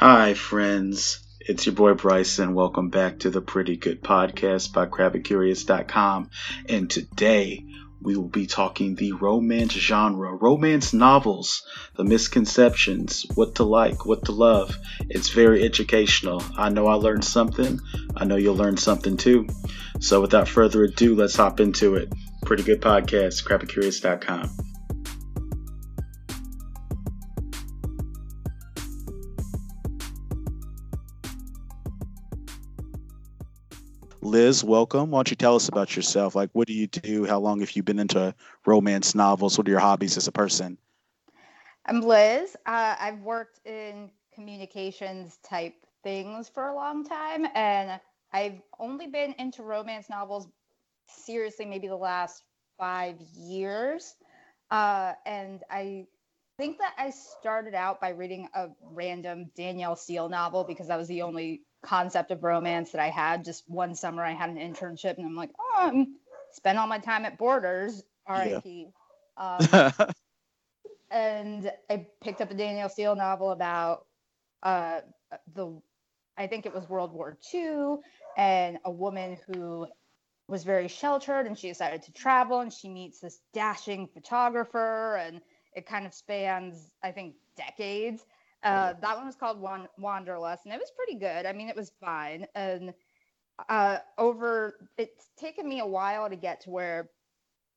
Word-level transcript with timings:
Hi, 0.00 0.32
friends. 0.32 1.20
It's 1.40 1.66
your 1.66 1.74
boy 1.74 1.92
Bryson. 1.92 2.54
Welcome 2.54 2.88
back 2.88 3.18
to 3.18 3.28
the 3.28 3.42
Pretty 3.42 3.76
Good 3.76 4.02
Podcast 4.02 4.72
by 4.72 4.86
Crabicurious.com. 4.86 6.30
And 6.70 6.88
today 6.88 7.66
we 8.00 8.16
will 8.16 8.30
be 8.30 8.46
talking 8.46 8.94
the 8.94 9.12
romance 9.12 9.74
genre, 9.74 10.34
romance 10.34 10.94
novels, 10.94 11.66
the 11.96 12.04
misconceptions, 12.04 13.26
what 13.34 13.56
to 13.56 13.64
like, 13.64 14.06
what 14.06 14.24
to 14.24 14.32
love. 14.32 14.74
It's 15.10 15.28
very 15.28 15.62
educational. 15.64 16.42
I 16.56 16.70
know 16.70 16.86
I 16.86 16.94
learned 16.94 17.26
something. 17.26 17.78
I 18.16 18.24
know 18.24 18.36
you'll 18.36 18.56
learn 18.56 18.78
something 18.78 19.18
too. 19.18 19.48
So 19.98 20.22
without 20.22 20.48
further 20.48 20.82
ado, 20.82 21.14
let's 21.14 21.36
hop 21.36 21.60
into 21.60 21.96
it. 21.96 22.10
Pretty 22.46 22.62
Good 22.62 22.80
Podcast, 22.80 23.44
Crabicurious.com. 23.44 24.69
Liz, 34.30 34.62
welcome. 34.62 35.10
Why 35.10 35.18
don't 35.18 35.30
you 35.30 35.34
tell 35.34 35.56
us 35.56 35.68
about 35.68 35.96
yourself? 35.96 36.36
Like, 36.36 36.50
what 36.52 36.68
do 36.68 36.72
you 36.72 36.86
do? 36.86 37.26
How 37.26 37.40
long 37.40 37.58
have 37.58 37.72
you 37.72 37.82
been 37.82 37.98
into 37.98 38.32
romance 38.64 39.12
novels? 39.12 39.58
What 39.58 39.66
are 39.66 39.70
your 39.72 39.80
hobbies 39.80 40.16
as 40.16 40.28
a 40.28 40.32
person? 40.32 40.78
I'm 41.84 42.00
Liz. 42.00 42.56
Uh, 42.64 42.94
I've 43.00 43.18
worked 43.22 43.58
in 43.66 44.08
communications 44.32 45.38
type 45.42 45.74
things 46.04 46.48
for 46.48 46.68
a 46.68 46.74
long 46.76 47.04
time, 47.04 47.48
and 47.56 48.00
I've 48.32 48.62
only 48.78 49.08
been 49.08 49.34
into 49.40 49.64
romance 49.64 50.08
novels 50.08 50.46
seriously 51.08 51.64
maybe 51.64 51.88
the 51.88 51.96
last 51.96 52.44
five 52.78 53.16
years. 53.34 54.14
Uh, 54.70 55.14
and 55.26 55.64
I 55.68 56.06
think 56.56 56.78
that 56.78 56.94
I 56.96 57.10
started 57.10 57.74
out 57.74 58.00
by 58.00 58.10
reading 58.10 58.48
a 58.54 58.68
random 58.92 59.50
Danielle 59.56 59.96
Steel 59.96 60.28
novel 60.28 60.62
because 60.62 60.86
that 60.86 60.98
was 60.98 61.08
the 61.08 61.22
only 61.22 61.62
concept 61.82 62.30
of 62.30 62.42
romance 62.42 62.92
that 62.92 63.00
I 63.00 63.08
had. 63.08 63.44
Just 63.44 63.64
one 63.68 63.94
summer, 63.94 64.22
I 64.22 64.32
had 64.32 64.50
an 64.50 64.56
internship, 64.56 65.16
and 65.16 65.26
I'm 65.26 65.36
like, 65.36 65.50
oh, 65.58 65.74
I'm 65.78 66.14
spend 66.52 66.78
all 66.78 66.86
my 66.86 66.98
time 66.98 67.24
at 67.24 67.38
Borders, 67.38 68.02
R.I.P. 68.26 68.88
Yeah. 69.38 69.92
Um, 69.98 70.08
and 71.10 71.72
I 71.88 72.06
picked 72.22 72.40
up 72.40 72.50
a 72.50 72.54
Danielle 72.54 72.88
Steel 72.88 73.16
novel 73.16 73.50
about 73.50 74.06
uh, 74.62 75.00
the, 75.54 75.80
I 76.36 76.46
think 76.46 76.66
it 76.66 76.74
was 76.74 76.88
World 76.88 77.12
War 77.12 77.38
II, 77.52 77.96
and 78.36 78.78
a 78.84 78.90
woman 78.90 79.38
who 79.46 79.86
was 80.48 80.64
very 80.64 80.88
sheltered, 80.88 81.46
and 81.46 81.56
she 81.56 81.68
decided 81.68 82.02
to 82.02 82.12
travel, 82.12 82.60
and 82.60 82.72
she 82.72 82.88
meets 82.88 83.20
this 83.20 83.38
dashing 83.54 84.08
photographer, 84.12 85.16
and 85.16 85.40
it 85.74 85.86
kind 85.86 86.06
of 86.06 86.12
spans, 86.12 86.90
I 87.02 87.12
think, 87.12 87.34
decades. 87.56 88.24
Uh, 88.62 88.92
that 89.00 89.16
one 89.16 89.26
was 89.26 89.36
called 89.36 89.60
Wanderlust, 89.98 90.66
and 90.66 90.74
it 90.74 90.78
was 90.78 90.92
pretty 90.94 91.18
good. 91.18 91.46
I 91.46 91.52
mean, 91.52 91.68
it 91.68 91.76
was 91.76 91.92
fine. 92.00 92.46
And 92.54 92.92
uh, 93.68 93.98
over, 94.18 94.88
it's 94.98 95.30
taken 95.38 95.68
me 95.68 95.80
a 95.80 95.86
while 95.86 96.28
to 96.28 96.36
get 96.36 96.60
to 96.62 96.70
where 96.70 97.10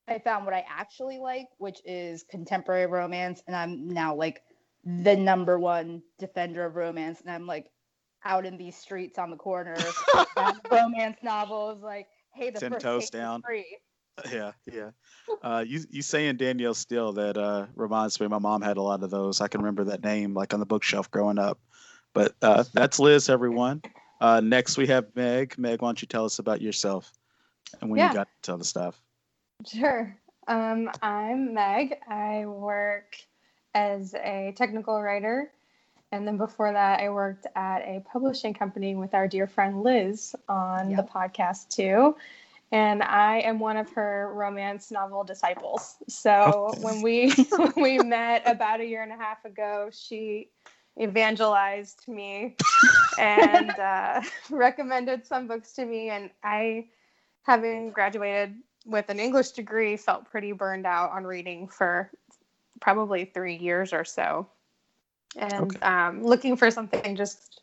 I 0.08 0.20
found 0.20 0.46
what 0.46 0.54
I 0.54 0.66
actually 0.70 1.20
like, 1.20 1.48
which 1.58 1.80
is 1.86 2.24
contemporary 2.30 2.86
romance. 2.86 3.42
And 3.48 3.56
I'm 3.56 3.88
now 3.88 4.14
like 4.16 4.42
the 4.84 5.16
number 5.16 5.58
one 5.58 6.02
defender 6.20 6.66
of 6.66 6.76
romance. 6.76 7.22
And 7.22 7.32
I'm 7.32 7.48
like 7.48 7.72
out 8.26 8.46
in 8.46 8.58
these 8.58 8.76
streets 8.76 9.18
on 9.18 9.30
the 9.30 9.38
corner, 9.38 9.78
romance 10.72 11.18
novels, 11.24 11.82
like, 11.82 12.08
hey, 12.34 12.50
the 12.50 12.60
Ten 12.60 12.74
first 12.74 12.84
toes 12.84 13.10
down. 13.10 13.42
free. 13.42 13.78
Yeah, 14.32 14.52
yeah. 14.72 14.92
Uh, 15.42 15.64
you 15.66 15.82
you 15.90 16.02
saying 16.02 16.38
Danielle 16.38 16.74
Steel 16.74 17.14
that 17.14 17.38
uh, 17.38 17.66
reminds 17.76 18.20
me. 18.20 18.28
My 18.28 18.40
mom 18.40 18.62
had 18.62 18.78
a 18.78 18.82
lot 18.82 19.04
of 19.04 19.10
those. 19.10 19.42
I 19.42 19.48
can 19.48 19.62
remember 19.62 19.86
that 19.86 20.04
name 20.04 20.34
like 20.34 20.54
on 20.54 20.60
the 20.60 20.66
bookshelf 20.66 21.10
growing 21.10 21.40
up. 21.40 21.60
But 22.14 22.36
uh, 22.42 22.64
that's 22.74 23.00
Liz, 23.00 23.28
everyone. 23.28 23.82
Uh, 24.22 24.40
next 24.40 24.78
we 24.78 24.88
have 24.88 25.08
Meg. 25.16 25.58
Meg, 25.58 25.82
why 25.82 25.88
don't 25.88 26.02
you 26.02 26.08
tell 26.08 26.26
us 26.26 26.40
about 26.40 26.62
yourself 26.62 27.12
and 27.82 27.90
when 27.90 27.98
Yeah. 28.00 28.10
you 28.10 28.14
got 28.14 28.28
to 28.28 28.42
tell 28.44 28.58
the 28.58 28.64
stuff? 28.64 29.02
Sure. 29.66 30.16
Um, 30.48 30.90
I'm 31.02 31.54
Meg. 31.54 31.96
I 32.08 32.46
work 32.46 33.18
as 33.74 34.14
a 34.14 34.54
technical 34.56 35.02
writer. 35.02 35.52
And 36.12 36.28
then 36.28 36.38
before 36.38 36.72
that, 36.72 37.00
I 37.00 37.10
worked 37.10 37.48
at 37.56 37.80
a 37.80 38.04
publishing 38.12 38.54
company 38.54 38.96
with 38.96 39.16
our 39.16 39.28
dear 39.28 39.48
friend 39.48 39.82
Liz 39.82 40.36
on 40.48 40.94
the 40.96 41.02
podcast 41.04 41.70
too. 41.70 42.16
And 42.74 43.04
I 43.04 43.42
am 43.42 43.60
one 43.60 43.78
of 43.78 43.92
her 43.92 44.34
romance 44.34 44.92
novel 44.92 45.24
disciples. 45.24 45.98
So 46.10 46.76
Okay. 46.76 46.82
when 46.82 47.02
we 47.04 47.34
when 47.58 47.74
we 47.78 48.00
met 48.00 48.44
about 48.46 48.82
a 48.82 48.86
year 48.86 49.04
and 49.04 49.14
a 49.14 49.18
half 49.18 49.46
ago, 49.46 49.92
she 49.94 50.50
evangelized 51.02 52.08
me 52.08 52.58
and 53.18 53.78
uh, 53.80 54.22
recommended 54.50 55.26
some 55.26 55.48
books 55.48 55.74
to 55.74 55.86
me. 55.86 56.10
And 56.10 56.32
I, 56.44 56.88
having 57.44 57.92
graduated 57.92 58.56
with 58.86 59.10
an 59.10 59.20
English 59.20 59.52
degree, 59.52 59.96
felt 59.96 60.30
pretty 60.30 60.52
burned 60.52 60.88
out 60.88 61.12
on 61.12 61.26
reading 61.26 61.68
for 61.68 62.12
probably 62.82 63.26
three 63.26 63.56
years 63.56 63.94
or 63.94 64.04
so. 64.04 64.48
And 65.38 65.78
Okay. 65.78 65.80
um, 65.84 66.24
looking 66.24 66.58
for 66.58 66.72
something 66.72 67.16
just 67.16 67.62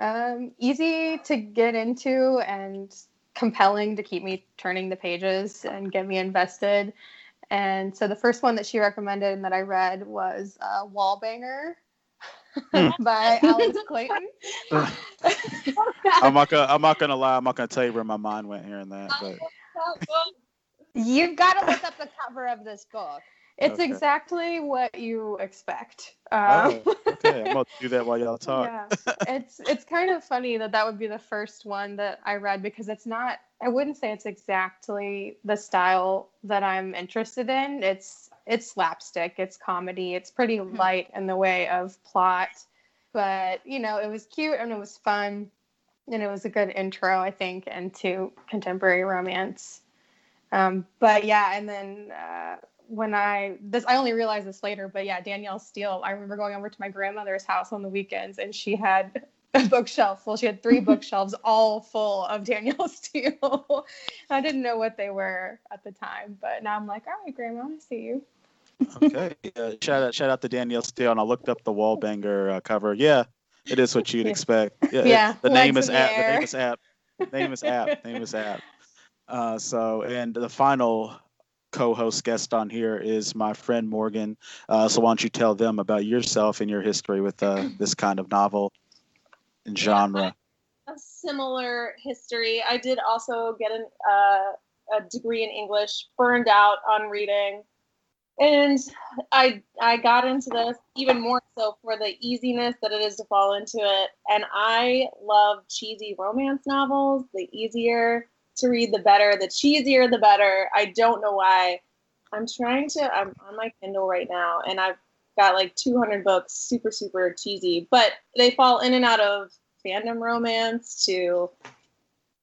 um, 0.00 0.52
easy 0.58 1.18
to 1.18 1.36
get 1.36 1.74
into 1.74 2.38
and 2.46 2.94
compelling 3.34 3.96
to 3.96 4.02
keep 4.02 4.22
me 4.22 4.46
turning 4.56 4.88
the 4.88 4.96
pages 4.96 5.64
and 5.64 5.90
get 5.92 6.06
me 6.06 6.18
invested. 6.18 6.92
And 7.50 7.96
so 7.96 8.08
the 8.08 8.16
first 8.16 8.42
one 8.42 8.54
that 8.56 8.66
she 8.66 8.78
recommended 8.78 9.32
and 9.32 9.44
that 9.44 9.52
I 9.52 9.60
read 9.60 10.06
was 10.06 10.58
uh, 10.60 10.86
Wallbanger 10.86 11.74
Hmm. 12.74 12.88
by 13.00 13.40
Alice 13.44 13.78
Clayton. 13.86 14.26
I'm 16.20 16.34
not 16.34 16.48
gonna 16.48 16.66
I'm 16.72 16.82
not 16.82 16.98
gonna 16.98 17.16
lie. 17.16 17.36
I'm 17.36 17.44
not 17.44 17.56
gonna 17.56 17.68
tell 17.68 17.84
you 17.84 17.92
where 17.92 18.04
my 18.04 18.16
mind 18.16 18.48
went 18.48 18.64
here 18.64 18.78
and 18.78 18.92
that. 18.92 19.12
But 19.18 19.38
You've 20.94 21.36
got 21.36 21.54
to 21.54 21.66
look 21.66 21.84
up 21.84 21.96
the 21.98 22.08
cover 22.26 22.46
of 22.48 22.64
this 22.64 22.86
book. 22.92 23.22
It's 23.58 23.78
Okay. 23.78 23.84
exactly 23.84 24.60
what 24.60 24.98
you 24.98 25.36
expect. 25.38 26.16
Um, 26.32 26.80
oh, 26.84 26.84
okay, 27.12 27.42
I'm 27.42 27.52
gonna 27.52 27.64
do 27.80 27.88
that 27.90 28.06
while 28.06 28.18
y'all 28.18 28.38
talk. 28.38 28.72
yeah, 28.72 28.88
it's 29.26 29.60
it's 29.66 29.84
kind 29.84 30.10
of 30.10 30.24
funny 30.24 30.56
that 30.58 30.72
that 30.72 30.86
would 30.86 30.98
be 30.98 31.06
the 31.06 31.18
first 31.18 31.64
one 31.64 31.96
that 31.96 32.20
I 32.24 32.36
read 32.36 32.62
because 32.62 32.88
it's 32.88 33.06
not. 33.06 33.38
I 33.62 33.68
wouldn't 33.68 33.96
say 33.96 34.12
it's 34.12 34.26
exactly 34.26 35.38
the 35.44 35.56
style 35.56 36.30
that 36.44 36.62
I'm 36.62 36.94
interested 36.94 37.48
in. 37.48 37.82
It's 37.82 38.30
it's 38.46 38.70
slapstick, 38.70 39.34
it's 39.38 39.56
comedy, 39.56 40.14
it's 40.14 40.30
pretty 40.30 40.60
Mhm. 40.60 40.76
light 40.78 41.08
in 41.14 41.26
the 41.26 41.36
way 41.36 41.68
of 41.68 42.02
plot, 42.04 42.50
but 43.12 43.64
you 43.66 43.78
know 43.78 43.98
it 43.98 44.08
was 44.08 44.26
cute 44.26 44.56
and 44.58 44.72
it 44.72 44.78
was 44.78 44.96
fun, 44.98 45.50
and 46.10 46.22
it 46.22 46.28
was 46.28 46.44
a 46.44 46.50
good 46.50 46.70
intro, 46.70 47.20
I 47.20 47.30
think, 47.30 47.66
into 47.66 48.32
contemporary 48.48 49.04
romance. 49.04 49.82
Um, 50.50 50.86
but 50.98 51.24
yeah, 51.24 51.52
and 51.56 51.68
then 51.68 52.10
uh, 52.12 52.56
when 52.92 53.14
I 53.14 53.56
this 53.62 53.86
I 53.86 53.96
only 53.96 54.12
realized 54.12 54.46
this 54.46 54.62
later, 54.62 54.86
but 54.86 55.06
yeah, 55.06 55.20
Danielle 55.20 55.58
Steel. 55.58 56.02
I 56.04 56.10
remember 56.10 56.36
going 56.36 56.54
over 56.54 56.68
to 56.68 56.76
my 56.78 56.90
grandmother's 56.90 57.42
house 57.44 57.72
on 57.72 57.80
the 57.82 57.88
weekends, 57.88 58.38
and 58.38 58.54
she 58.54 58.76
had 58.76 59.24
a 59.54 59.66
bookshelf. 59.66 60.26
Well, 60.26 60.36
she 60.36 60.44
had 60.46 60.62
three 60.62 60.80
bookshelves 60.90 61.34
all 61.42 61.80
full 61.80 62.26
of 62.26 62.44
Danielle 62.52 62.88
Steel. 62.88 63.86
I 64.28 64.40
didn't 64.42 64.60
know 64.62 64.76
what 64.76 64.98
they 64.98 65.08
were 65.08 65.58
at 65.72 65.82
the 65.84 65.92
time, 65.92 66.36
but 66.40 66.62
now 66.62 66.76
I'm 66.76 66.86
like, 66.86 67.06
all 67.06 67.14
right, 67.24 67.34
Grandma, 67.34 67.62
I 67.62 67.78
see 67.78 68.00
you. 68.02 68.22
Okay. 69.02 69.32
Uh, 69.56 69.72
shout 69.80 70.02
out 70.02 70.14
shout 70.14 70.28
out 70.28 70.42
to 70.42 70.48
Danielle 70.48 70.82
Steel. 70.82 71.12
And 71.12 71.20
I 71.20 71.22
looked 71.22 71.48
up 71.48 71.64
the 71.64 71.72
Wallbanger 71.72 72.52
uh, 72.56 72.60
cover. 72.60 72.92
Yeah, 72.92 73.24
it 73.64 73.78
is 73.78 73.94
what 73.94 74.12
you'd 74.12 74.26
expect. 74.26 74.76
Yeah. 74.92 75.00
it- 75.00 75.06
Yeah, 75.06 75.34
the 75.40 75.48
name 75.50 75.78
is 75.78 75.88
in 75.88 75.94
the 75.94 76.00
app. 76.00 76.10
The 76.10 76.16
air. 76.18 76.32
name 76.34 76.42
is 76.42 76.54
app. 76.54 76.78
Name 77.32 77.52
is 77.52 77.64
app. 77.64 78.04
Name 78.04 78.22
is 78.22 78.34
app. 78.34 78.60
Uh, 79.28 79.58
so 79.58 80.02
and 80.02 80.34
the 80.34 80.48
final 80.48 81.14
co-host 81.72 82.22
guest 82.24 82.54
on 82.54 82.70
here 82.70 82.96
is 82.96 83.34
my 83.34 83.52
friend 83.52 83.88
Morgan. 83.88 84.36
Uh, 84.68 84.88
so 84.88 85.00
why 85.00 85.10
don't 85.10 85.24
you 85.24 85.30
tell 85.30 85.54
them 85.54 85.78
about 85.78 86.04
yourself 86.04 86.60
and 86.60 86.70
your 86.70 86.82
history 86.82 87.20
with 87.20 87.42
uh, 87.42 87.68
this 87.78 87.94
kind 87.94 88.20
of 88.20 88.30
novel 88.30 88.72
and 89.66 89.78
genre? 89.78 90.34
a 90.88 90.98
similar 90.98 91.94
history. 92.02 92.62
I 92.68 92.76
did 92.76 92.98
also 93.08 93.56
get 93.58 93.70
an, 93.72 93.86
uh, 94.08 94.96
a 94.96 95.08
degree 95.10 95.44
in 95.44 95.50
English, 95.50 96.08
burned 96.18 96.48
out 96.48 96.78
on 96.88 97.08
reading, 97.08 97.62
and 98.38 98.78
I 99.30 99.62
I 99.80 99.98
got 99.98 100.26
into 100.26 100.50
this 100.50 100.76
even 100.96 101.20
more 101.20 101.42
so 101.56 101.76
for 101.82 101.96
the 101.96 102.16
easiness 102.20 102.74
that 102.82 102.92
it 102.92 103.02
is 103.02 103.16
to 103.16 103.24
fall 103.24 103.54
into 103.54 103.78
it. 103.78 104.10
And 104.28 104.44
I 104.52 105.08
love 105.22 105.58
cheesy 105.68 106.14
romance 106.18 106.62
novels. 106.66 107.24
The 107.34 107.48
easier 107.52 108.28
to 108.56 108.68
read, 108.68 108.92
the 108.92 108.98
better. 108.98 109.36
The 109.38 109.48
cheesier, 109.48 110.10
the 110.10 110.18
better. 110.18 110.68
I 110.74 110.86
don't 110.96 111.20
know 111.20 111.32
why. 111.32 111.80
I'm 112.32 112.46
trying 112.46 112.88
to. 112.90 113.14
I'm 113.14 113.34
on 113.46 113.56
my 113.56 113.72
Kindle 113.80 114.06
right 114.06 114.28
now, 114.30 114.60
and 114.66 114.80
I've 114.80 114.96
got 115.38 115.54
like 115.54 115.74
200 115.76 116.24
books, 116.24 116.52
super 116.54 116.90
super 116.90 117.34
cheesy, 117.36 117.88
but 117.90 118.12
they 118.36 118.50
fall 118.52 118.80
in 118.80 118.94
and 118.94 119.04
out 119.04 119.20
of 119.20 119.50
fandom 119.84 120.20
romance 120.20 121.04
to 121.06 121.50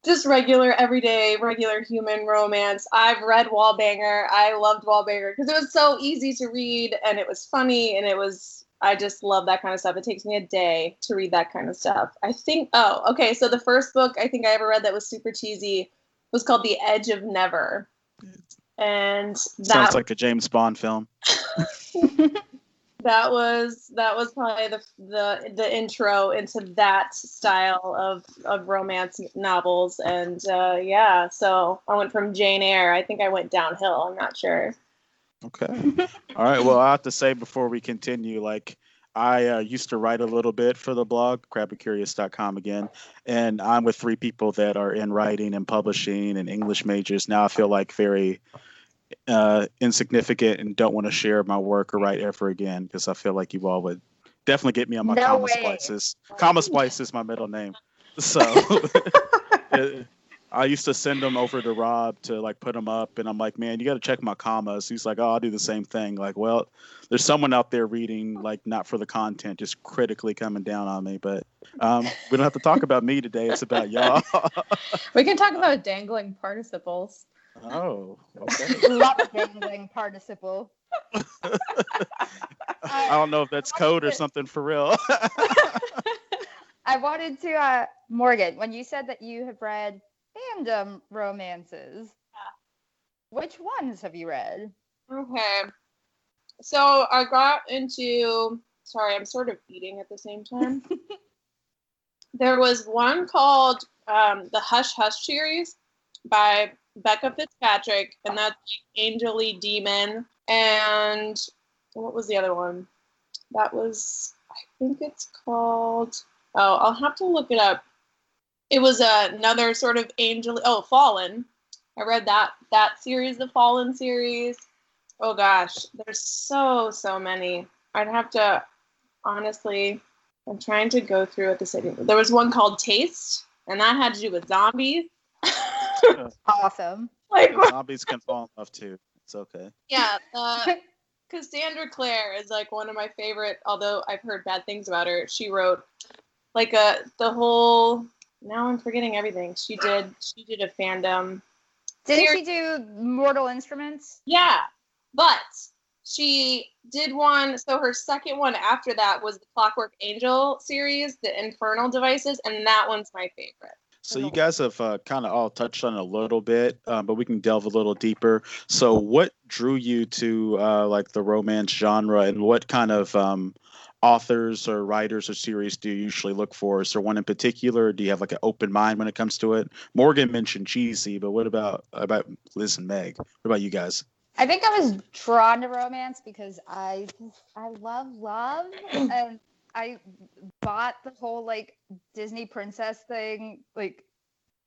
just 0.05 0.25
regular, 0.25 0.73
everyday, 0.73 1.35
regular 1.41 1.81
human 1.83 2.25
romance. 2.25 2.87
I've 2.93 3.21
read 3.21 3.47
Wallbanger. 3.47 4.27
I 4.29 4.55
loved 4.55 4.85
Wallbanger 4.85 5.33
because 5.35 5.51
it 5.51 5.59
was 5.59 5.73
so 5.73 5.97
easy 5.99 6.33
to 6.35 6.47
read 6.47 6.95
and 7.05 7.19
it 7.19 7.27
was 7.27 7.45
funny 7.45 7.97
and 7.97 8.05
it 8.05 8.17
was 8.17 8.65
I 8.81 8.95
just 8.95 9.23
love 9.23 9.45
that 9.47 9.61
kind 9.61 9.73
of 9.73 9.79
stuff. 9.81 9.97
It 9.97 10.05
takes 10.05 10.23
me 10.23 10.37
a 10.37 10.47
day 10.47 10.97
to 11.01 11.15
read 11.15 11.31
that 11.31 11.51
kind 11.51 11.67
of 11.67 11.75
stuff. 11.75 12.13
I 12.23 12.31
think. 12.31 12.69
Oh, 12.73 13.03
okay. 13.11 13.33
So 13.33 13.49
the 13.49 13.59
first 13.59 13.93
book 13.93 14.15
I 14.17 14.27
think 14.27 14.45
I 14.45 14.51
ever 14.51 14.67
read 14.67 14.83
that 14.83 14.93
was 14.93 15.09
super 15.09 15.31
cheesy 15.33 15.91
was 16.31 16.43
called 16.43 16.63
The 16.63 16.77
Edge 16.85 17.09
of 17.09 17.23
Never, 17.23 17.89
and 18.77 19.35
that 19.35 19.65
Sounds 19.65 19.95
like 19.95 20.09
a 20.09 20.15
James 20.15 20.47
Bond 20.47 20.77
film. 20.77 21.07
that 23.03 23.31
was 23.31 23.91
that 23.95 24.15
was 24.15 24.33
probably 24.33 24.67
the 24.67 24.81
the 24.97 25.53
the 25.55 25.75
intro 25.75 26.31
into 26.31 26.59
that 26.75 27.13
style 27.13 27.95
of 27.97 28.23
of 28.45 28.67
romance 28.67 29.21
novels 29.35 29.99
and 29.99 30.45
uh 30.49 30.75
yeah 30.75 31.29
so 31.29 31.79
i 31.87 31.95
went 31.95 32.11
from 32.11 32.33
jane 32.33 32.61
eyre 32.61 32.93
i 32.93 33.01
think 33.01 33.21
i 33.21 33.29
went 33.29 33.49
downhill 33.49 34.03
i'm 34.09 34.17
not 34.17 34.35
sure 34.35 34.75
Okay. 35.45 35.67
All 36.35 36.43
right. 36.43 36.63
Well, 36.63 36.79
I 36.79 36.91
have 36.91 37.03
to 37.03 37.11
say 37.11 37.33
before 37.33 37.69
we 37.69 37.79
continue, 37.79 38.41
like 38.41 38.77
I 39.19 39.47
uh, 39.47 39.59
used 39.59 39.89
to 39.89 39.97
write 39.97 40.21
a 40.21 40.25
little 40.25 40.53
bit 40.53 40.77
for 40.77 40.93
the 40.93 41.03
blog, 41.03 41.43
crabicurious.com 41.51 42.55
again, 42.55 42.87
and 43.25 43.61
I'm 43.61 43.83
with 43.83 43.97
three 43.97 44.15
people 44.15 44.53
that 44.53 44.77
are 44.77 44.93
in 44.93 45.11
writing 45.11 45.53
and 45.53 45.67
publishing 45.67 46.37
and 46.37 46.49
English 46.49 46.85
majors. 46.85 47.27
Now 47.27 47.43
I 47.43 47.49
feel 47.49 47.67
like 47.67 47.91
very 47.91 48.39
uh, 49.27 49.67
insignificant 49.81 50.61
and 50.61 50.73
don't 50.73 50.93
want 50.93 51.05
to 51.05 51.11
share 51.11 51.43
my 51.43 51.57
work 51.57 51.93
or 51.93 51.99
write 51.99 52.21
ever 52.21 52.47
again 52.47 52.83
because 52.85 53.09
I 53.09 53.13
feel 53.13 53.33
like 53.33 53.53
you 53.53 53.67
all 53.67 53.81
would 53.83 53.99
definitely 54.45 54.79
get 54.79 54.87
me 54.87 54.95
on 54.95 55.05
my 55.05 55.15
No 55.15 55.25
comma 55.25 55.43
way. 55.43 55.51
splices. 55.51 56.15
Comma 56.37 56.61
splice 56.61 57.01
is 57.01 57.13
my 57.13 57.23
middle 57.23 57.49
name, 57.49 57.73
so. 58.17 58.41
it- 60.51 60.55
I 60.55 60.65
used 60.65 60.85
to 60.85 60.93
send 60.93 61.21
them 61.21 61.37
over 61.37 61.61
to 61.61 61.73
Rob 61.73 62.21
to 62.23 62.41
like 62.41 62.59
put 62.59 62.73
them 62.73 62.87
up, 62.87 63.19
and 63.19 63.27
I'm 63.29 63.37
like, 63.37 63.57
man, 63.59 63.79
you 63.79 63.85
got 63.85 63.93
to 63.93 63.99
check 63.99 64.21
my 64.21 64.35
commas. 64.35 64.89
He's 64.89 65.05
like, 65.05 65.19
oh, 65.19 65.29
I'll 65.33 65.39
do 65.39 65.49
the 65.51 65.59
same 65.59 65.83
thing. 65.83 66.15
Like, 66.15 66.37
well, 66.37 66.67
there's 67.09 67.23
someone 67.23 67.53
out 67.53 67.71
there 67.71 67.87
reading, 67.87 68.41
like, 68.41 68.59
not 68.65 68.87
for 68.87 68.97
the 68.97 69.05
content, 69.05 69.59
just 69.59 69.81
critically 69.83 70.33
coming 70.33 70.63
down 70.63 70.87
on 70.87 71.03
me. 71.03 71.17
But 71.17 71.43
um, 71.79 72.05
we 72.31 72.37
don't 72.37 72.43
have 72.43 72.53
to 72.53 72.59
talk 72.59 72.83
about 72.83 73.03
me 73.03 73.21
today. 73.21 73.47
It's 73.47 73.61
about 73.61 73.89
y'all. 73.91 74.21
We 75.13 75.23
can 75.23 75.37
talk 75.37 75.53
about 75.53 75.83
dangling 75.83 76.35
participles. 76.41 77.25
oh, 77.63 78.17
okay. 78.41 78.75
Love 78.89 79.19
a 79.19 79.27
dangling 79.27 79.89
participle. 79.93 80.71
I 82.83 83.09
don't 83.09 83.29
know 83.29 83.43
if 83.43 83.49
that's 83.49 83.71
code 83.71 84.03
or 84.03 84.11
something 84.11 84.45
for 84.45 84.63
real. 84.63 84.95
I 86.85 86.97
wanted 86.97 87.39
to, 87.41 87.53
uh, 87.53 87.85
Morgan, 88.09 88.55
when 88.55 88.71
you 88.71 88.83
said 88.83 89.07
that 89.07 89.21
you 89.21 89.45
have 89.45 89.61
read 89.61 90.01
fandom 90.57 91.01
romances, 91.09 92.09
which 93.29 93.57
ones 93.79 94.01
have 94.01 94.15
you 94.15 94.27
read? 94.27 94.71
okay. 95.11 95.61
So 96.61 97.05
i 97.11 97.23
got 97.23 97.61
into 97.69 98.59
sorry 98.83 99.15
i'm 99.15 99.25
sort 99.25 99.49
of 99.49 99.57
eating 99.67 99.99
at 99.99 100.09
the 100.09 100.17
same 100.17 100.43
time. 100.43 100.83
There 102.35 102.59
was 102.59 102.85
one 102.85 103.27
called 103.27 103.83
um, 104.07 104.49
the 104.53 104.59
hush 104.59 104.93
hush 104.93 105.25
series 105.25 105.77
by 106.25 106.71
becca 106.97 107.33
fitzpatrick 107.35 108.15
and 108.23 108.37
that's 108.37 108.55
like 108.95 109.59
demon. 109.59 110.25
And 110.47 111.41
what 111.93 112.13
was 112.13 112.27
the 112.27 112.37
other 112.37 112.53
one? 112.53 112.87
That 113.51 113.73
was 113.73 114.35
i 114.51 114.61
think 114.77 114.99
it's 115.01 115.29
called 115.45 116.15
oh 116.55 116.75
i'll 116.75 116.93
have 116.93 117.15
to 117.15 117.25
look 117.25 117.51
it 117.51 117.59
up 117.59 117.83
it 118.69 118.81
was 118.81 118.99
another 118.99 119.73
sort 119.73 119.97
of 119.97 120.09
angel 120.17 120.59
oh 120.65 120.81
fallen 120.81 121.45
i 121.97 122.03
read 122.03 122.25
that 122.25 122.51
that 122.71 123.01
series 123.01 123.37
the 123.37 123.47
fallen 123.47 123.93
series 123.93 124.57
oh 125.19 125.33
gosh 125.33 125.75
there's 126.05 126.19
so 126.19 126.89
so 126.91 127.19
many 127.19 127.65
i'd 127.95 128.07
have 128.07 128.29
to 128.29 128.63
honestly 129.23 129.99
i'm 130.47 130.59
trying 130.59 130.89
to 130.89 131.01
go 131.01 131.25
through 131.25 131.51
at 131.51 131.59
the 131.59 131.65
same 131.65 131.95
there 131.99 132.17
was 132.17 132.31
one 132.31 132.51
called 132.51 132.79
taste 132.79 133.45
and 133.67 133.79
that 133.79 133.95
had 133.95 134.13
to 134.13 134.21
do 134.21 134.31
with 134.31 134.47
zombies 134.47 135.05
Awesome. 136.47 137.09
like 137.29 137.53
Zombies 137.69 138.05
can 138.05 138.19
fall 138.21 138.43
in 138.43 138.49
love 138.57 138.71
too. 138.71 138.97
It's 139.23 139.35
okay. 139.35 139.69
yeah 139.89 140.17
uh, 140.33 140.65
cassandra 141.29 141.89
clare 141.89 142.33
is 142.33 142.49
like 142.49 142.71
one 142.71 142.89
of 142.89 142.95
my 142.95 143.09
favorite 143.15 143.57
although 143.65 144.03
i've 144.07 144.21
heard 144.21 144.43
bad 144.45 144.65
things 144.65 144.87
about 144.87 145.07
her 145.07 145.27
she 145.27 145.49
wrote 145.51 145.83
like 146.55 146.73
a 146.73 146.99
the 147.19 147.31
whole 147.31 148.05
now 148.41 148.67
i'm 148.67 148.77
forgetting 148.77 149.15
everything 149.17 149.55
she 149.55 149.75
did 149.77 150.13
she 150.19 150.43
did 150.43 150.61
a 150.61 150.69
fandom 150.81 151.41
Didn't 152.05 152.27
Ser- 152.27 152.37
she 152.37 152.43
do 152.43 152.85
Mortal 152.97 153.47
Instruments? 153.47 154.21
Yeah, 154.25 154.57
but 155.13 155.39
she 156.05 156.69
did 156.91 157.13
one. 157.13 157.57
So 157.57 157.77
her 157.77 157.93
second 157.93 158.37
one 158.39 158.55
after 158.55 158.93
that 158.95 159.21
was 159.21 159.37
the 159.37 159.45
Clockwork 159.55 159.93
Angel 160.01 160.59
series, 160.59 161.17
the 161.21 161.37
Infernal 161.37 161.89
Devices, 161.89 162.39
and 162.45 162.65
that 162.65 162.85
one's 162.87 163.11
my 163.13 163.29
favorite. 163.35 163.75
So 164.01 164.17
you 164.17 164.31
guys 164.31 164.57
have 164.57 164.79
uh, 164.81 164.97
kind 165.05 165.25
of 165.25 165.33
all 165.33 165.51
touched 165.51 165.83
on 165.83 165.93
it 165.93 165.99
a 165.99 166.03
little 166.03 166.41
bit, 166.41 166.79
um, 166.87 167.05
but 167.05 167.13
we 167.13 167.25
can 167.25 167.41
delve 167.41 167.65
a 167.65 167.69
little 167.69 167.93
deeper. 167.93 168.41
So 168.67 168.97
what 168.97 169.33
drew 169.47 169.75
you 169.75 170.05
to 170.05 170.57
uh, 170.59 170.87
like 170.87 171.11
the 171.11 171.21
romance 171.21 171.71
genre, 171.71 172.21
and 172.21 172.41
what 172.41 172.67
kind 172.67 172.91
of 172.91 173.15
um, 173.15 173.53
authors 174.01 174.67
or 174.67 174.85
writers 174.85 175.29
or 175.29 175.33
series 175.33 175.77
do 175.77 175.89
you 175.89 175.95
usually 175.95 176.33
look 176.33 176.53
for? 176.53 176.81
Is 176.81 176.93
there 176.93 177.01
one 177.01 177.17
in 177.17 177.23
particular? 177.23 177.91
Do 177.91 178.03
you 178.03 178.09
have 178.09 178.21
like 178.21 178.31
an 178.31 178.37
open 178.43 178.71
mind 178.71 178.99
when 178.99 179.07
it 179.07 179.15
comes 179.15 179.37
to 179.39 179.53
it? 179.55 179.69
Morgan 179.93 180.31
mentioned 180.31 180.67
cheesy, 180.67 181.17
but 181.17 181.31
what 181.31 181.47
about 181.47 181.85
about 181.93 182.27
Liz 182.55 182.77
and 182.77 182.87
Meg? 182.87 183.17
What 183.17 183.27
about 183.43 183.61
you 183.61 183.69
guys? 183.69 184.03
I 184.37 184.45
think 184.45 184.63
I 184.63 184.79
was 184.79 184.93
drawn 185.13 185.61
to 185.61 185.67
romance 185.67 186.21
because 186.23 186.59
I 186.67 187.07
I 187.55 187.69
love 187.81 188.15
love 188.15 188.67
and 188.93 189.39
I 189.75 189.99
bought 190.61 190.95
the 191.03 191.11
whole 191.11 191.45
like 191.45 191.77
Disney 192.13 192.45
princess 192.45 193.03
thing 193.07 193.63
like 193.75 194.05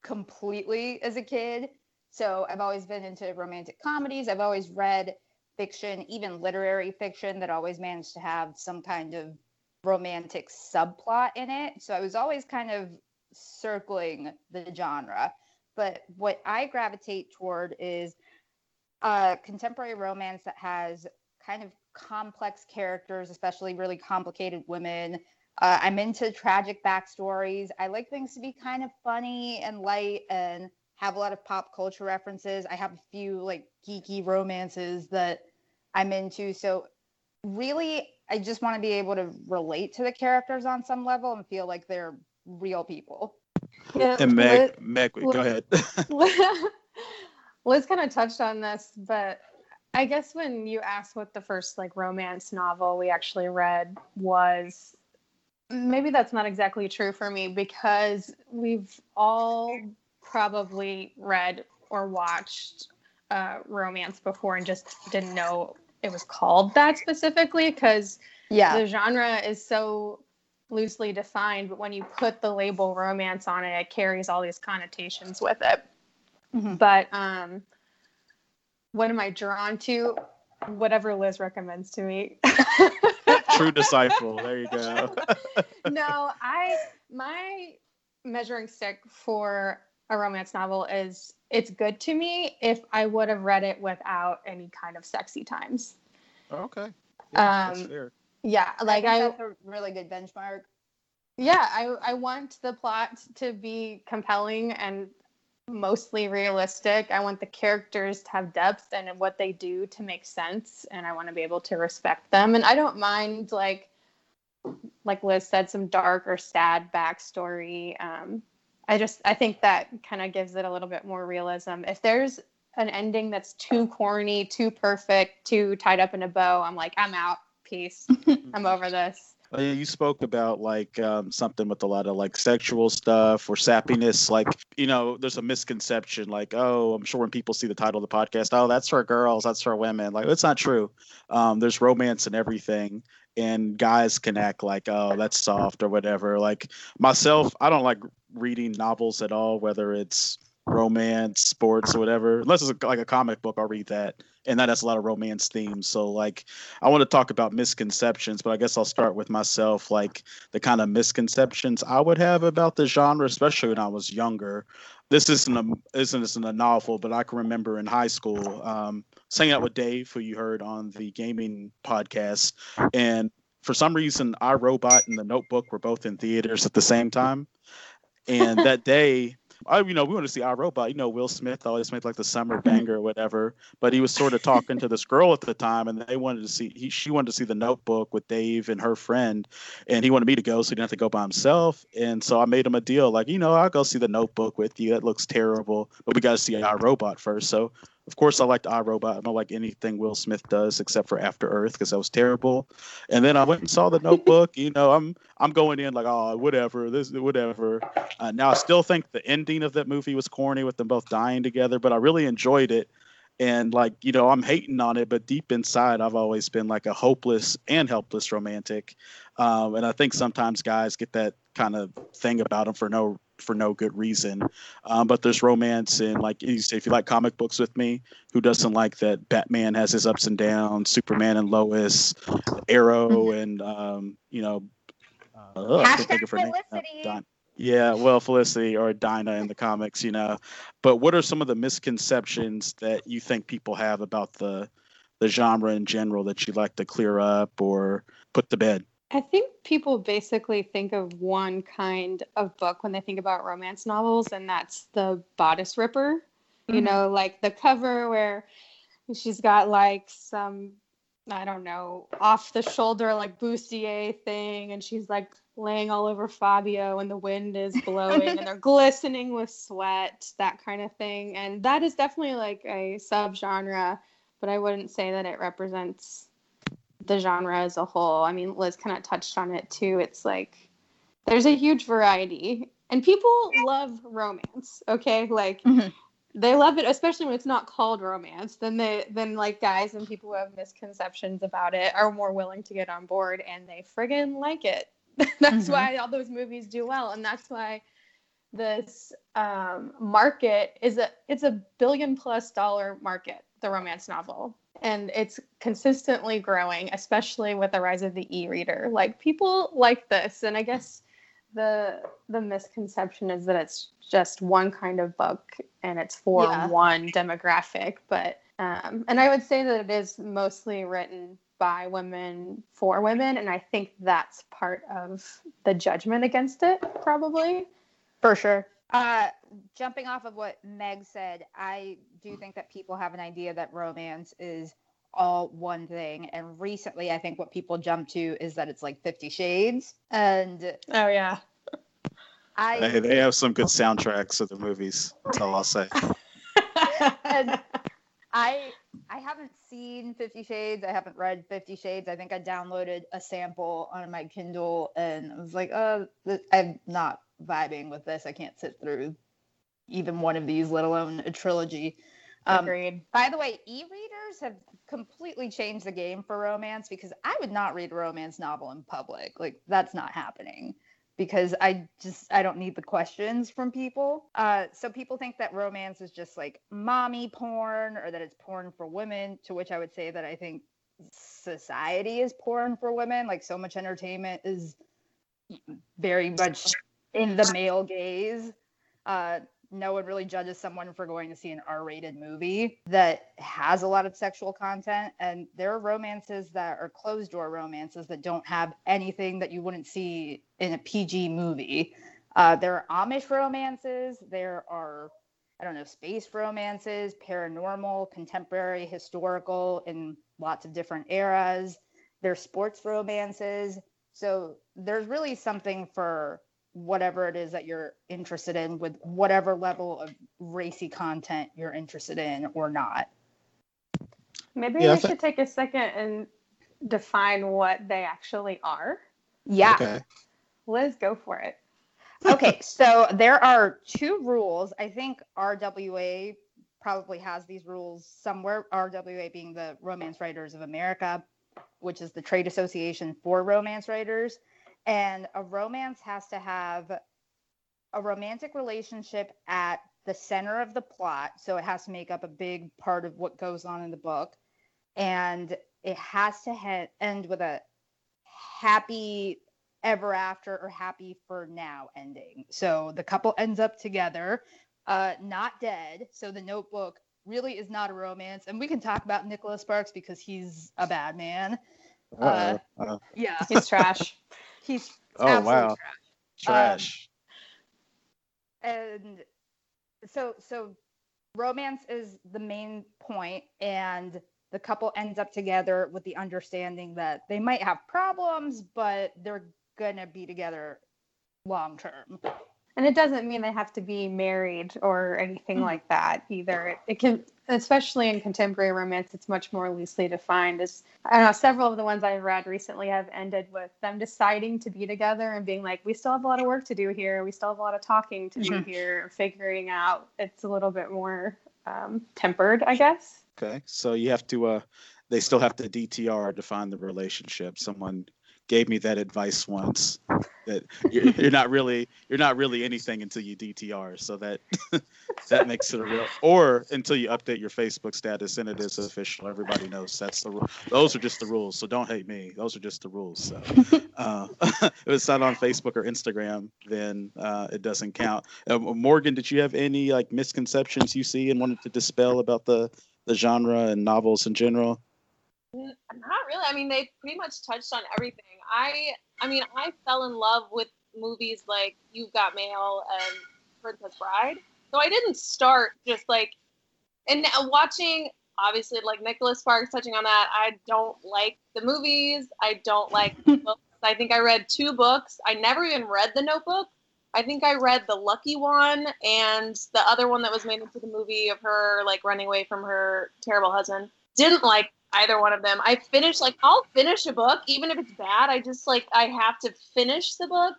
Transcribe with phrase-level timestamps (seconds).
[0.03, 1.71] completely as a kid.
[2.11, 4.29] So I've always been into romantic comedies.
[4.29, 5.15] I've always read
[5.57, 9.37] fiction, even literary fiction that always managed to have some kind of
[9.85, 11.75] romantic subplot in it.
[11.81, 12.89] So I was always kind of
[13.33, 15.33] circling the genre.
[15.77, 18.15] But what I gravitate toward is
[19.01, 21.07] uh, contemporary romance that has
[21.45, 25.19] kind of complex characters, especially really complicated women.
[25.61, 27.69] Uh, I'm into tragic backstories.
[27.79, 30.71] I like things to be kind of funny and light and
[31.03, 32.65] have a lot of pop culture references.
[32.71, 35.41] I have a few like geeky romances that
[35.95, 36.55] I'm into.
[36.55, 36.87] So,
[37.43, 41.33] really, I just want to be able to relate to the characters on some level
[41.33, 42.17] and feel like they're
[42.47, 43.35] real people.
[43.97, 45.65] Yeah, And Meg, Liz- Meg, Liz- go ahead.
[47.65, 49.41] Liz kind of touched on this, but
[49.95, 54.97] I guess when you asked what the first like romance novel we actually read was,
[55.69, 59.79] maybe that's not exactly true for me because we've all
[60.33, 62.89] probably read or watched
[63.31, 68.19] uh, romance before and just didn't know it was called that specifically because
[68.51, 68.79] Yeah.
[68.79, 70.21] the genre is so
[70.71, 74.59] loosely defined, but when you put the label romance on it, it carries all these
[74.59, 75.85] connotations with it.
[76.55, 76.79] Mhm.
[76.79, 77.63] But um,
[78.93, 80.17] what am I drawn to?
[80.67, 82.39] Whatever Liz recommends to me.
[83.51, 84.37] True disciple.
[84.43, 85.15] There you go.
[85.91, 86.77] no, I
[87.13, 87.75] my
[88.25, 89.81] measuring stick for
[90.13, 94.41] a romance novel is it's good to me if I would have read it without
[94.47, 95.95] any kind of sexy times.
[96.53, 96.89] okay.
[97.33, 98.13] that's Um, fair.
[98.43, 100.63] Yeah, like think I that's a really good benchmark.
[101.39, 105.09] yeah i i want the plot to be compelling and
[105.69, 110.27] mostly realistic i want the characters to have depth and what they do to make
[110.27, 113.89] sense and i want to be able to respect them and i don't mind like
[115.05, 118.01] like Liz said, some dark or sad backstory.
[118.01, 118.43] Um,
[118.93, 121.83] I just I think that kind of gives it a little bit more realism.
[121.89, 122.41] If there's
[122.77, 126.93] an ending that's too corny, too perfect, too tied up in a bow, I'm like,
[126.99, 127.39] I'm out.
[127.65, 128.07] Peace.
[128.53, 129.35] I'm over this.
[129.57, 133.55] Yeah, you spoke about like um, something with a lot of like sexual stuff or
[133.55, 134.31] sappiness.
[134.31, 138.03] Like, you know, there's a misconception like, oh, I'm sure when people see the title
[138.03, 140.13] of the podcast, oh, that's for girls, that's for women.
[140.13, 140.91] Like, it's not true.
[141.31, 143.03] Um, there's romance and everything.
[143.39, 146.39] And guys can act like, oh, that's soft or whatever.
[146.39, 147.99] Like myself, I don't like
[148.35, 152.41] reading novels at all, whether it's romance, sports, or whatever.
[152.41, 154.99] Unless it's a, like a comic book, I'll read that, and that has a lot
[154.99, 155.89] of romance themes.
[155.89, 156.45] So like,
[156.81, 159.91] I want to talk about misconceptions, but I guess I'll start with myself.
[159.91, 160.23] Like
[160.53, 164.65] the kind of misconceptions I would have about the genre, especially when I was younger.
[165.09, 169.05] This isn't a isn't, isn't a novel, but I can remember in high school, um,
[169.37, 172.55] hanging out with Dave, who you heard on the gaming podcast,
[172.95, 173.31] and
[173.63, 177.11] for some reason, I Robot and The Notebook were both in theaters at the same
[177.11, 177.47] time.
[178.29, 179.37] And that day,
[179.67, 180.89] I, you know, we want to see I Robot.
[180.91, 182.69] You know, Will Smith always made like the summer mm-hmm.
[182.69, 183.55] banger or whatever.
[183.81, 186.43] But he was sort of talking to this girl at the time, and they wanted
[186.43, 186.73] to see.
[186.75, 189.47] He, she wanted to see the Notebook with Dave and her friend,
[189.87, 191.85] and he wanted me to go, so he didn't have to go by himself.
[191.99, 194.59] And so I made him a deal, like, you know, I'll go see the Notebook
[194.59, 194.91] with you.
[194.91, 197.49] That looks terrible, but we got to see I Robot first.
[197.49, 197.73] So
[198.07, 199.19] of course, I liked iRobot.
[199.19, 202.69] I don't like anything Will Smith does except for After Earth because that was terrible.
[203.09, 204.57] And then I went and saw The Notebook.
[204.57, 207.81] You know, I'm I'm going in like, oh, whatever, this, whatever.
[208.19, 211.09] Uh, now I still think the ending of that movie was corny with them both
[211.09, 212.91] dying together, but I really enjoyed it.
[213.39, 216.87] And like, you know, I'm hating on it, but deep inside, I've always been like
[216.87, 218.95] a hopeless and helpless romantic.
[219.37, 223.19] Um, and I think sometimes guys get that kind of thing about them for no
[223.43, 224.43] for no good reason.
[224.85, 228.73] Um, but there's romance and like if you like comic books with me, who doesn't
[228.73, 232.15] like that Batman has his ups and downs, Superman and Lois,
[232.69, 233.39] Arrow, mm-hmm.
[233.39, 234.63] and um, you know,
[235.57, 237.05] uh, Hashtag Felicity.
[237.07, 237.21] Uh,
[237.57, 240.39] yeah, well, Felicity or Dinah in the comics, you know.
[240.81, 244.69] But what are some of the misconceptions that you think people have about the
[245.19, 248.85] the genre in general that you'd like to clear up or put to bed?
[249.13, 253.87] I think people basically think of one kind of book when they think about romance
[253.87, 256.23] novels, and that's the bodice ripper.
[256.69, 256.75] Mm-hmm.
[256.75, 258.47] You know, like the cover where
[259.15, 260.73] she's got like some,
[261.31, 266.29] I don't know, off the shoulder, like bustier thing, and she's like laying all over
[266.29, 271.37] Fabio, and the wind is blowing, and they're glistening with sweat, that kind of thing.
[271.37, 273.99] And that is definitely like a subgenre,
[274.41, 276.27] but I wouldn't say that it represents
[277.07, 278.25] the genre as a whole.
[278.25, 279.99] I mean, Liz kind of touched on it too.
[280.01, 280.57] It's like
[281.27, 284.83] there's a huge variety, and people love romance.
[284.89, 285.89] Okay, like mm-hmm.
[286.35, 288.57] they love it, especially when it's not called romance.
[288.57, 292.63] Then they then like guys and people who have misconceptions about it are more willing
[292.65, 294.89] to get on board, and they friggin' like it.
[295.41, 295.73] that's mm-hmm.
[295.73, 297.83] why all those movies do well, and that's why
[298.53, 305.11] this um, market is a it's a billion plus dollar market the romance novel and
[305.15, 308.89] it's consistently growing especially with the rise of the e-reader.
[308.91, 311.03] Like people like this and i guess
[311.55, 315.53] the the misconception is that it's just one kind of book
[315.83, 316.67] and it's for yeah.
[316.67, 322.63] one demographic but um, and i would say that it is mostly written by women
[322.73, 327.67] for women and i think that's part of the judgment against it probably.
[328.21, 329.29] For sure uh,
[329.77, 333.73] jumping off of what Meg said, I do think that people have an idea that
[333.73, 334.75] romance is
[335.15, 336.29] all one thing.
[336.31, 339.95] And recently, I think what people jump to is that it's like Fifty Shades.
[340.11, 341.39] And oh yeah,
[342.57, 345.15] I hey, they have some good soundtracks of the movies.
[345.25, 345.89] That's all I'll say.
[347.25, 347.59] and
[348.33, 348.73] I
[349.11, 350.85] I haven't seen Fifty Shades.
[350.85, 352.09] I haven't read Fifty Shades.
[352.09, 356.05] I think I downloaded a sample on my Kindle and I was like, uh,
[356.53, 358.27] I'm not vibing with this.
[358.27, 359.17] I can't sit through
[359.89, 361.97] even one of these, let alone a trilogy.
[362.47, 363.03] Um, Agreed.
[363.13, 364.57] By the way, e-readers have
[364.89, 368.83] completely changed the game for romance because I would not read a romance novel in
[368.83, 369.39] public.
[369.39, 370.75] Like that's not happening
[371.17, 374.25] because I just I don't need the questions from people.
[374.35, 378.73] Uh, so people think that romance is just like mommy porn or that it's porn
[378.77, 379.39] for women.
[379.45, 380.63] To which I would say that I think
[381.13, 383.29] society is porn for women.
[383.29, 384.75] Like so much entertainment is
[385.99, 386.73] very much
[387.15, 388.53] in the male gaze.
[389.07, 389.41] Uh,
[389.71, 393.89] no one really judges someone for going to see an R-rated movie that has a
[393.89, 398.75] lot of sexual content, and there are romances that are closed-door romances that don't have
[398.87, 401.95] anything that you wouldn't see in a PG movie.
[402.37, 404.19] Uh, there are Amish romances.
[404.31, 405.11] There are
[405.61, 411.79] I don't know, space romances, paranormal, contemporary, historical, in lots of different eras.
[412.21, 413.79] There's sports romances
[414.13, 416.41] So there's really something for
[416.75, 422.19] whatever it is that you're interested in with whatever level of racy content you're interested
[422.19, 423.09] in or not.
[424.55, 426.27] Maybe Yeah, I we should take a second and
[426.89, 428.99] define what they actually are.
[429.47, 429.75] Yeah.
[429.75, 430.01] Okay.
[430.67, 431.57] Liz, go for it.
[432.25, 434.73] okay, so there are two rules.
[434.79, 436.37] I think RWA
[436.81, 438.67] probably has these rules somewhere.
[438.73, 441.23] RWA being the Romance Writers of America,
[441.81, 444.39] which is the trade association for romance writers.
[444.87, 446.91] And a romance has to have
[447.93, 451.33] a romantic relationship at the center of the plot.
[451.39, 453.97] So it has to make up a big part of what goes on in the
[453.97, 454.35] book.
[454.97, 457.61] And it has to he- end with a
[458.61, 459.41] happy
[459.83, 462.45] ever after or happy for now ending.
[462.51, 464.43] So the couple ends up together,
[464.87, 466.07] uh, not dead.
[466.11, 468.45] So the notebook really is not a romance.
[468.47, 471.59] And we can talk about Nicholas Sparks because he's a bad man.
[472.21, 473.45] Uh, Uh, Yeah.
[473.49, 474.17] He's trash.
[474.63, 475.77] He's oh wow,
[476.39, 476.45] trash.
[476.45, 477.09] trash.
[478.63, 479.23] and
[480.07, 480.75] so so
[481.37, 484.21] romance is the main point and
[484.53, 489.45] the couple ends up together with the understanding that they might have problems but they're
[489.79, 490.79] gonna be together
[491.47, 492.19] long term
[492.77, 495.63] And it doesn't mean they have to be married or anything Mhm.
[495.67, 496.69] like that either.
[496.69, 500.61] It, it can, especially in contemporary romance, it's much more loosely defined.
[500.61, 504.59] As I know, several of the ones I've read recently have ended with them deciding
[504.61, 506.91] to be together and being like, "We still have a lot of work to do
[506.91, 507.25] here.
[507.25, 508.65] We still have a lot of talking to do Mhm.
[508.67, 513.23] here, figuring out." It's a little bit more um, tempered, I guess.
[513.39, 514.47] Okay, so you have to.
[514.47, 514.61] Uh,
[515.11, 517.59] they still have to DTR define the relationship.
[517.59, 518.07] Someone
[518.49, 519.99] gave me that advice once
[520.47, 523.99] that you're, you're not really you're not really anything until you DTR.
[523.99, 524.41] So that
[525.29, 528.79] that makes it a real or until you update your Facebook status and it is
[528.79, 529.29] official.
[529.29, 530.47] Everybody knows that's the rule.
[530.71, 531.59] Those are just the rules.
[531.59, 532.33] So don't hate me.
[532.37, 533.25] Those are just the rules.
[533.25, 533.43] So
[533.97, 538.27] uh, if it's not on Facebook or Instagram, then uh, it doesn't count.
[538.49, 542.45] Uh, Morgan, did you have any like misconceptions you see and wanted to dispel about
[542.45, 542.71] the
[543.07, 544.81] the genre and novels in general?
[545.55, 546.45] Not really.
[546.47, 548.25] I mean, they pretty much touched on everything.
[548.51, 553.17] I, I mean, I fell in love with movies like You've Got Mail and
[553.63, 554.37] Princess Bride.
[554.71, 556.33] So I didn't start just like,
[557.09, 560.29] and watching obviously like Nicholas Sparks touching on that.
[560.33, 562.29] I don't like the movies.
[562.41, 563.61] I don't like the books.
[563.83, 565.21] I think I read two books.
[565.27, 566.69] I never even read The Notebook.
[567.15, 570.79] I think I read the Lucky One and the other one that was made into
[570.79, 573.91] the movie of her like running away from her terrible husband.
[574.17, 575.61] Didn't like either one of them.
[575.65, 578.31] I finish like I'll finish a book even if it's bad.
[578.31, 580.55] I just like I have to finish the book.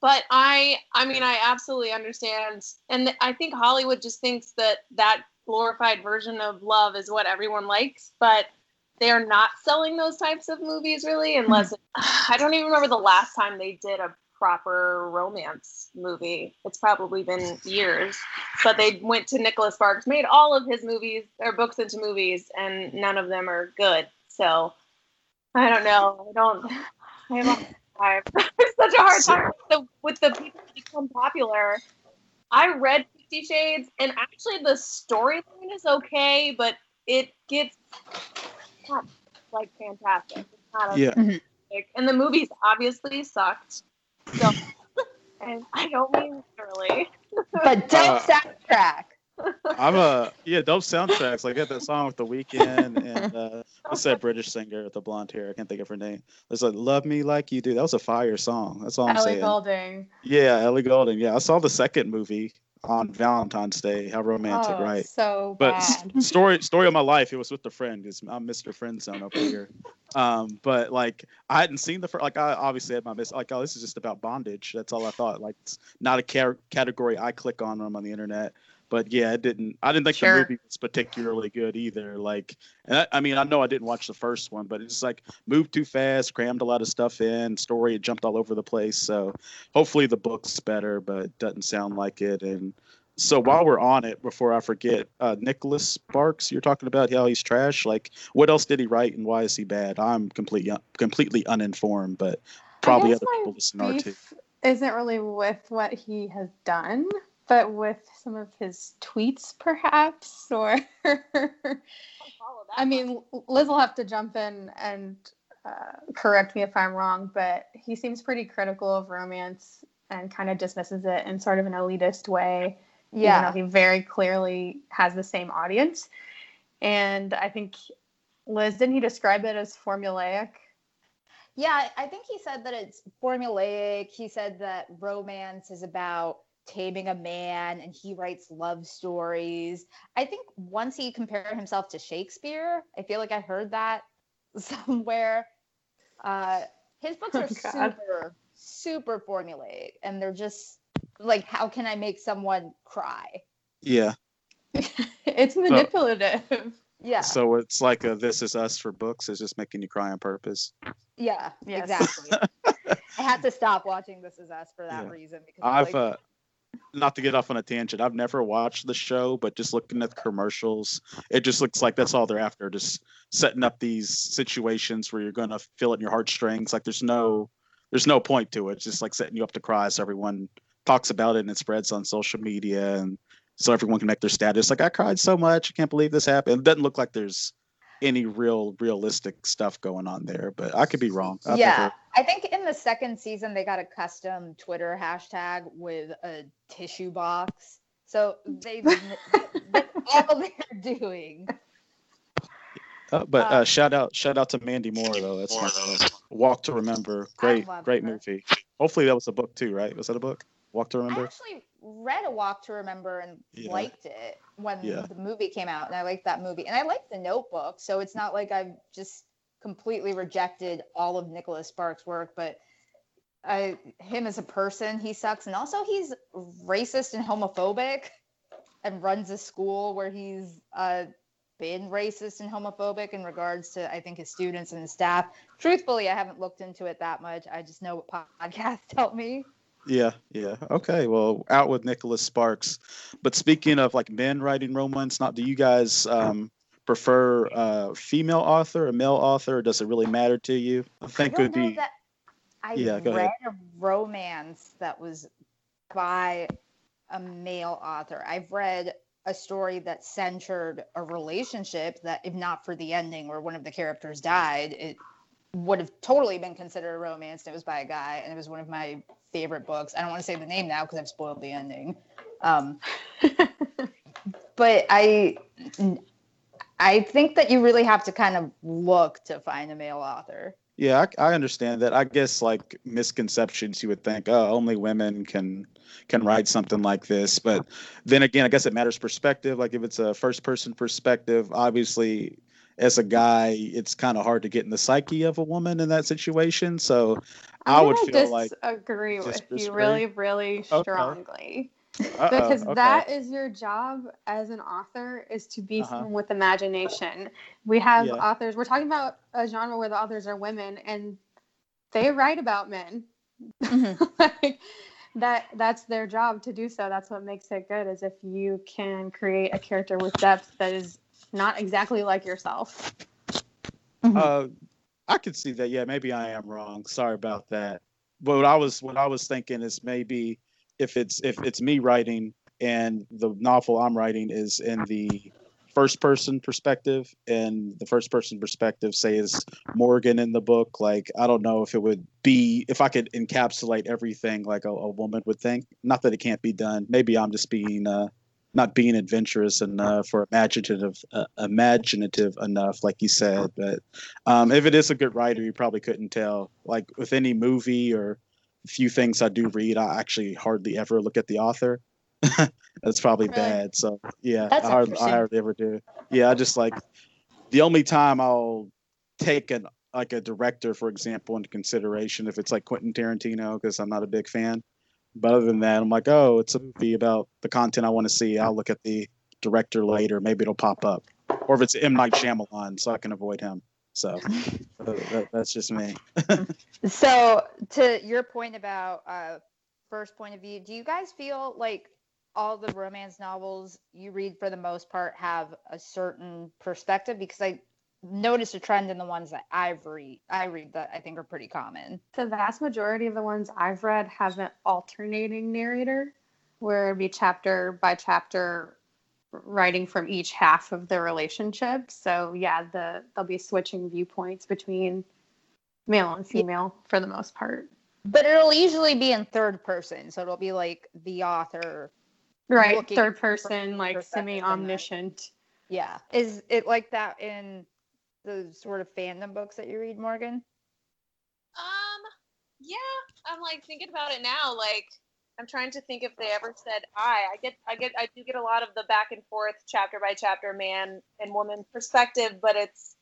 [0.00, 5.22] But I I mean I absolutely understand and I think Hollywood just thinks that that
[5.46, 8.46] glorified version of love is what everyone likes, but
[9.00, 12.96] they are not selling those types of movies really unless I don't even remember the
[12.96, 16.56] last time they did a proper romance movie.
[16.64, 18.18] It's probably been years.
[18.64, 22.50] But they went to Nicholas Sparks, made all of his movies or books into movies,
[22.58, 24.08] and none of them are good.
[24.28, 24.72] So
[25.54, 26.26] I don't know.
[26.28, 26.72] I don't.
[27.30, 28.44] I have a hard time.
[28.58, 31.76] it's such a hard time with the, with the people that become popular.
[32.50, 36.76] I read Fifty Shades, and actually the storyline is okay, but
[37.06, 37.76] it gets
[38.88, 39.04] not
[39.52, 40.38] like fantastic.
[40.38, 41.10] It's not a Yeah.
[41.10, 41.36] Mm-hmm.
[41.70, 43.82] fantastic- and the movies obviously sucked.
[44.38, 44.50] So,
[45.40, 47.08] and I don't mean literally.
[47.64, 49.04] but dope Uh, soundtrack
[49.78, 51.44] I'm a yeah, dope soundtracks.
[51.44, 54.92] Like I got that song with the Weeknd and uh what's that British singer with
[54.92, 55.48] the blonde hair?
[55.50, 56.22] I can't think of her name.
[56.50, 57.74] It's like Love Me Like You Do.
[57.74, 58.80] That was a fire song.
[58.82, 59.42] That's all I'm Ellie saying.
[59.42, 60.08] Ellie Goulding.
[60.22, 61.18] Yeah, Ellie Goulding.
[61.18, 62.52] Yeah, I saw the second movie
[62.84, 64.08] on Valentine's Day.
[64.08, 65.06] How romantic, oh, right?
[65.06, 66.22] So But bad.
[66.22, 68.74] story story of my life, it was with a friend because I'm Mr.
[68.74, 69.70] Friend Zone over here.
[70.14, 72.22] Um, but like I hadn't seen the first.
[72.22, 73.32] Like I obviously had my miss.
[73.32, 74.72] Like oh, this is just about bondage.
[74.74, 75.40] That's all I thought.
[75.40, 78.52] Like it's not a car- category I click on when I'm on the internet.
[78.90, 79.78] But yeah, it didn't.
[79.82, 80.34] I didn't think Sure.
[80.34, 82.18] the movie was particularly good either.
[82.18, 85.02] Like, and I, I mean, I know I didn't watch the first one, but it's
[85.02, 87.56] like moved too fast, crammed a lot of stuff in.
[87.56, 88.98] Story it jumped all over the place.
[88.98, 89.32] So
[89.74, 92.42] hopefully the book's better, but it doesn't sound like it.
[92.42, 92.74] And
[93.16, 97.26] so while we're on it, before I forget, uh, Nicholas Sparks, you're talking about how
[97.26, 97.84] he's trash.
[97.86, 99.98] Like, what else did he write, and why is he bad?
[99.98, 102.40] I'm completely completely uninformed, but
[102.80, 104.14] probably other people listen are too.
[104.62, 107.08] isn't really with what he has done,
[107.50, 110.46] but with some of his tweets, perhaps.
[110.52, 110.78] Or,
[112.76, 115.16] I mean, Liz will have to jump in and
[115.64, 120.48] uh, correct me if I'm wrong, but he seems pretty critical of romance and kind
[120.48, 122.78] of dismisses it in sort of an elitist way.
[123.12, 126.08] yeah Even though he very clearly has the same audience.
[126.80, 127.74] And I think,
[128.46, 130.50] Liz, didn't he describe it as formulaic?
[131.56, 134.10] Yeah, I think he said that it's formulaic.
[134.10, 136.38] He said that romance is about
[136.70, 139.86] taming a man and he writes love stories.
[140.16, 144.02] I think once he compared himself to Shakespeare, I feel like I heard that
[144.56, 145.46] somewhere.
[146.24, 146.62] Uh,
[147.00, 150.78] his books are Oh, super, super formulaic and they're just
[151.18, 153.26] like, how can I make someone cry?
[153.82, 154.14] Yeah.
[155.26, 156.72] it's manipulative.
[157.02, 157.22] Yeah.
[157.22, 159.28] So it's like a This Is Us for books.
[159.28, 160.72] It's just making you cry on purpose.
[161.16, 161.80] Yeah, Yes.
[161.80, 162.40] exactly.
[163.18, 165.10] I had to stop watching This Is Us for that Yeah.
[165.10, 166.16] reason because I was I've like, uh,
[166.94, 168.00] not to get off on a tangent.
[168.00, 171.00] I've never watched the show, but just looking at the commercials,
[171.30, 172.70] it just looks like that's all they're after.
[172.70, 176.72] Just setting up these situations where you're gonna feel it in your heartstrings.
[176.72, 177.48] Like there's no,
[177.90, 178.74] there's no point to it.
[178.74, 180.48] It's just like setting you up to cry, so everyone
[180.86, 183.18] talks about it and it spreads on social media, and
[183.56, 185.70] so everyone can make their status like I cried so much.
[185.70, 186.60] I can't believe this happened.
[186.60, 187.52] It doesn't look like there's
[188.02, 191.38] any real realistic stuff going on there, but I could be wrong.
[191.46, 195.64] I've yeah, never- I think in the second season they got a custom Twitter hashtag
[195.74, 197.78] with a tissue box.
[198.06, 198.82] So they
[199.72, 201.48] that's all they're doing.
[203.12, 205.36] Uh, but uh, Uh, shout out, shout out to Mandy Moore though.
[205.38, 207.28] That's my uh, Walk to Remember.
[207.36, 208.10] Great, great her.
[208.10, 208.44] movie.
[208.78, 209.96] Hopefully that was a book too, right?
[209.96, 210.44] Was that a book?
[210.72, 211.22] Walk to Remember.
[211.22, 213.72] I actually read A Walk to Remember and Yeah.
[213.72, 215.02] liked it when Yeah.
[215.02, 217.80] the movie came out, and I liked that movie, and I liked The Notebook.
[217.80, 219.24] So it's not like I've just
[219.60, 222.58] completely rejected all of Nicholas Sparks' work, but
[223.44, 226.12] I him as a person, he sucks, and also he's
[226.64, 228.04] racist and homophobic,
[228.84, 231.04] and runs a school where he's uh,
[231.58, 235.26] been racist and homophobic in regards to I think his students and his staff.
[235.58, 237.46] Truthfully, I haven't looked into it that much.
[237.50, 239.44] I just know what podcasts tell me.
[239.86, 240.56] Yeah, yeah.
[240.70, 242.78] Okay, well, out with Nicholas Sparks.
[243.22, 246.50] But speaking of like men writing romance, not do you guys um,
[246.90, 250.84] prefer a female author, a male author, or does it really matter to you?
[251.00, 251.76] I think I would don't know be.
[251.76, 251.90] that
[252.64, 253.30] I Yeah, go read ahead.
[253.46, 255.28] a romance that was
[255.94, 256.48] by
[257.10, 258.24] a male author.
[258.26, 263.40] I've read a story that centered a relationship that, if not for the ending where
[263.40, 264.96] one of the characters died, it
[265.54, 267.44] would have totally been considered a romance.
[267.46, 269.00] And it was by a guy, and it was one of my
[269.32, 269.94] favorite books.
[269.96, 271.94] I don't want to say the name now because I've spoiled the ending.
[272.40, 272.80] Um,
[274.56, 275.36] but I,
[276.80, 280.56] I think that you really have to kind of look to find a male author.
[280.78, 281.92] Yeah, I, I understand that.
[281.92, 285.66] I guess like misconceptions, you would think, oh, only women can
[286.08, 287.38] can write something like this.
[287.38, 287.66] But
[288.06, 289.58] then again, I guess it matters perspective.
[289.58, 292.38] Like if it's a first person perspective, obviously,
[292.78, 295.80] as a guy, it's kind of hard to get in the psyche of a woman
[295.80, 296.78] in that situation.
[296.78, 297.18] So
[297.66, 301.70] I I'm would feel like disagree with Just you really, really strongly.
[301.72, 301.79] uh-oh,
[302.28, 302.74] because okay.
[302.74, 305.84] that is your job as an author is to be Uh-huh.
[305.84, 307.28] someone with imagination
[307.64, 308.20] we have Yeah.
[308.20, 311.16] authors we're talking about a genre where the authors are women and
[311.92, 313.04] they write about men
[314.18, 314.60] like
[315.14, 318.60] that that's their job to do so that's what makes it good is if you
[318.66, 320.98] can create a character with depth that is
[321.32, 322.94] not exactly like yourself
[324.14, 324.48] Uh,
[325.08, 325.70] I could see that.
[325.70, 326.86] Yeah, maybe I am wrong.
[326.86, 327.82] Sorry about that.
[328.20, 330.38] But what I was what I was thinking is maybe
[330.80, 335.30] if it's if it's me writing and the novel I'm writing is in the
[335.74, 339.44] first person perspective and the first person perspective say is
[339.76, 343.08] Morgan in the book like I don't know if it would be if I could
[343.14, 345.66] encapsulate everything like a, a woman would think.
[345.84, 346.86] Not that it can't be done.
[346.88, 348.08] Maybe I'm just being uh
[348.52, 353.78] not being adventurous enough or imaginative uh, imaginative enough like you said but
[354.26, 357.94] um, if it is a good writer you probably couldn't tell like with any movie
[357.94, 358.18] or
[358.66, 361.80] few things i do read i actually hardly ever look at the author.
[362.82, 363.40] That's probably Really?
[363.40, 365.80] bad so yeah That's I, hardly, I hardly ever do.
[366.10, 366.74] Yeah i just like
[367.50, 368.68] the only time i'll
[369.18, 373.78] take an like a director for example into consideration if it's like quentin tarantino because
[373.80, 374.62] i'm not a big fan.
[375.16, 378.04] But other than that i'm like oh it's a movie about the content i want
[378.06, 379.08] to see i'll look at the
[379.40, 381.04] director later maybe it'll pop up.
[381.48, 381.94] Or if it's m.
[381.94, 384.08] Night Shyamalan, so i can avoid him so
[384.80, 385.94] uh, that, that's just me
[386.86, 389.38] So, to your point about uh,
[389.90, 391.86] first point of view, do you guys feel like
[392.34, 397.18] all the romance novels you read, for the most part, have a certain perspective?
[397.18, 397.60] Because I
[398.02, 401.22] noticed a trend in the ones that I've read, I read that I think are
[401.22, 402.00] pretty common.
[402.16, 406.14] the vast majority of the ones i've read have an alternating narrator
[406.60, 408.76] where it'd be chapter by chapter
[409.32, 415.04] writing from each half of the relationship so yeah the they'll be switching viewpoints between
[415.86, 417.68] male and female for the most part
[418.04, 421.90] But it'll usually be in third person, so it'll be like the author.
[422.48, 425.30] right third person like semi omniscient
[425.68, 427.64] Yeah, is it like that in
[428.24, 430.42] the sort of fandom books that you read, Morgan?
[431.56, 432.02] Um,
[432.60, 432.76] yeah,
[433.26, 434.56] I'm like thinking about it now.
[434.56, 434.86] Like
[435.40, 437.20] I'm trying to think if they ever said I.
[437.32, 439.98] I get, I get, I do get a lot of the back and forth, chapter
[439.98, 442.96] by chapter, man and woman perspective, but it's,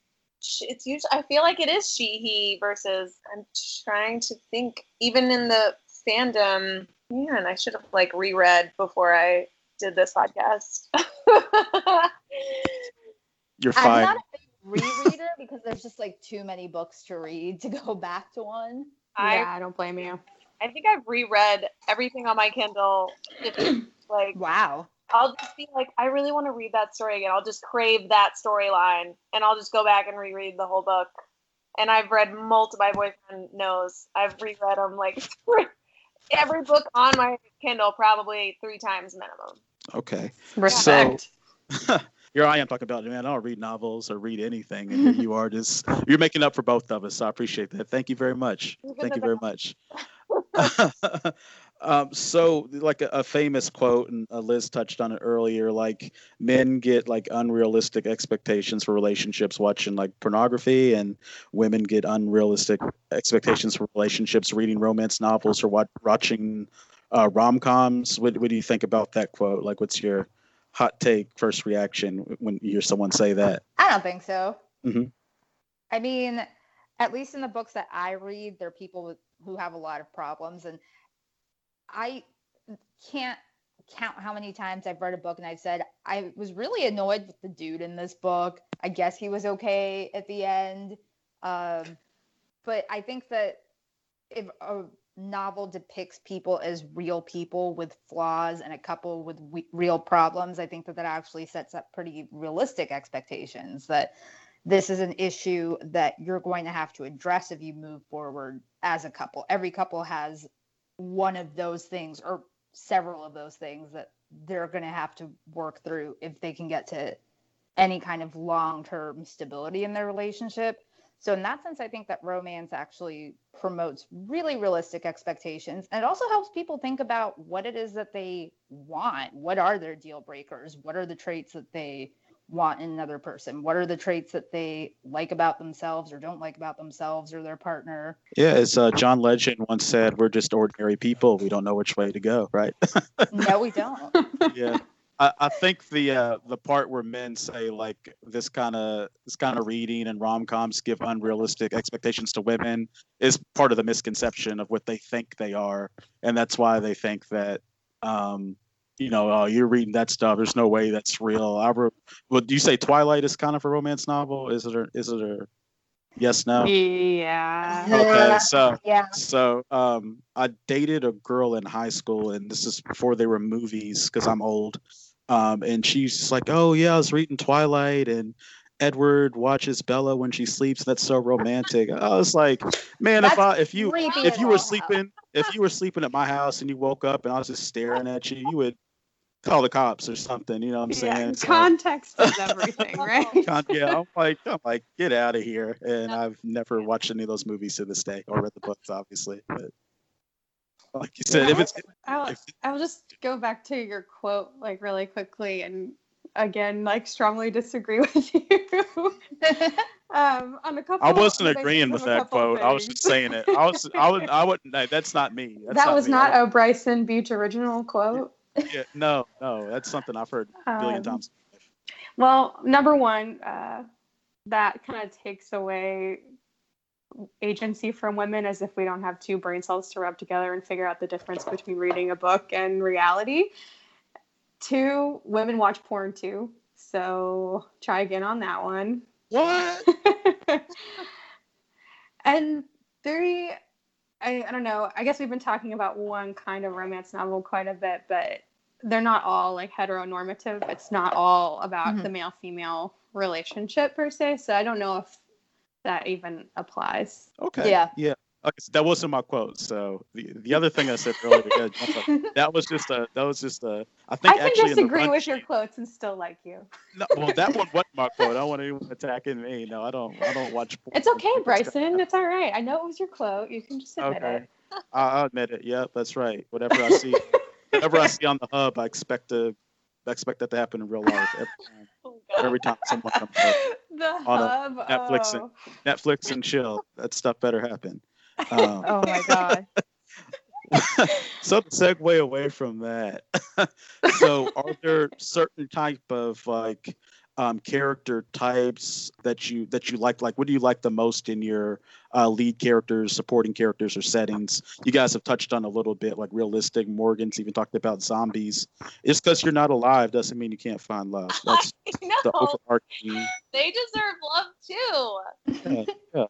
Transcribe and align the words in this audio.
it's 0.61 0.87
usually. 0.87 1.11
I 1.11 1.23
feel 1.23 1.43
like 1.43 1.59
it 1.59 1.69
is 1.69 1.91
she, 1.91 2.19
he 2.19 2.59
versus. 2.61 3.19
I'm 3.37 3.45
trying 3.83 4.21
to 4.21 4.37
think. 4.53 4.85
Even 5.01 5.33
in 5.33 5.49
the 5.49 5.75
fandom, 6.09 6.87
man, 7.11 7.45
I 7.45 7.57
should 7.57 7.73
have 7.73 7.87
like 7.93 8.13
reread 8.15 8.71
before 8.77 9.13
I 9.13 9.47
did 9.81 9.97
this 9.97 10.15
podcast. 10.15 10.87
You're 13.59 13.73
fine. 13.73 13.87
I'm 13.87 14.03
not 14.05 14.17
a 14.17 14.21
big 14.33 14.43
rereader 14.81 15.27
because 15.39 15.59
there's 15.65 15.83
just 15.83 15.99
like 15.99 16.21
too 16.23 16.45
many 16.45 16.69
books 16.69 17.03
to 17.07 17.19
read 17.19 17.61
to 17.63 17.69
go 17.69 17.97
back 17.97 18.33
to 18.35 18.45
one. 18.45 18.87
I 19.17 19.39
yeah, 19.39 19.51
I 19.57 19.59
don't 19.59 19.77
blame 19.77 19.99
you. 19.99 20.21
I 20.61 20.69
think 20.69 20.87
I've 20.87 21.03
reread 21.07 21.67
everything 21.89 22.27
on 22.27 22.37
my 22.37 22.51
Kindle. 22.51 23.13
Like 24.11 24.37
Wow. 24.37 24.87
I'll 25.13 25.37
just 25.39 25.55
be 25.57 25.69
like, 25.75 25.89
I 25.99 26.07
really 26.07 26.33
want 26.33 26.47
to 26.47 26.53
read 26.53 26.73
that 26.73 26.95
story 26.95 27.19
again. 27.19 27.31
I'll 27.31 27.45
just 27.45 27.63
crave 27.63 28.09
that 28.09 28.31
storyline, 28.43 29.15
and 29.35 29.45
I'll 29.45 29.55
just 29.55 29.71
go 29.71 29.85
back 29.85 30.07
and 30.09 30.19
reread 30.19 30.59
the 30.59 30.67
whole 30.67 30.81
book. 30.81 31.09
And 31.79 31.91
I've 31.91 32.11
read 32.11 32.33
multiple. 32.33 32.87
My 32.87 32.93
boyfriend 32.93 33.51
knows 33.53 34.07
I've 34.15 34.35
reread 34.41 34.79
them 34.79 34.97
like 34.97 35.23
every 36.33 36.63
book 36.63 36.85
on 36.95 37.13
my 37.17 37.37
Kindle 37.63 37.93
probably 37.93 38.57
three 38.61 38.79
times 38.79 39.15
minimum. 39.15 39.61
Okay. 39.95 40.33
Respect. 40.57 41.31
Here 42.35 42.45
I 42.45 42.59
am 42.59 42.67
talking 42.67 42.85
about, 42.85 43.05
man, 43.05 43.25
I 43.25 43.33
don't 43.33 43.43
read 43.43 43.59
novels 43.59 44.11
or 44.11 44.19
read 44.19 44.41
anything. 44.41 44.93
And 44.93 45.03
here 45.03 45.13
you 45.23 45.33
are 45.33 45.49
just, 45.49 45.87
you're 46.07 46.19
making 46.19 46.43
up 46.43 46.55
for 46.55 46.63
both 46.63 46.91
of 46.91 47.05
us. 47.05 47.15
So 47.15 47.27
I 47.27 47.31
appreciate 47.31 47.71
that. 47.71 47.89
Thank 47.89 48.11
you 48.11 48.17
very 48.17 48.35
much. 48.35 48.79
Even 48.85 48.97
Thank 49.01 49.17
you 49.17 49.23
very 49.23 49.37
much. 49.41 49.75
um, 51.81 52.13
so, 52.13 52.69
like 52.73 53.03
a, 53.03 53.09
a 53.09 53.25
famous 53.25 53.71
quote, 53.71 54.11
and 54.11 54.27
uh, 54.31 54.41
Liz 54.41 54.69
touched 54.69 55.01
on 55.01 55.13
it 55.13 55.19
earlier. 55.21 55.71
Like 55.71 56.13
men 56.41 56.81
get 56.81 57.09
like 57.09 57.29
unrealistic 57.31 58.07
expectations 58.07 58.85
for 58.85 58.95
relationships 58.95 59.59
watching 59.59 59.95
like 59.95 60.19
pornography, 60.21 60.95
and 60.95 61.17
women 61.53 61.83
get 61.83 62.05
unrealistic 62.05 62.81
expectations 63.13 63.77
for 63.77 63.89
relationships 63.95 64.53
reading 64.53 64.79
romance 64.79 65.21
novels 65.21 65.63
or 65.63 65.69
wat- 65.69 65.91
watching 66.03 66.67
uh, 67.13 67.29
rom 67.33 67.59
coms. 67.59 68.19
What, 68.19 68.37
what 68.39 68.51
do 68.51 68.57
you 68.57 68.63
think 68.63 68.83
about 68.83 69.13
that 69.13 69.33
quote? 69.33 69.63
Like, 69.63 69.81
what's 69.81 70.03
your 70.03 70.29
hot 70.73 71.01
take, 71.01 71.29
first 71.37 71.67
reaction 71.67 72.37
when 72.39 72.59
you 72.63 72.73
hear 72.73 72.81
someone 72.81 73.11
say 73.11 73.33
that? 73.35 73.63
I 73.79 73.91
don't 73.91 74.03
think 74.03 74.23
so. 74.23 74.57
Mhm. 74.85 75.11
I 75.91 75.99
mean, 75.99 76.47
at 76.99 77.13
least 77.13 77.35
in 77.35 77.41
the 77.41 77.49
books 77.49 77.73
that 77.73 77.89
I 77.93 78.13
read, 78.13 78.59
there 78.59 78.69
are 78.69 78.73
people 78.73 79.05
with, 79.05 79.19
who 79.45 79.57
have 79.57 79.73
a 79.73 79.79
lot 79.79 80.01
of 80.01 80.13
problems, 80.13 80.65
and 80.65 80.79
I 81.89 82.25
can't 83.11 83.39
count 83.97 84.17
how 84.19 84.35
many 84.35 84.53
times 84.53 84.87
I've 84.87 85.01
read 85.01 85.15
a 85.15 85.19
book 85.19 85.39
and 85.39 85.47
I've 85.47 85.61
said 85.61 85.83
I 86.05 86.33
was 86.37 86.53
really 86.53 86.87
annoyed 86.87 87.27
with 87.27 87.41
the 87.41 87.49
dude 87.49 87.81
in 87.81 87.97
this 87.97 88.15
book. 88.15 88.61
I 88.83 88.89
guess 88.89 89.17
he 89.17 89.29
was 89.29 89.47
okay 89.47 90.11
at 90.13 90.27
the 90.27 90.45
end, 90.45 90.97
um, 91.43 91.97
but 92.65 92.85
I 92.91 93.01
think 93.01 93.29
that 93.31 93.63
if 94.31 94.47
a 94.61 94.85
novel 95.17 95.67
depicts 95.67 96.21
people 96.25 96.61
as 96.63 96.85
real 96.95 97.21
people 97.21 97.75
with 97.75 97.97
flaws 98.09 98.61
and 98.61 98.73
a 98.73 98.79
couple 98.79 99.25
with 99.25 99.41
we- 99.41 99.67
real 99.73 99.99
problems, 99.99 100.59
I 100.59 100.67
think 100.67 100.87
that 100.87 100.97
that 100.97 101.07
actually 101.07 101.47
sets 101.47 101.75
up 101.75 101.93
pretty 101.93 102.29
realistic 102.31 102.93
expectations 102.93 103.87
that 103.87 104.15
this 104.69 104.91
is 104.91 105.01
an 105.01 105.15
issue 105.17 105.79
that 105.81 106.15
you're 106.19 106.41
going 106.41 106.67
to 106.67 106.71
have 106.71 106.93
to 106.93 107.05
address 107.05 107.51
if 107.51 107.63
you 107.63 107.73
move 107.73 108.03
forward 108.11 108.61
as 108.83 109.07
a 109.07 109.11
couple. 109.11 109.47
Every 109.49 109.71
couple 109.71 110.03
has 110.03 110.47
one 110.99 111.37
of 111.37 111.57
those 111.57 111.85
things 111.85 112.21
or 112.21 112.43
several 112.75 113.25
of 113.25 113.33
those 113.33 113.57
things 113.57 113.91
that 113.95 114.11
they're 114.47 114.67
going 114.67 114.85
to 114.85 114.91
have 114.91 115.15
to 115.15 115.31
work 115.55 115.83
through 115.83 116.17
if 116.21 116.39
they 116.43 116.53
can 116.53 116.69
get 116.69 116.87
to 116.89 117.17
any 117.79 117.99
kind 117.99 118.23
of 118.23 118.37
long-term 118.37 119.25
stability 119.25 119.85
in 119.85 119.95
their 119.95 120.07
relationship. 120.07 120.81
So 121.19 121.33
in 121.33 121.43
that 121.45 121.63
sense, 121.63 121.81
I 121.81 121.89
think 121.89 122.07
that 122.09 122.21
romance 122.23 122.75
actually 122.75 123.37
promotes 123.59 124.07
really 124.13 124.57
realistic 124.57 125.07
expectations. 125.07 125.89
And 125.91 126.05
it 126.05 126.07
also 126.07 126.29
helps 126.29 126.51
people 126.53 126.77
think 126.77 127.01
about 127.01 127.39
what 127.39 127.65
it 127.65 127.75
is 127.75 127.95
that 127.95 128.13
they 128.13 128.53
want. 128.69 129.33
What 129.33 129.59
are 129.59 129.79
their 129.79 129.97
deal 129.97 130.21
breakers? 130.21 130.77
What 130.83 130.95
are 130.95 131.07
the 131.07 131.17
traits 131.17 131.55
that 131.55 131.73
they 131.73 132.13
want 132.49 132.81
in 132.81 132.91
another 132.91 133.19
person? 133.19 133.63
What 133.63 133.77
are 133.77 133.87
the 133.87 133.97
traits 133.97 134.33
that 134.33 134.51
they 134.51 134.95
like 135.05 135.33
about 135.33 135.59
themselves 135.59 136.13
or 136.13 136.19
don't 136.19 136.41
like 136.41 136.57
about 136.57 136.77
themselves 136.77 137.35
or 137.35 137.43
their 137.43 137.57
partner? 137.57 138.19
Yeah, 138.37 138.53
as 138.53 138.79
uh, 138.79 138.91
John 138.93 139.21
Legend 139.21 139.67
once 139.69 139.85
said, 139.85 140.19
we're 140.19 140.29
just 140.29 140.55
ordinary 140.55 140.97
people. 140.97 141.39
We 141.39 141.49
don't 141.49 141.65
know 141.65 141.75
which 141.75 141.97
way 141.97 142.11
to 142.13 142.21
go, 142.21 142.49
right? 142.53 142.75
No, 143.33 143.61
we 143.61 143.71
don't. 143.71 144.15
yeah. 144.55 144.79
I, 145.19 145.33
I 145.39 145.49
think 145.49 145.89
the 145.89 146.13
uh, 146.13 146.39
the 146.49 146.57
part 146.57 146.89
where 146.89 147.03
men 147.03 147.35
say 147.37 147.71
like 147.71 148.15
this 148.23 148.49
kind 148.49 148.77
of 148.77 149.09
this 149.25 149.37
kind 149.37 149.59
of 149.59 149.67
reading 149.67 150.07
and 150.07 150.21
rom 150.21 150.47
coms 150.47 150.81
give 150.81 151.01
unrealistic 151.01 151.75
expectations 151.75 152.33
to 152.33 152.41
women 152.41 152.89
is 153.21 153.39
part 153.55 153.73
of 153.73 153.77
the 153.77 153.85
misconception 153.85 154.61
of 154.61 154.71
what 154.71 154.87
they 154.87 154.97
think 154.97 155.37
they 155.37 155.53
are, 155.53 155.91
and 156.23 156.37
that's 156.37 156.57
why 156.57 156.79
they 156.79 156.95
think 156.95 157.27
that 157.29 157.61
um, 158.03 158.57
you 158.99 159.11
know 159.11 159.31
oh, 159.31 159.45
you're 159.47 159.67
reading 159.67 159.93
that 159.93 160.11
stuff. 160.11 160.37
There's 160.37 160.57
no 160.57 160.69
way 160.69 160.91
that's 160.91 161.21
real. 161.21 161.57
I 161.57 161.71
re- 161.71 161.91
well, 162.31 162.41
do 162.41 162.55
you 162.55 162.61
say 162.61 162.77
Twilight 162.77 163.25
is 163.25 163.37
kind 163.37 163.57
of 163.57 163.65
a 163.65 163.69
romance 163.69 164.07
novel? 164.09 164.51
Is 164.51 164.67
it 164.67 164.75
a, 164.75 164.87
is 164.95 165.09
it 165.09 165.21
a 165.21 165.47
yes 166.19 166.47
no? 166.47 166.67
Yeah. 166.67 167.87
Okay, 167.91 168.39
so 168.39 168.77
Yeah. 168.85 169.05
so 169.13 169.63
um, 169.71 170.19
I 170.37 170.49
dated 170.67 171.05
a 171.05 171.13
girl 171.13 171.55
in 171.55 171.65
high 171.65 171.91
school, 171.91 172.31
and 172.31 172.51
this 172.51 172.67
is 172.67 172.81
before 172.81 173.15
they 173.17 173.27
were 173.27 173.39
movies 173.39 174.07
because 174.07 174.27
I'm 174.27 174.43
old. 174.43 174.81
Um, 175.29 175.63
and 175.63 175.85
she's 175.85 176.17
just 176.17 176.33
like, 176.33 176.49
"Oh 176.49 176.73
yeah, 176.73 176.95
I 176.95 176.97
was 176.97 177.13
reading 177.13 177.37
Twilight, 177.37 178.09
and 178.09 178.35
Edward 178.81 179.37
watches 179.37 179.83
Bella 179.83 180.17
when 180.17 180.31
she 180.31 180.47
sleeps. 180.47 180.85
That's 180.85 181.03
so 181.03 181.19
romantic." 181.19 181.91
I 181.91 182.17
was 182.17 182.35
like, 182.35 182.63
"Man, 183.01 183.25
if 183.25 183.39
I 183.39 183.59
if 183.59 183.75
you 183.75 183.93
if 183.95 184.39
you 184.39 184.49
were 184.49 184.59
sleeping 184.59 185.13
if 185.35 185.55
you 185.55 185.61
were 185.61 185.69
sleeping 185.69 186.05
at 186.05 186.13
my 186.13 186.27
house 186.27 186.61
and 186.61 186.71
you 186.71 186.77
woke 186.77 187.05
up 187.05 187.25
and 187.25 187.35
I 187.35 187.39
was 187.39 187.49
just 187.49 187.65
staring 187.65 188.07
at 188.09 188.31
you, 188.31 188.39
you 188.39 188.57
would 188.57 188.77
call 189.43 189.63
the 189.63 189.69
cops 189.69 190.09
or 190.09 190.17
something. 190.17 190.63
You 190.63 190.73
know 190.73 190.79
what 190.81 190.85
I'm 190.85 190.91
Yeah, 191.09 191.15
saying?" 191.15 191.35
So- 191.35 191.47
context 191.47 192.21
is 192.21 192.39
everything, 192.41 192.99
right? 192.99 193.27
Con- 193.47 193.65
yeah, 193.71 193.99
I'm 193.99 194.05
like, 194.17 194.39
I'm 194.47 194.59
like, 194.65 194.85
get 194.99 195.13
out 195.13 195.37
of 195.37 195.43
here. 195.43 195.77
And 195.83 196.13
I've 196.13 196.39
never 196.43 196.83
watched 196.83 197.11
any 197.11 197.23
of 197.23 197.29
those 197.29 197.47
movies 197.47 197.77
to 197.77 197.85
this 197.85 198.03
day, 198.03 198.25
or 198.29 198.41
read 198.43 198.53
the 198.55 198.61
books, 198.61 198.91
obviously. 198.91 199.41
But 199.49 199.71
like 200.95 201.13
you 201.19 201.25
said, 201.27 201.51
if 201.51 201.61
it's 201.61 201.75
I'll, 202.07 202.27
if- 202.29 202.41
I'll 202.63 202.79
just 202.79 203.03
go 203.23 203.37
back 203.37 203.65
to 203.65 203.77
your 203.77 204.03
quote 204.03 204.53
like 204.61 204.81
really 204.83 205.07
quickly 205.07 205.63
and 205.63 205.93
again 206.37 206.85
like 206.85 207.07
strongly 207.07 207.51
disagree 207.51 208.01
with 208.15 208.35
you 208.35 208.43
um 210.15 210.59
on 210.65 210.79
a 210.79 210.83
couple 210.83 211.07
I 211.07 211.13
wasn't 211.13 211.51
agreeing 211.57 211.91
with 211.91 212.05
that 212.05 212.31
quote. 212.31 212.61
I 212.61 212.73
was 212.73 212.87
just 212.87 213.03
saying 213.03 213.33
it. 213.35 213.45
I 213.49 213.67
was, 213.67 213.89
I 213.95 214.11
would, 214.11 214.29
I 214.31 214.45
wouldn't. 214.45 214.73
no, 214.73 214.87
That's 214.87 215.13
not 215.15 215.35
me. 215.35 215.59
That's 215.67 215.85
that 215.85 215.95
was 215.95 216.07
me. 216.07 216.13
Not 216.13 216.35
a 216.35 216.47
Bryson 216.47 217.05
Beach 217.05 217.31
original 217.31 217.85
quote 217.85 218.33
yeah, 218.73 218.83
no, 218.95 219.27
no. 219.41 219.71
That's 219.71 219.91
something 219.91 220.17
I've 220.17 220.31
heard 220.31 220.49
a 220.67 220.79
billion 220.81 220.99
Um, 220.99 221.03
times. 221.03 221.31
Well, 222.17 222.59
number 222.65 222.97
one, 222.97 223.41
uh, 223.43 223.85
that 224.47 224.85
kind 224.85 225.05
of 225.05 225.17
takes 225.23 225.53
away 225.53 226.21
agency 227.43 227.93
from 227.93 228.17
women 228.17 228.47
as 228.47 228.63
if 228.63 228.77
we 228.77 228.85
don't 228.85 229.03
have 229.03 229.19
two 229.21 229.39
brain 229.39 229.63
cells 229.63 229.91
to 229.93 230.01
rub 230.01 230.19
together 230.19 230.53
and 230.53 230.65
figure 230.65 230.87
out 230.87 231.01
the 231.01 231.07
difference 231.07 231.45
between 231.45 231.77
reading 231.77 232.11
a 232.11 232.17
book 232.17 232.53
and 232.53 232.83
reality. 232.83 233.45
Two, 234.61 235.21
women 235.25 235.59
watch 235.59 235.83
porn 235.85 236.13
too. 236.13 236.51
So 236.75 237.67
try 237.81 238.01
again 238.01 238.23
on 238.23 238.41
that 238.41 238.63
one. 238.63 239.03
What? 239.31 239.83
and 242.25 242.65
three, 243.03 243.51
I, 244.21 244.45
I 244.47 244.51
don't 244.51 244.63
know. 244.65 244.89
I 244.97 245.05
guess 245.05 245.19
we've 245.19 245.31
been 245.31 245.39
talking 245.39 245.73
about 245.73 245.99
one 245.99 246.35
kind 246.35 246.65
of 246.65 246.75
romance 246.75 247.13
novel 247.13 247.43
quite 247.43 247.67
a 247.67 247.75
bit, 247.75 248.03
but 248.09 248.41
they're 248.83 249.01
not 249.01 249.25
all 249.25 249.55
like 249.55 249.73
heteronormative. 249.73 250.69
It's 250.71 250.91
not 250.93 251.13
all 251.15 251.61
about 251.63 251.97
Mhm. 251.97 252.03
the 252.05 252.09
male 252.09 252.33
female 252.41 252.95
relationship 253.13 253.97
per 253.97 254.11
se. 254.11 254.37
So 254.39 254.55
I 254.55 254.63
don't 254.63 254.79
know 254.79 254.97
if 254.99 255.19
that 255.85 256.07
even 256.07 256.47
applies. 256.57 257.31
Okay. 257.41 257.71
Yeah. 257.71 257.91
Yeah. 257.97 258.15
Okay, 258.45 258.55
so 258.61 258.71
that 258.73 258.85
wasn't 258.85 259.11
my 259.11 259.21
quote. 259.21 259.59
So 259.59 260.05
the 260.15 260.33
the 260.37 260.55
other 260.55 260.71
thing 260.71 260.91
I 260.91 260.95
said 260.97 261.17
earlier, 261.25 261.43
yeah, 261.57 261.69
like- 261.81 262.23
that 262.37 262.55
was 262.55 262.67
just 262.67 262.89
a 262.89 263.09
that 263.15 263.23
was 263.25 263.41
just 263.41 263.65
a. 263.65 263.85
I 264.09 264.15
think 264.15 264.37
can 264.37 264.47
actually 264.47 264.71
in 264.71 264.77
the 264.77 264.83
disagree 264.83 265.09
with 265.09 265.27
your 265.27 265.41
quotes 265.41 265.77
and 265.77 265.89
still 265.89 266.15
like 266.15 266.39
you. 266.45 266.65
No, 266.97 267.05
well, 267.17 267.33
that 267.35 267.49
one 267.57 267.67
wasn't 267.75 267.95
my 267.97 268.09
quote. 268.11 268.31
I 268.31 268.35
don't 268.35 268.49
want 268.49 268.63
anyone 268.63 268.87
attacking 268.93 269.43
me. 269.43 269.67
No, 269.67 269.83
I 269.83 269.91
don't. 269.91 270.23
I 270.23 270.33
don't 270.33 270.53
watch. 270.53 270.79
porn. 270.85 270.97
It's 270.97 271.09
okay, 271.09 271.33
Bryson. 271.45 271.99
It's 271.99 272.15
all 272.15 272.25
right. 272.25 272.53
I 272.55 272.61
know 272.61 272.77
it 272.77 272.85
was 272.85 273.01
your 273.01 273.09
quote. 273.09 273.51
You 273.51 273.61
can 273.61 273.81
just 273.81 273.99
admit 273.99 274.23
Okay. 274.23 274.37
it. 274.37 274.49
I- 274.93 275.09
I'll 275.19 275.27
admit 275.27 275.51
it. 275.51 275.65
Yep, 275.65 275.91
that's 275.93 276.15
right. 276.15 276.47
Whatever 276.51 276.81
I 276.81 276.91
see, 277.03 277.17
whatever 277.71 277.99
I 277.99 278.07
see 278.07 278.27
on 278.27 278.39
the 278.41 278.49
hub, 278.53 278.79
I 278.79 278.85
expect 278.87 279.29
to 279.31 279.55
I 280.07 280.11
expect 280.13 280.39
that 280.39 280.51
to 280.51 280.57
happen 280.57 280.81
in 280.81 280.89
real 280.89 281.03
life 281.03 281.29
every 281.35 281.47
time. 281.69 281.89
Oh, 282.05 282.21
Every 282.39 282.61
time 282.61 282.77
someone 282.87 283.13
comes 283.13 283.37
up. 283.37 283.55
The 283.95 284.05
On 284.27 284.75
hub. 284.77 284.89
Netflix 284.89 285.35
and- 285.35 285.43
oh. 285.43 285.51
Netflix 285.85 286.31
and 286.31 286.43
chill. 286.43 286.85
That 286.97 287.13
stuff 287.15 287.39
better 287.41 287.61
happen. 287.61 288.01
Um, 288.53 288.85
Oh 288.87 289.03
my 289.05 289.21
god. 289.27 289.67
so 291.43 291.61
to 291.61 291.69
segue 291.71 292.21
away 292.21 292.49
from 292.49 292.79
that, 292.79 293.23
so 294.19 294.53
are 294.55 294.77
there 294.83 295.09
certain 295.19 295.67
type 295.69 296.01
of 296.11 296.47
like 296.47 296.97
um, 297.39 297.61
character 297.61 298.25
types 298.33 299.11
that 299.23 299.49
you 299.49 299.65
that 299.67 299.91
you 299.91 299.97
like? 299.97 300.21
Like, 300.21 300.37
what 300.37 300.47
do 300.47 300.53
you 300.53 300.59
like 300.59 300.83
the 300.83 300.91
most 300.91 301.29
in 301.29 301.41
your 301.41 301.81
uh, 302.15 302.29
lead 302.29 302.59
characters, 302.59 303.13
supporting 303.13 303.55
characters, 303.55 303.97
or 303.97 304.03
settings? 304.03 304.63
You 304.85 304.93
guys 304.93 305.13
have 305.15 305.25
touched 305.25 305.53
on 305.53 305.65
a 305.65 305.69
little 305.69 305.95
bit, 305.95 306.19
like 306.19 306.31
realistic. 306.33 306.89
Morgan's 306.89 307.39
even 307.39 307.53
talked 307.53 307.77
about 307.77 308.03
zombies. 308.03 308.67
Just 309.07 309.25
because 309.25 309.43
you're 309.43 309.53
not 309.53 309.71
alive 309.71 310.11
doesn't 310.11 310.37
mean 310.37 310.51
you 310.51 310.59
can't 310.59 310.81
find 310.81 311.11
love. 311.11 311.31
That's 311.45 311.73
the 311.87 312.33
overarching. 312.35 313.27
they 313.53 313.73
deserve 313.73 314.15
love 314.35 314.47
too. 314.67 315.19
Yeah, 315.71 315.85
yeah. 316.15 316.25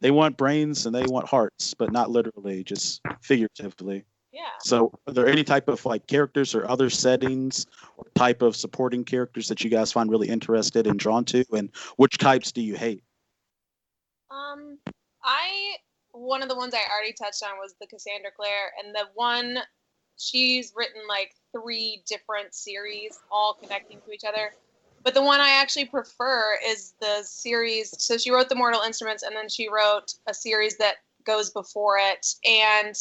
They 0.00 0.10
want 0.10 0.36
brains 0.36 0.86
and 0.86 0.94
they 0.94 1.04
want 1.04 1.28
hearts, 1.28 1.74
but 1.74 1.92
not 1.92 2.10
literally, 2.10 2.64
just 2.64 3.00
figuratively. 3.22 4.04
Yeah. 4.32 4.42
So, 4.60 4.92
are 5.06 5.12
there 5.12 5.26
any 5.26 5.42
type 5.42 5.68
of 5.68 5.84
like 5.84 6.06
characters 6.06 6.54
or 6.54 6.68
other 6.70 6.88
settings 6.88 7.66
or 7.96 8.06
type 8.14 8.42
of 8.42 8.54
supporting 8.54 9.04
characters 9.04 9.48
that 9.48 9.64
you 9.64 9.70
guys 9.70 9.90
find 9.90 10.10
really 10.10 10.28
interested 10.28 10.86
and 10.86 10.98
drawn 10.98 11.24
to? 11.26 11.44
And 11.52 11.70
which 11.96 12.18
types 12.18 12.52
do 12.52 12.60
you 12.60 12.76
hate? 12.76 13.02
Um, 14.30 14.78
I 15.24 15.76
one 16.12 16.42
of 16.42 16.48
the 16.48 16.56
ones 16.56 16.74
I 16.74 16.82
already 16.92 17.12
touched 17.12 17.42
on 17.42 17.58
was 17.58 17.74
the 17.80 17.86
Cassandra 17.86 18.30
Clare, 18.36 18.72
and 18.82 18.94
the 18.94 19.06
one 19.14 19.58
she's 20.16 20.72
written 20.76 21.02
like 21.08 21.34
three 21.52 22.02
different 22.06 22.54
series, 22.54 23.18
all 23.32 23.54
connecting 23.54 23.98
to 24.06 24.12
each 24.12 24.24
other. 24.24 24.54
But 25.02 25.14
the 25.14 25.22
one 25.22 25.40
I 25.40 25.50
actually 25.50 25.86
prefer 25.86 26.58
is 26.64 26.92
the 27.00 27.22
series. 27.22 27.94
So 27.98 28.18
she 28.18 28.30
wrote 28.30 28.48
the 28.48 28.54
Mortal 28.54 28.82
Instruments, 28.82 29.22
and 29.22 29.34
then 29.34 29.48
she 29.48 29.68
wrote 29.68 30.14
a 30.26 30.34
series 30.34 30.76
that 30.76 30.96
goes 31.24 31.50
before 31.50 31.98
it, 31.98 32.34
and 32.44 32.94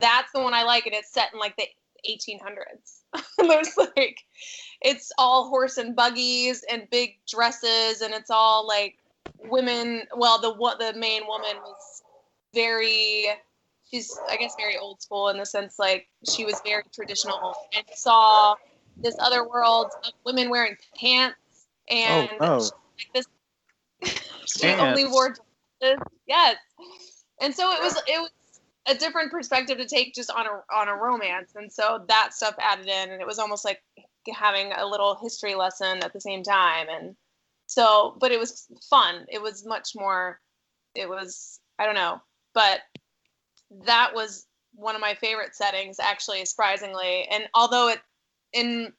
that's 0.00 0.32
the 0.32 0.40
one 0.40 0.54
I 0.54 0.64
like, 0.64 0.86
and 0.86 0.94
it's 0.94 1.12
set 1.12 1.32
in 1.32 1.38
like 1.38 1.56
the 1.56 1.66
1800s. 2.08 3.24
There's 3.38 3.76
like, 3.76 4.20
it's 4.80 5.10
all 5.18 5.48
horse 5.48 5.78
and 5.78 5.96
buggies 5.96 6.64
and 6.70 6.88
big 6.90 7.18
dresses, 7.26 8.00
and 8.00 8.14
it's 8.14 8.30
all 8.30 8.66
like 8.66 8.98
women. 9.44 10.02
Well, 10.16 10.40
the 10.40 10.54
what 10.54 10.78
the 10.78 10.92
main 10.94 11.26
woman 11.26 11.56
was 11.62 12.02
very. 12.54 13.26
She's, 13.90 14.14
I 14.28 14.36
guess, 14.36 14.54
very 14.58 14.76
old 14.76 15.00
school 15.00 15.30
in 15.30 15.38
the 15.38 15.46
sense 15.46 15.78
like 15.78 16.08
she 16.30 16.44
was 16.44 16.60
very 16.62 16.82
traditional 16.92 17.54
and 17.74 17.86
saw 17.94 18.54
this 18.98 19.16
other 19.18 19.48
world 19.48 19.86
of 20.04 20.12
women 20.26 20.50
wearing 20.50 20.76
pants 20.94 21.36
oh, 21.90 21.94
and 21.94 22.28
oh, 22.40 22.46
no. 22.46 22.56
like 22.58 22.70
this 23.14 23.26
she 24.46 24.68
only 24.68 25.06
wore 25.06 25.34
dresses. 25.80 25.98
Yes. 26.26 26.56
And 27.40 27.54
so 27.54 27.72
it 27.72 27.80
was 27.80 27.96
it 28.06 28.20
was 28.20 28.30
a 28.88 28.94
different 28.94 29.30
perspective 29.30 29.78
to 29.78 29.86
take 29.86 30.14
just 30.14 30.30
on 30.30 30.46
a 30.46 30.74
on 30.74 30.88
a 30.88 30.94
romance. 30.94 31.52
And 31.54 31.72
so 31.72 32.04
that 32.08 32.32
stuff 32.32 32.54
added 32.58 32.86
in 32.86 33.10
and 33.10 33.20
it 33.20 33.26
was 33.26 33.38
almost 33.38 33.64
like 33.64 33.82
having 34.32 34.72
a 34.72 34.86
little 34.86 35.18
history 35.22 35.54
lesson 35.54 36.02
at 36.02 36.12
the 36.12 36.20
same 36.20 36.42
time. 36.42 36.86
And 36.90 37.14
so 37.66 38.16
but 38.20 38.32
it 38.32 38.38
was 38.38 38.66
fun. 38.88 39.26
It 39.28 39.42
was 39.42 39.64
much 39.66 39.90
more 39.94 40.40
it 40.94 41.08
was 41.08 41.60
I 41.78 41.86
don't 41.86 41.94
know. 41.94 42.20
But 42.54 42.80
that 43.84 44.12
was 44.14 44.46
one 44.74 44.94
of 44.94 45.00
my 45.00 45.14
favorite 45.14 45.54
settings 45.54 45.98
actually 46.00 46.44
surprisingly. 46.44 47.26
And 47.30 47.44
although 47.54 47.88
it 47.88 48.00
in 48.52 48.92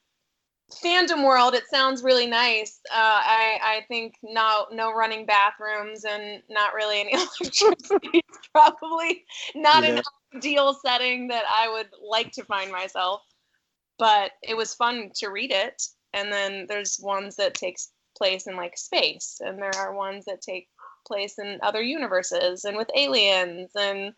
fandom 0.84 1.24
world 1.24 1.54
it 1.54 1.64
sounds 1.68 2.02
really 2.02 2.26
nice. 2.26 2.80
Uh, 2.90 2.94
i 2.96 3.58
i 3.62 3.84
think 3.88 4.14
no 4.22 4.66
no 4.72 4.92
running 4.94 5.26
bathrooms 5.26 6.04
and 6.04 6.42
not 6.48 6.74
really 6.74 7.00
any 7.00 7.12
electricity 7.40 8.18
is 8.18 8.38
probably 8.52 9.24
not 9.54 9.84
an 9.84 10.00
ideal 10.36 10.72
setting 10.84 11.28
that 11.28 11.44
i 11.52 11.68
would 11.68 11.88
like 12.00 12.30
to 12.32 12.44
find 12.44 12.70
myself 12.70 13.22
but 14.00 14.32
it 14.42 14.56
was 14.56 14.74
fun 14.74 15.10
to 15.14 15.28
read 15.28 15.52
it. 15.52 15.80
And 16.14 16.32
then 16.32 16.66
there's 16.68 16.98
ones 17.00 17.36
that 17.36 17.54
takes 17.54 17.92
place 18.16 18.48
in 18.48 18.56
like 18.56 18.76
space 18.76 19.36
and 19.40 19.58
there 19.58 19.74
are 19.76 19.94
ones 19.94 20.24
that 20.24 20.40
take 20.40 20.68
place 21.06 21.38
in 21.38 21.58
other 21.62 21.82
universes 21.82 22.64
and 22.64 22.76
with 22.76 22.90
aliens 22.96 23.70
and 23.78 24.12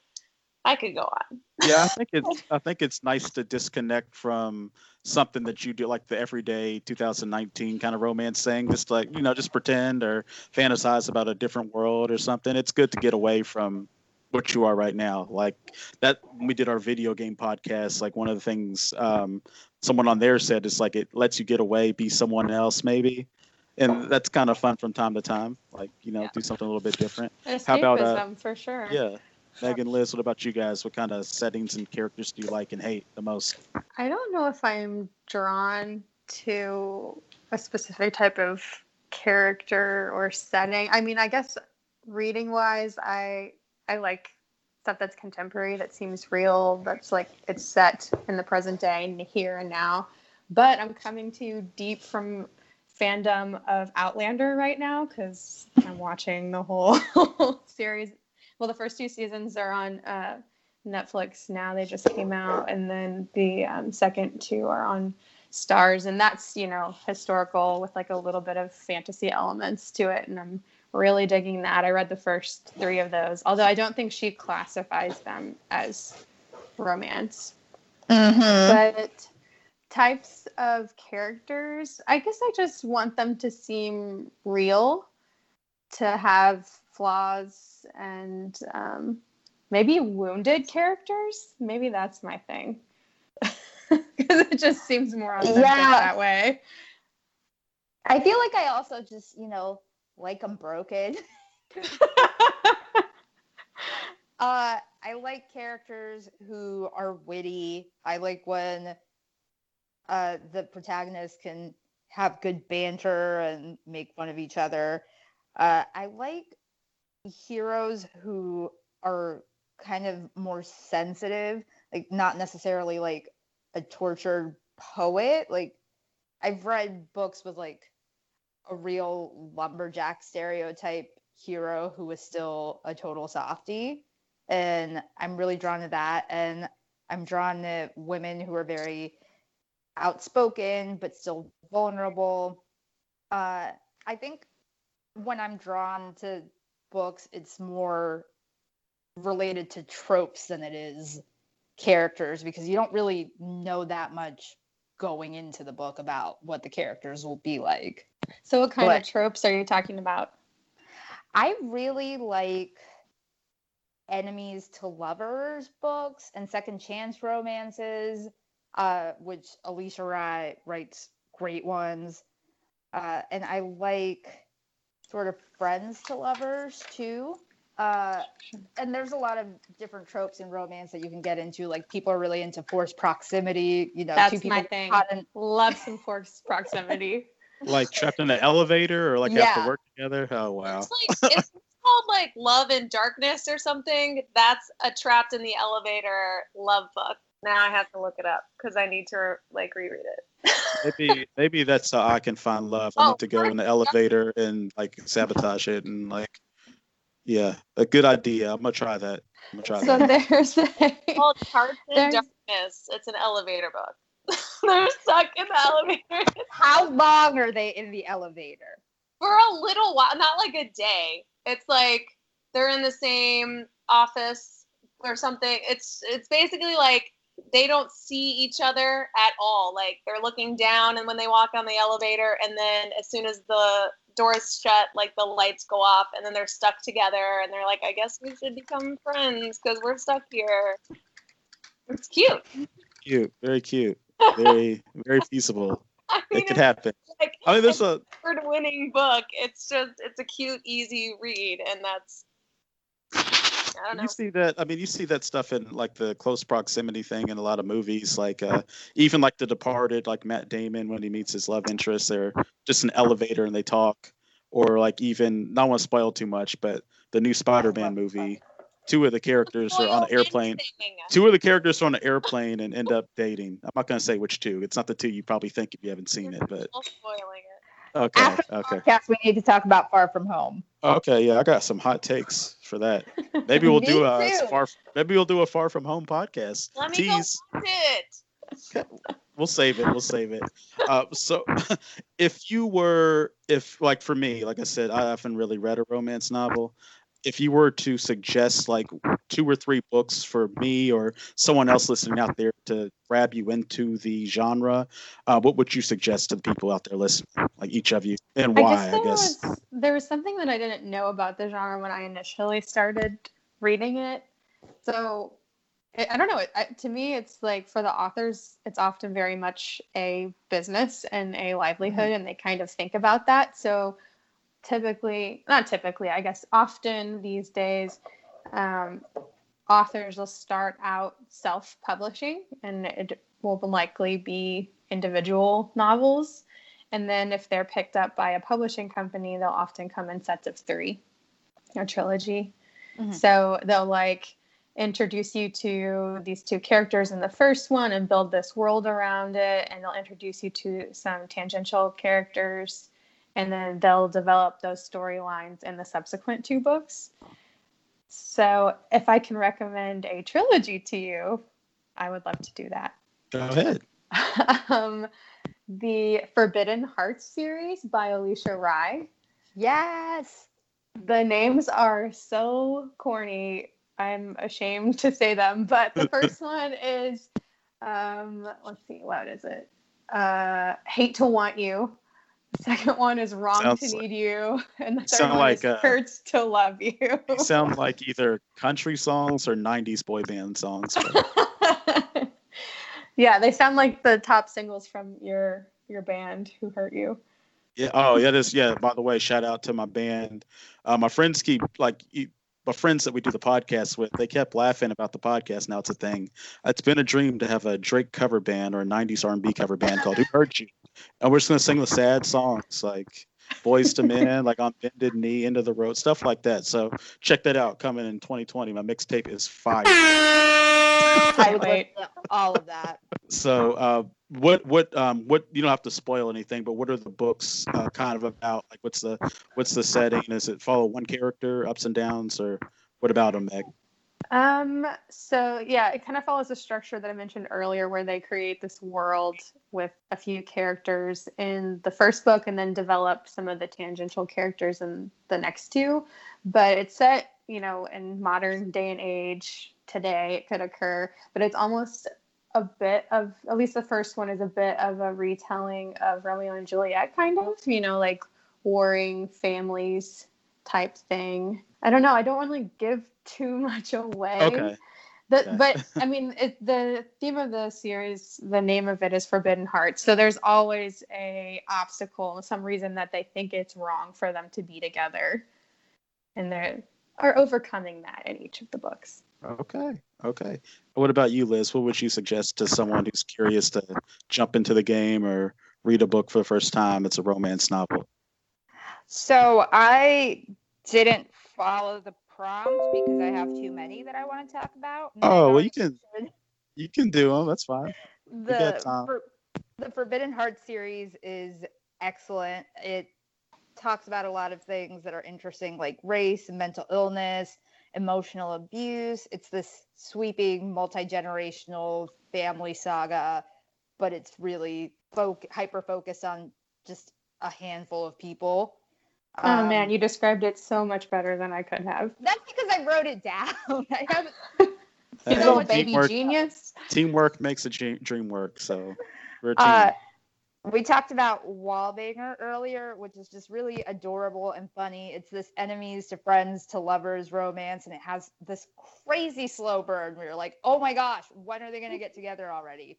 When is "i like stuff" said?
43.88-44.98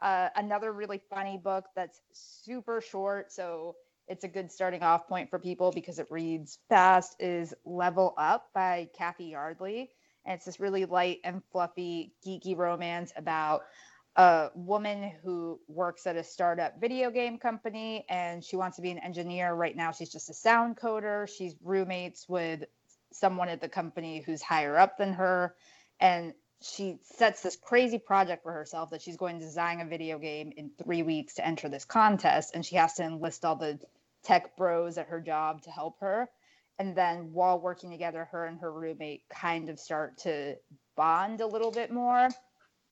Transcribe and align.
Uh, 0.00 0.28
another 0.36 0.72
really 0.72 0.98
funny 1.10 1.38
book 1.38 1.66
that's 1.74 2.02
super 2.12 2.80
short, 2.80 3.32
so 3.32 3.76
it's 4.10 4.24
a 4.24 4.28
good 4.28 4.50
starting 4.50 4.82
off 4.82 5.06
point 5.06 5.30
for 5.30 5.38
people 5.38 5.70
because 5.70 6.00
it 6.00 6.08
reads 6.10 6.58
fast 6.68 7.14
is 7.20 7.54
Level 7.64 8.12
Up 8.18 8.48
by 8.52 8.88
Cathy 8.98 9.26
Yardley. 9.26 9.90
And 10.26 10.34
it's 10.34 10.44
this 10.44 10.58
really 10.58 10.84
light 10.84 11.20
and 11.22 11.42
fluffy, 11.52 12.12
geeky 12.26 12.56
romance 12.56 13.12
about 13.16 13.62
a 14.16 14.48
woman 14.56 15.12
who 15.22 15.60
works 15.68 16.08
at 16.08 16.16
a 16.16 16.24
startup 16.24 16.80
video 16.80 17.12
game 17.12 17.38
company 17.38 18.04
and 18.08 18.42
she 18.42 18.56
wants 18.56 18.76
to 18.76 18.82
be 18.82 18.90
an 18.90 18.98
engineer. 18.98 19.54
Right 19.54 19.76
now, 19.76 19.92
she's 19.92 20.10
just 20.10 20.28
a 20.28 20.34
sound 20.34 20.76
coder. 20.76 21.28
She's 21.28 21.54
roommates 21.62 22.28
with 22.28 22.64
someone 23.12 23.48
at 23.48 23.60
the 23.60 23.68
company 23.68 24.24
who's 24.26 24.42
higher 24.42 24.76
up 24.76 24.98
than 24.98 25.12
her. 25.12 25.54
And 26.00 26.34
she 26.60 26.98
sets 27.02 27.42
this 27.42 27.56
crazy 27.56 27.98
project 27.98 28.42
for 28.42 28.52
herself 28.52 28.90
that 28.90 29.02
she's 29.02 29.16
going 29.16 29.38
to 29.38 29.44
design 29.44 29.80
a 29.80 29.86
video 29.86 30.18
game 30.18 30.52
in 30.56 30.72
three 30.82 31.04
weeks 31.04 31.34
to 31.34 31.46
enter 31.46 31.68
this 31.68 31.84
contest. 31.84 32.56
And 32.56 32.66
she 32.66 32.74
has 32.74 32.94
to 32.94 33.04
enlist 33.04 33.44
all 33.44 33.54
the 33.54 33.78
tech 34.24 34.56
bros 34.56 34.98
at 34.98 35.08
her 35.08 35.20
job 35.20 35.62
to 35.62 35.70
help 35.70 35.98
her. 36.00 36.28
And 36.78 36.96
then 36.96 37.30
while 37.32 37.60
working 37.60 37.90
together, 37.90 38.26
her 38.30 38.46
and 38.46 38.58
her 38.60 38.72
roommate 38.72 39.22
kind 39.28 39.68
of 39.68 39.78
start 39.78 40.16
to 40.18 40.56
bond 40.96 41.40
a 41.40 41.46
little 41.46 41.70
bit 41.70 41.90
more. 41.90 42.28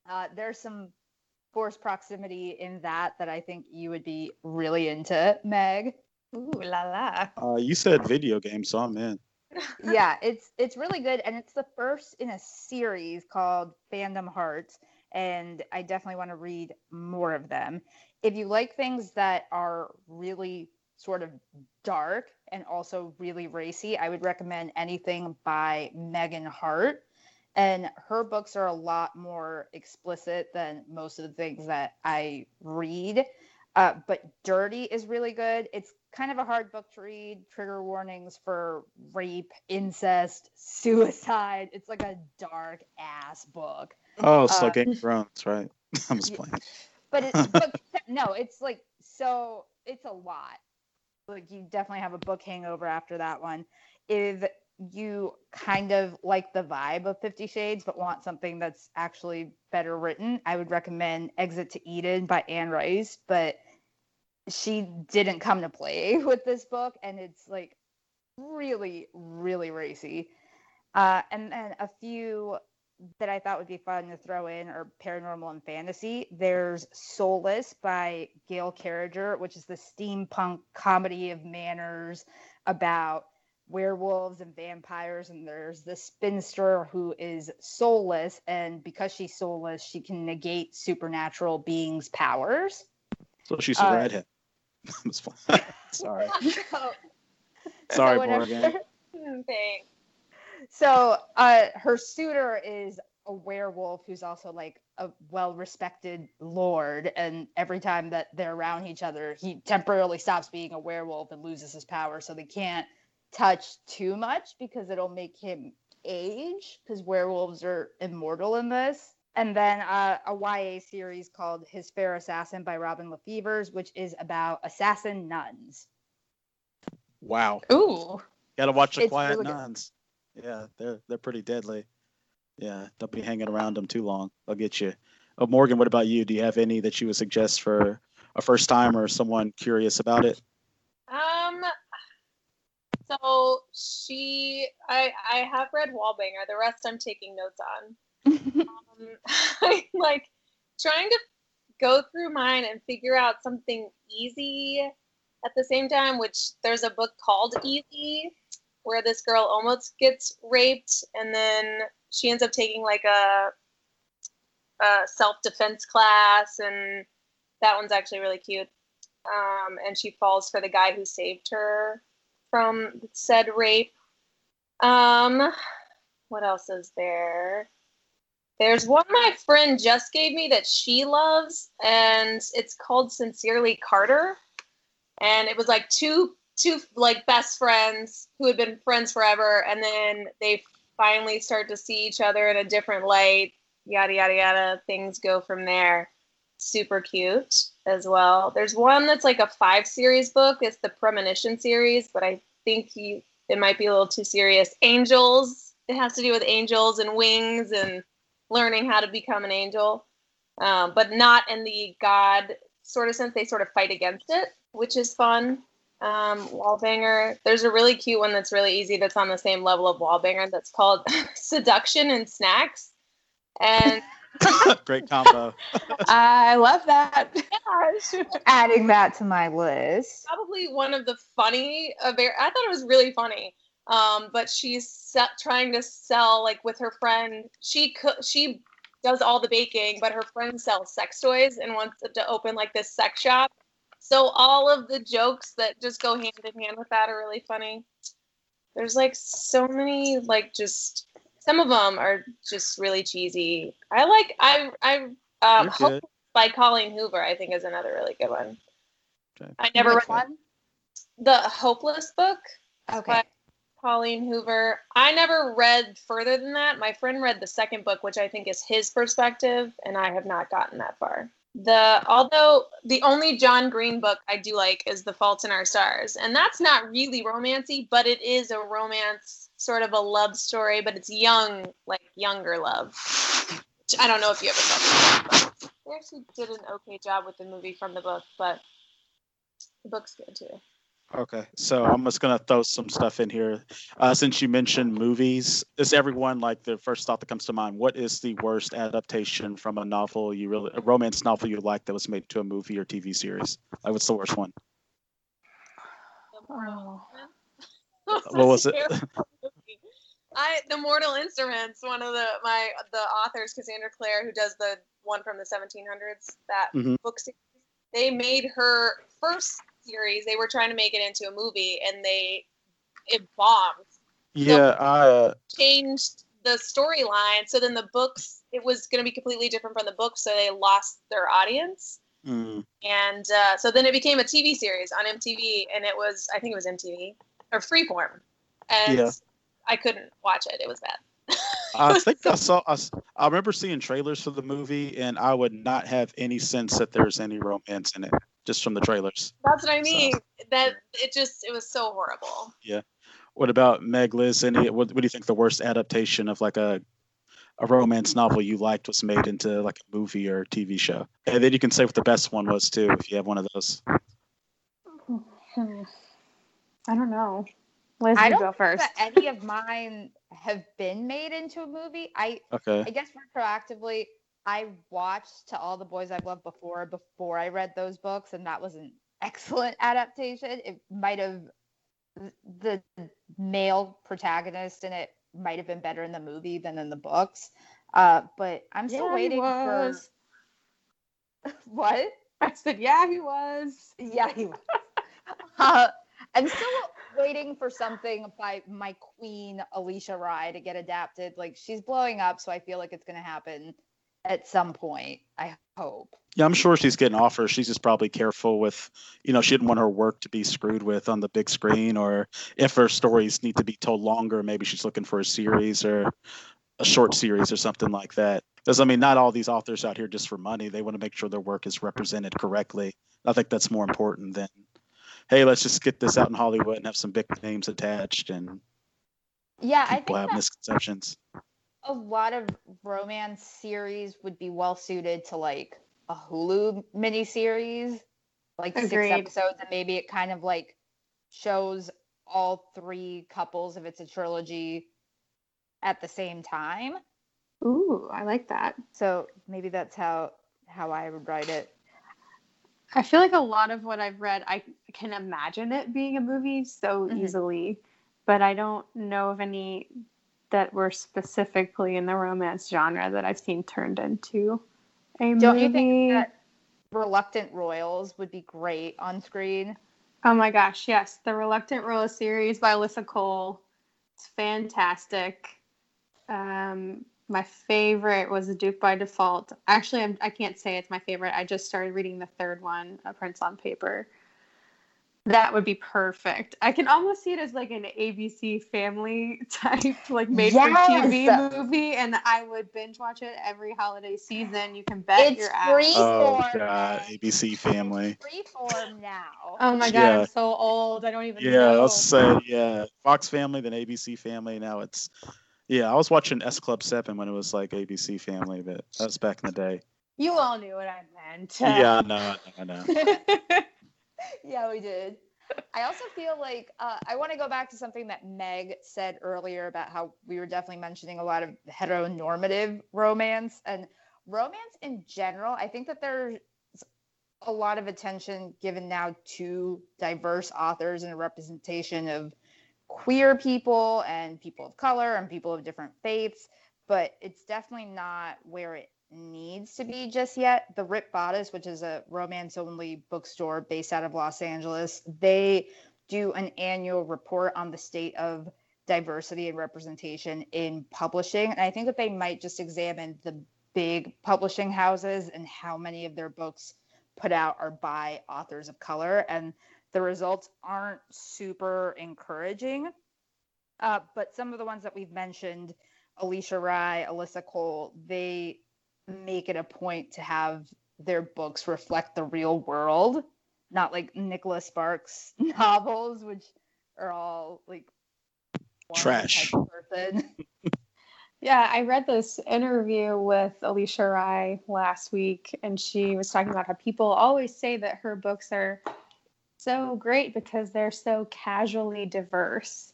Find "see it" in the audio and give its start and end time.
487.22-487.38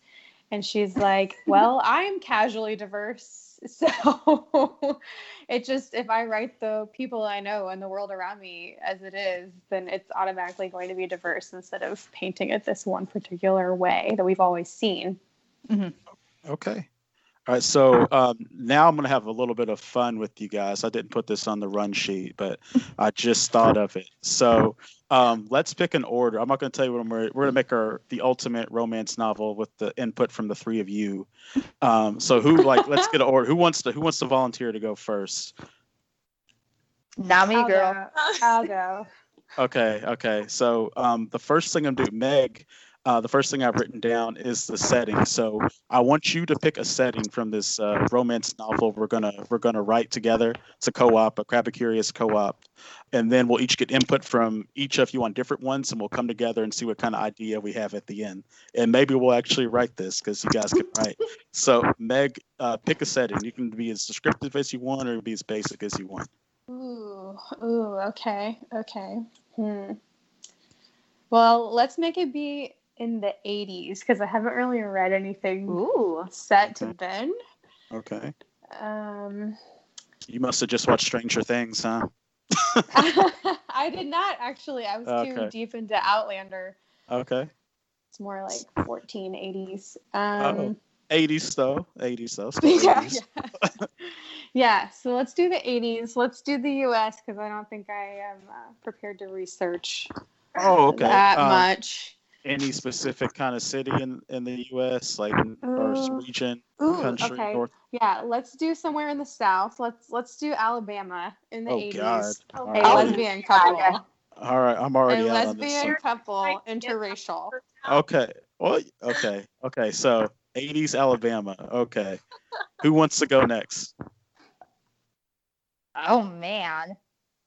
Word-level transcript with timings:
And 0.51 0.65
she's 0.65 0.95
like, 0.97 1.37
Well, 1.47 1.81
I'm 1.83 2.21
casually 2.21 2.77
diverse. 2.77 3.54
So 3.69 5.01
it 5.49 5.65
just, 5.65 5.95
if 5.95 6.11
I 6.11 6.25
write 6.25 6.61
the 6.61 6.89
people 6.93 7.23
I 7.23 7.41
know 7.41 7.69
and 7.69 7.81
the 7.81 7.89
world 7.89 8.11
around 8.11 8.41
me 8.41 8.77
as 8.85 9.03
it 9.03 9.15
is, 9.15 9.53
then 9.71 9.89
it's 9.89 10.11
automatically 10.15 10.69
going 10.69 10.89
to 10.89 10.95
be 10.95 11.07
diverse 11.07 11.53
instead 11.53 11.83
of 11.83 12.11
painting 12.13 12.51
it 12.51 12.65
this 12.65 12.85
one 12.87 13.07
particular 13.07 13.75
way 13.75 14.15
that 14.17 14.25
we've 14.25 14.41
always 14.41 14.69
seen. 14.69 15.19
Mm-hmm. 15.69 16.51
Okay. 16.51 16.89
All 17.47 17.55
right. 17.55 17.63
So 17.63 18.07
um, 18.11 18.39
now 18.57 18.89
I'm 18.89 18.97
going 18.97 19.05
to 19.05 19.11
have 19.11 19.27
a 19.27 19.31
little 19.31 19.55
bit 19.55 19.69
of 19.69 19.79
fun 19.79 20.19
with 20.19 20.41
you 20.41 20.49
guys. 20.49 20.83
I 20.83 20.89
didn't 20.89 21.11
put 21.11 21.27
this 21.27 21.47
on 21.47 21.61
the 21.61 21.69
run 21.69 21.93
sheet, 21.93 22.35
but 22.39 22.59
I 22.99 23.11
just 23.11 23.53
thought 23.53 23.77
of 23.77 23.97
it. 23.97 24.09
So 24.23 24.77
um, 25.11 25.47
let's 25.51 25.75
pick 25.75 25.93
an 25.93 26.05
order. 26.05 26.41
I'm 26.41 26.49
not 26.49 26.59
going 26.59 26.73
to 26.73 26.77
tell 26.77 26.87
you 26.87 26.95
what 26.95 27.07
we're, 27.07 27.31
we're 27.35 27.45
going 27.45 27.49
to 27.49 27.53
make 27.53 27.73
our 27.73 28.01
the 28.09 28.23
ultimate 28.23 28.71
romance 28.71 29.19
novel 29.19 29.57
with 29.57 29.77
the 29.77 29.93
input 29.99 30.33
from 30.33 30.49
the 30.49 30.55
three 30.55 30.81
of 30.81 30.89
you. 30.89 31.27
Um, 31.83 32.19
so 32.19 32.41
who 32.41 32.57
like 32.63 32.89
let's 32.89 33.07
get 33.09 33.21
an 33.21 33.27
order. 33.27 33.47
Who 33.47 33.57
wants 33.57 33.83
to 33.83 33.93
who 33.93 34.01
wants 34.01 34.19
to 34.21 34.27
volunteer 34.27 34.73
to 34.73 34.81
go 34.81 34.95
first? 34.95 35.59
Not 37.19 37.49
me, 37.49 37.57
I'll 37.57 37.69
girl. 37.69 37.93
go. 37.93 38.33
I'll 38.43 38.67
go. 38.67 39.07
Okay, 39.59 40.03
okay. 40.05 40.45
So 40.49 40.91
um, 40.97 41.29
the 41.31 41.39
first 41.39 41.73
thing 41.73 41.87
I'm 41.87 41.95
doing, 41.95 42.19
Meg, 42.19 42.67
uh, 43.07 43.21
the 43.21 43.29
first 43.29 43.51
thing 43.51 43.63
I've 43.63 43.75
written 43.75 44.01
down 44.01 44.37
is 44.37 44.67
the 44.67 44.79
setting. 44.79 45.25
So 45.27 45.61
I 45.91 46.01
want 46.01 46.35
you 46.35 46.47
to 46.47 46.57
pick 46.57 46.79
a 46.79 46.85
setting 46.85 47.25
from 47.25 47.51
this 47.51 47.79
uh, 47.79 48.07
romance 48.11 48.57
novel 48.59 48.93
we're 48.93 49.07
gonna 49.07 49.33
we're 49.51 49.59
gonna 49.59 49.83
write 49.83 50.11
together. 50.11 50.55
It's 50.77 50.89
a 50.89 50.93
co-op, 50.93 51.39
a 51.39 51.45
Crabicurious 51.45 52.13
co-op, 52.13 52.65
and 53.13 53.31
then 53.31 53.47
we'll 53.47 53.61
each 53.61 53.77
get 53.77 53.91
input 53.91 54.25
from 54.25 54.67
each 54.75 54.99
of 54.99 55.13
you 55.13 55.23
on 55.23 55.35
different 55.35 55.63
ones, 55.63 55.93
and 55.93 56.01
we'll 56.01 56.09
come 56.09 56.29
together 56.29 56.63
and 56.63 56.73
see 56.73 56.87
what 56.87 56.99
kind 56.99 57.15
of 57.15 57.21
idea 57.21 57.61
we 57.61 57.73
have 57.73 57.95
at 57.95 58.07
the 58.07 58.25
end. 58.25 58.43
And 58.75 58.91
maybe 58.91 59.15
we'll 59.15 59.35
actually 59.35 59.67
write 59.67 59.97
this 59.97 60.21
because 60.21 60.43
you 60.43 60.51
guys 60.51 60.73
can 60.73 60.87
write. 60.99 61.19
So 61.53 61.83
Meg, 61.99 62.39
uh, 62.59 62.79
pick 62.79 63.03
a 63.03 63.07
setting. 63.07 63.45
You 63.45 63.53
can 63.53 63.71
be 63.71 63.91
as 63.91 64.07
descriptive 64.07 64.57
as 64.57 64.73
you 64.73 64.81
want, 64.81 65.09
or 65.09 65.21
be 65.21 65.33
as 65.33 65.43
basic 65.43 65.83
as 65.83 65.99
you 65.99 66.07
want. 66.07 66.29
Ooh, 66.71 67.37
ooh, 67.63 67.99
okay, 68.09 68.59
okay. 68.75 69.19
Hmm. 69.57 69.93
Well, 71.29 71.75
let's 71.75 71.99
make 71.99 72.17
it 72.17 72.33
be 72.33 72.75
in 72.97 73.21
the 73.21 73.35
80s 73.45 74.01
because 74.01 74.21
I 74.21 74.27
haven't 74.27 74.55
really 74.55 74.81
read 74.83 75.13
anything 75.13 75.69
Ooh. 75.71 76.27
set 76.31 76.77
to 76.77 76.95
then. 76.99 77.33
Okay. 77.93 78.33
Um, 78.81 79.57
You 80.29 80.41
must 80.41 80.61
have 80.61 80.69
just 80.69 80.87
watched 80.89 81.07
Stranger 81.07 81.43
Things, 81.43 81.83
huh? 81.83 82.07
I 82.95 83.91
did 83.95 84.07
not 84.07 84.37
actually. 84.41 84.87
I 84.87 84.99
was 84.99 85.09
too 85.21 85.47
deep 85.51 85.75
into 85.75 85.95
Outlander. 85.95 86.77
Okay. 87.11 87.51
It's 88.11 88.21
more 88.21 88.43
like 88.43 88.87
1480s. 88.87 89.97
Um, 90.15 90.77
80s 91.11 91.55
though. 91.55 91.87
80s 92.01 92.37
though. 92.37 92.51
Still 92.51 92.79
yeah, 92.83 93.03
80s. 93.03 93.23
yeah. 93.37 93.87
yeah, 94.55 94.89
so 94.91 95.15
let's 95.15 95.33
do 95.35 95.49
the 95.49 95.61
80s. 95.69 96.17
Let's 96.17 96.41
do 96.43 96.59
the 96.59 96.71
US 96.87 97.21
because 97.21 97.39
I 97.39 97.49
don't 97.49 97.69
think 97.69 97.89
I 97.91 98.21
am 98.31 98.39
uh, 98.49 98.73
prepared 98.83 99.19
to 99.21 99.27
research 99.27 100.09
Oh, 100.57 100.89
okay. 100.89 101.07
that 101.07 101.37
Um, 101.37 101.49
much. 101.49 102.17
Any 102.45 102.73
specific 102.73 103.33
kind 103.33 103.57
of 103.57 103.63
city 103.63 103.91
in, 104.03 104.21
in 104.29 104.45
the 104.45 104.67
U.S., 104.73 105.19
like 105.19 105.33
or 105.63 105.93
Uh, 105.95 106.15
region, 106.17 106.63
Ooh, 106.83 107.01
country, 107.01 107.31
okay. 107.41 107.53
north? 107.55 107.71
Yeah, 107.91 108.21
let's 108.23 108.55
do 108.57 108.75
somewhere 108.75 109.09
in 109.09 109.17
the 109.17 109.25
South. 109.25 109.81
Let's 109.81 110.11
let's 110.11 110.37
do 110.37 110.53
Alabama 110.53 111.35
in 111.53 111.65
the 111.65 111.71
Oh 111.71 111.79
80s. 111.81 111.95
God! 111.95 112.35
A 112.55 112.59
All 112.61 112.75
Hey, 112.75 112.83
right. 112.83 113.07
lesbian 113.07 113.43
couple. 113.43 114.05
All 114.37 114.61
right, 114.61 114.77
I'm 114.77 114.95
A 114.95 114.99
already 114.99 115.31
out 115.31 115.47
on 115.47 115.57
this. 115.57 115.73
lesbian 115.73 115.97
so- 115.97 116.03
couple, 116.03 116.63
interracial. 116.67 117.51
Okay. 117.89 118.31
Well, 118.59 118.81
okay. 119.03 119.47
Okay. 119.63 119.91
So 119.93 120.29
80s 120.55 120.99
Alabama. 120.99 121.57
Okay. 121.73 122.19
Who 122.83 122.93
wants 122.93 123.19
to 123.21 123.27
go 123.27 123.45
next? 123.47 123.95
Oh 125.97 126.23
man. 126.23 126.97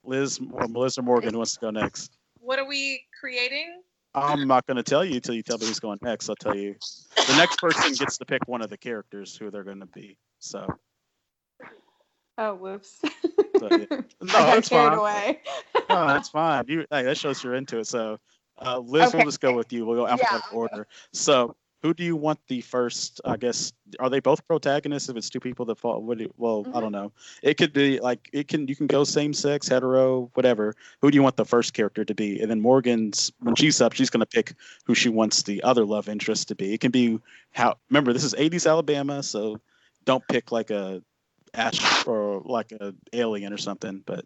Liz 0.03 0.39
or 0.51 0.67
Melissa 0.67 1.01
Morgan 1.01 1.31
who 1.33 1.37
wants 1.37 1.53
to 1.53 1.59
go 1.59 1.69
next? 1.69 2.17
What 2.39 2.59
are 2.59 2.67
we 2.67 3.03
creating? 3.19 3.81
I'm 4.17 4.47
not 4.47 4.65
going 4.65 4.77
to 4.77 4.83
tell 4.83 5.05
you 5.05 5.15
until 5.15 5.35
you 5.35 5.43
tell 5.43 5.57
me 5.57 5.67
who's 5.67 5.79
going 5.79 5.99
next. 6.01 6.29
I'll 6.29 6.35
tell 6.35 6.55
you. 6.55 6.75
The 7.27 7.33
next 7.35 7.59
person 7.59 7.93
gets 7.93 8.17
to 8.17 8.25
pick 8.25 8.41
one 8.47 8.61
of 8.61 8.69
the 8.69 8.77
characters 8.77 9.35
who 9.35 9.51
they're 9.51 9.63
going 9.63 9.81
to 9.81 9.85
be. 9.85 10.17
So, 10.39 10.77
Oh, 12.37 12.55
whoops. 12.55 13.01
So, 13.59 13.69
yeah. 13.69 13.85
no, 14.21 14.31
that's 14.31 14.69
fine. 14.69 14.93
away. 14.93 15.41
No, 15.89 16.05
that's 16.05 16.29
fine. 16.29 16.65
You 16.67 16.85
hey, 16.91 17.01
that 17.01 17.17
shows 17.17 17.43
you're 17.43 17.55
into 17.55 17.79
it. 17.79 17.87
So, 17.87 18.19
uh, 18.63 18.77
Liz, 18.77 19.07
Okay. 19.07 19.17
we'll 19.17 19.25
just 19.25 19.41
go 19.41 19.55
with 19.55 19.73
you. 19.73 19.83
We'll 19.83 19.95
go 19.95 20.05
alphabetical 20.07 20.43
Yeah. 20.51 20.57
order. 20.57 20.87
So, 21.11 21.55
who 21.83 21.93
do 21.93 22.03
you 22.03 22.15
want 22.15 22.39
the 22.47 22.61
first? 22.61 23.21
I 23.23 23.37
guess 23.37 23.71
are 23.99 24.09
they 24.09 24.19
both 24.19 24.45
protagonists? 24.47 25.09
If 25.09 25.15
it's 25.15 25.29
two 25.29 25.39
people 25.39 25.65
that 25.65 25.77
fall, 25.77 26.01
what 26.01 26.17
do 26.17 26.25
you, 26.25 26.33
well, 26.37 26.65
I 26.69 26.79
don't 26.79 26.91
mm-hmm. 26.91 26.91
know. 26.93 27.11
It 27.43 27.55
could 27.57 27.73
be 27.73 27.99
like 27.99 28.29
it 28.33 28.47
can. 28.47 28.67
You 28.67 28.75
can 28.75 28.87
go 28.87 29.03
same 29.03 29.33
sex, 29.33 29.67
hetero, 29.67 30.31
whatever. 30.33 30.75
Who 31.01 31.11
do 31.11 31.15
you 31.15 31.23
want 31.23 31.37
the 31.37 31.45
first 31.45 31.73
character 31.73 32.03
to 32.03 32.15
be? 32.15 32.39
And 32.39 32.49
then 32.49 32.61
Morgan's 32.61 33.31
when 33.39 33.55
she's 33.55 33.79
up, 33.81 33.93
she's 33.93 34.09
going 34.09 34.21
to 34.21 34.25
pick 34.25 34.53
who 34.85 34.95
she 34.95 35.09
wants 35.09 35.43
the 35.43 35.61
other 35.63 35.85
love 35.85 36.09
interest 36.09 36.47
to 36.49 36.55
be. 36.55 36.73
It 36.73 36.79
can 36.79 36.91
be 36.91 37.19
how. 37.51 37.75
Remember, 37.89 38.13
this 38.13 38.23
is 38.23 38.33
'80s 38.33 38.69
Alabama, 38.69 39.21
so 39.21 39.59
don't 40.05 40.27
pick 40.27 40.51
like 40.51 40.71
a 40.71 41.01
Ash 41.53 42.05
or 42.05 42.41
like 42.45 42.71
a 42.71 42.93
alien 43.13 43.53
or 43.53 43.57
something. 43.57 44.03
But 44.05 44.25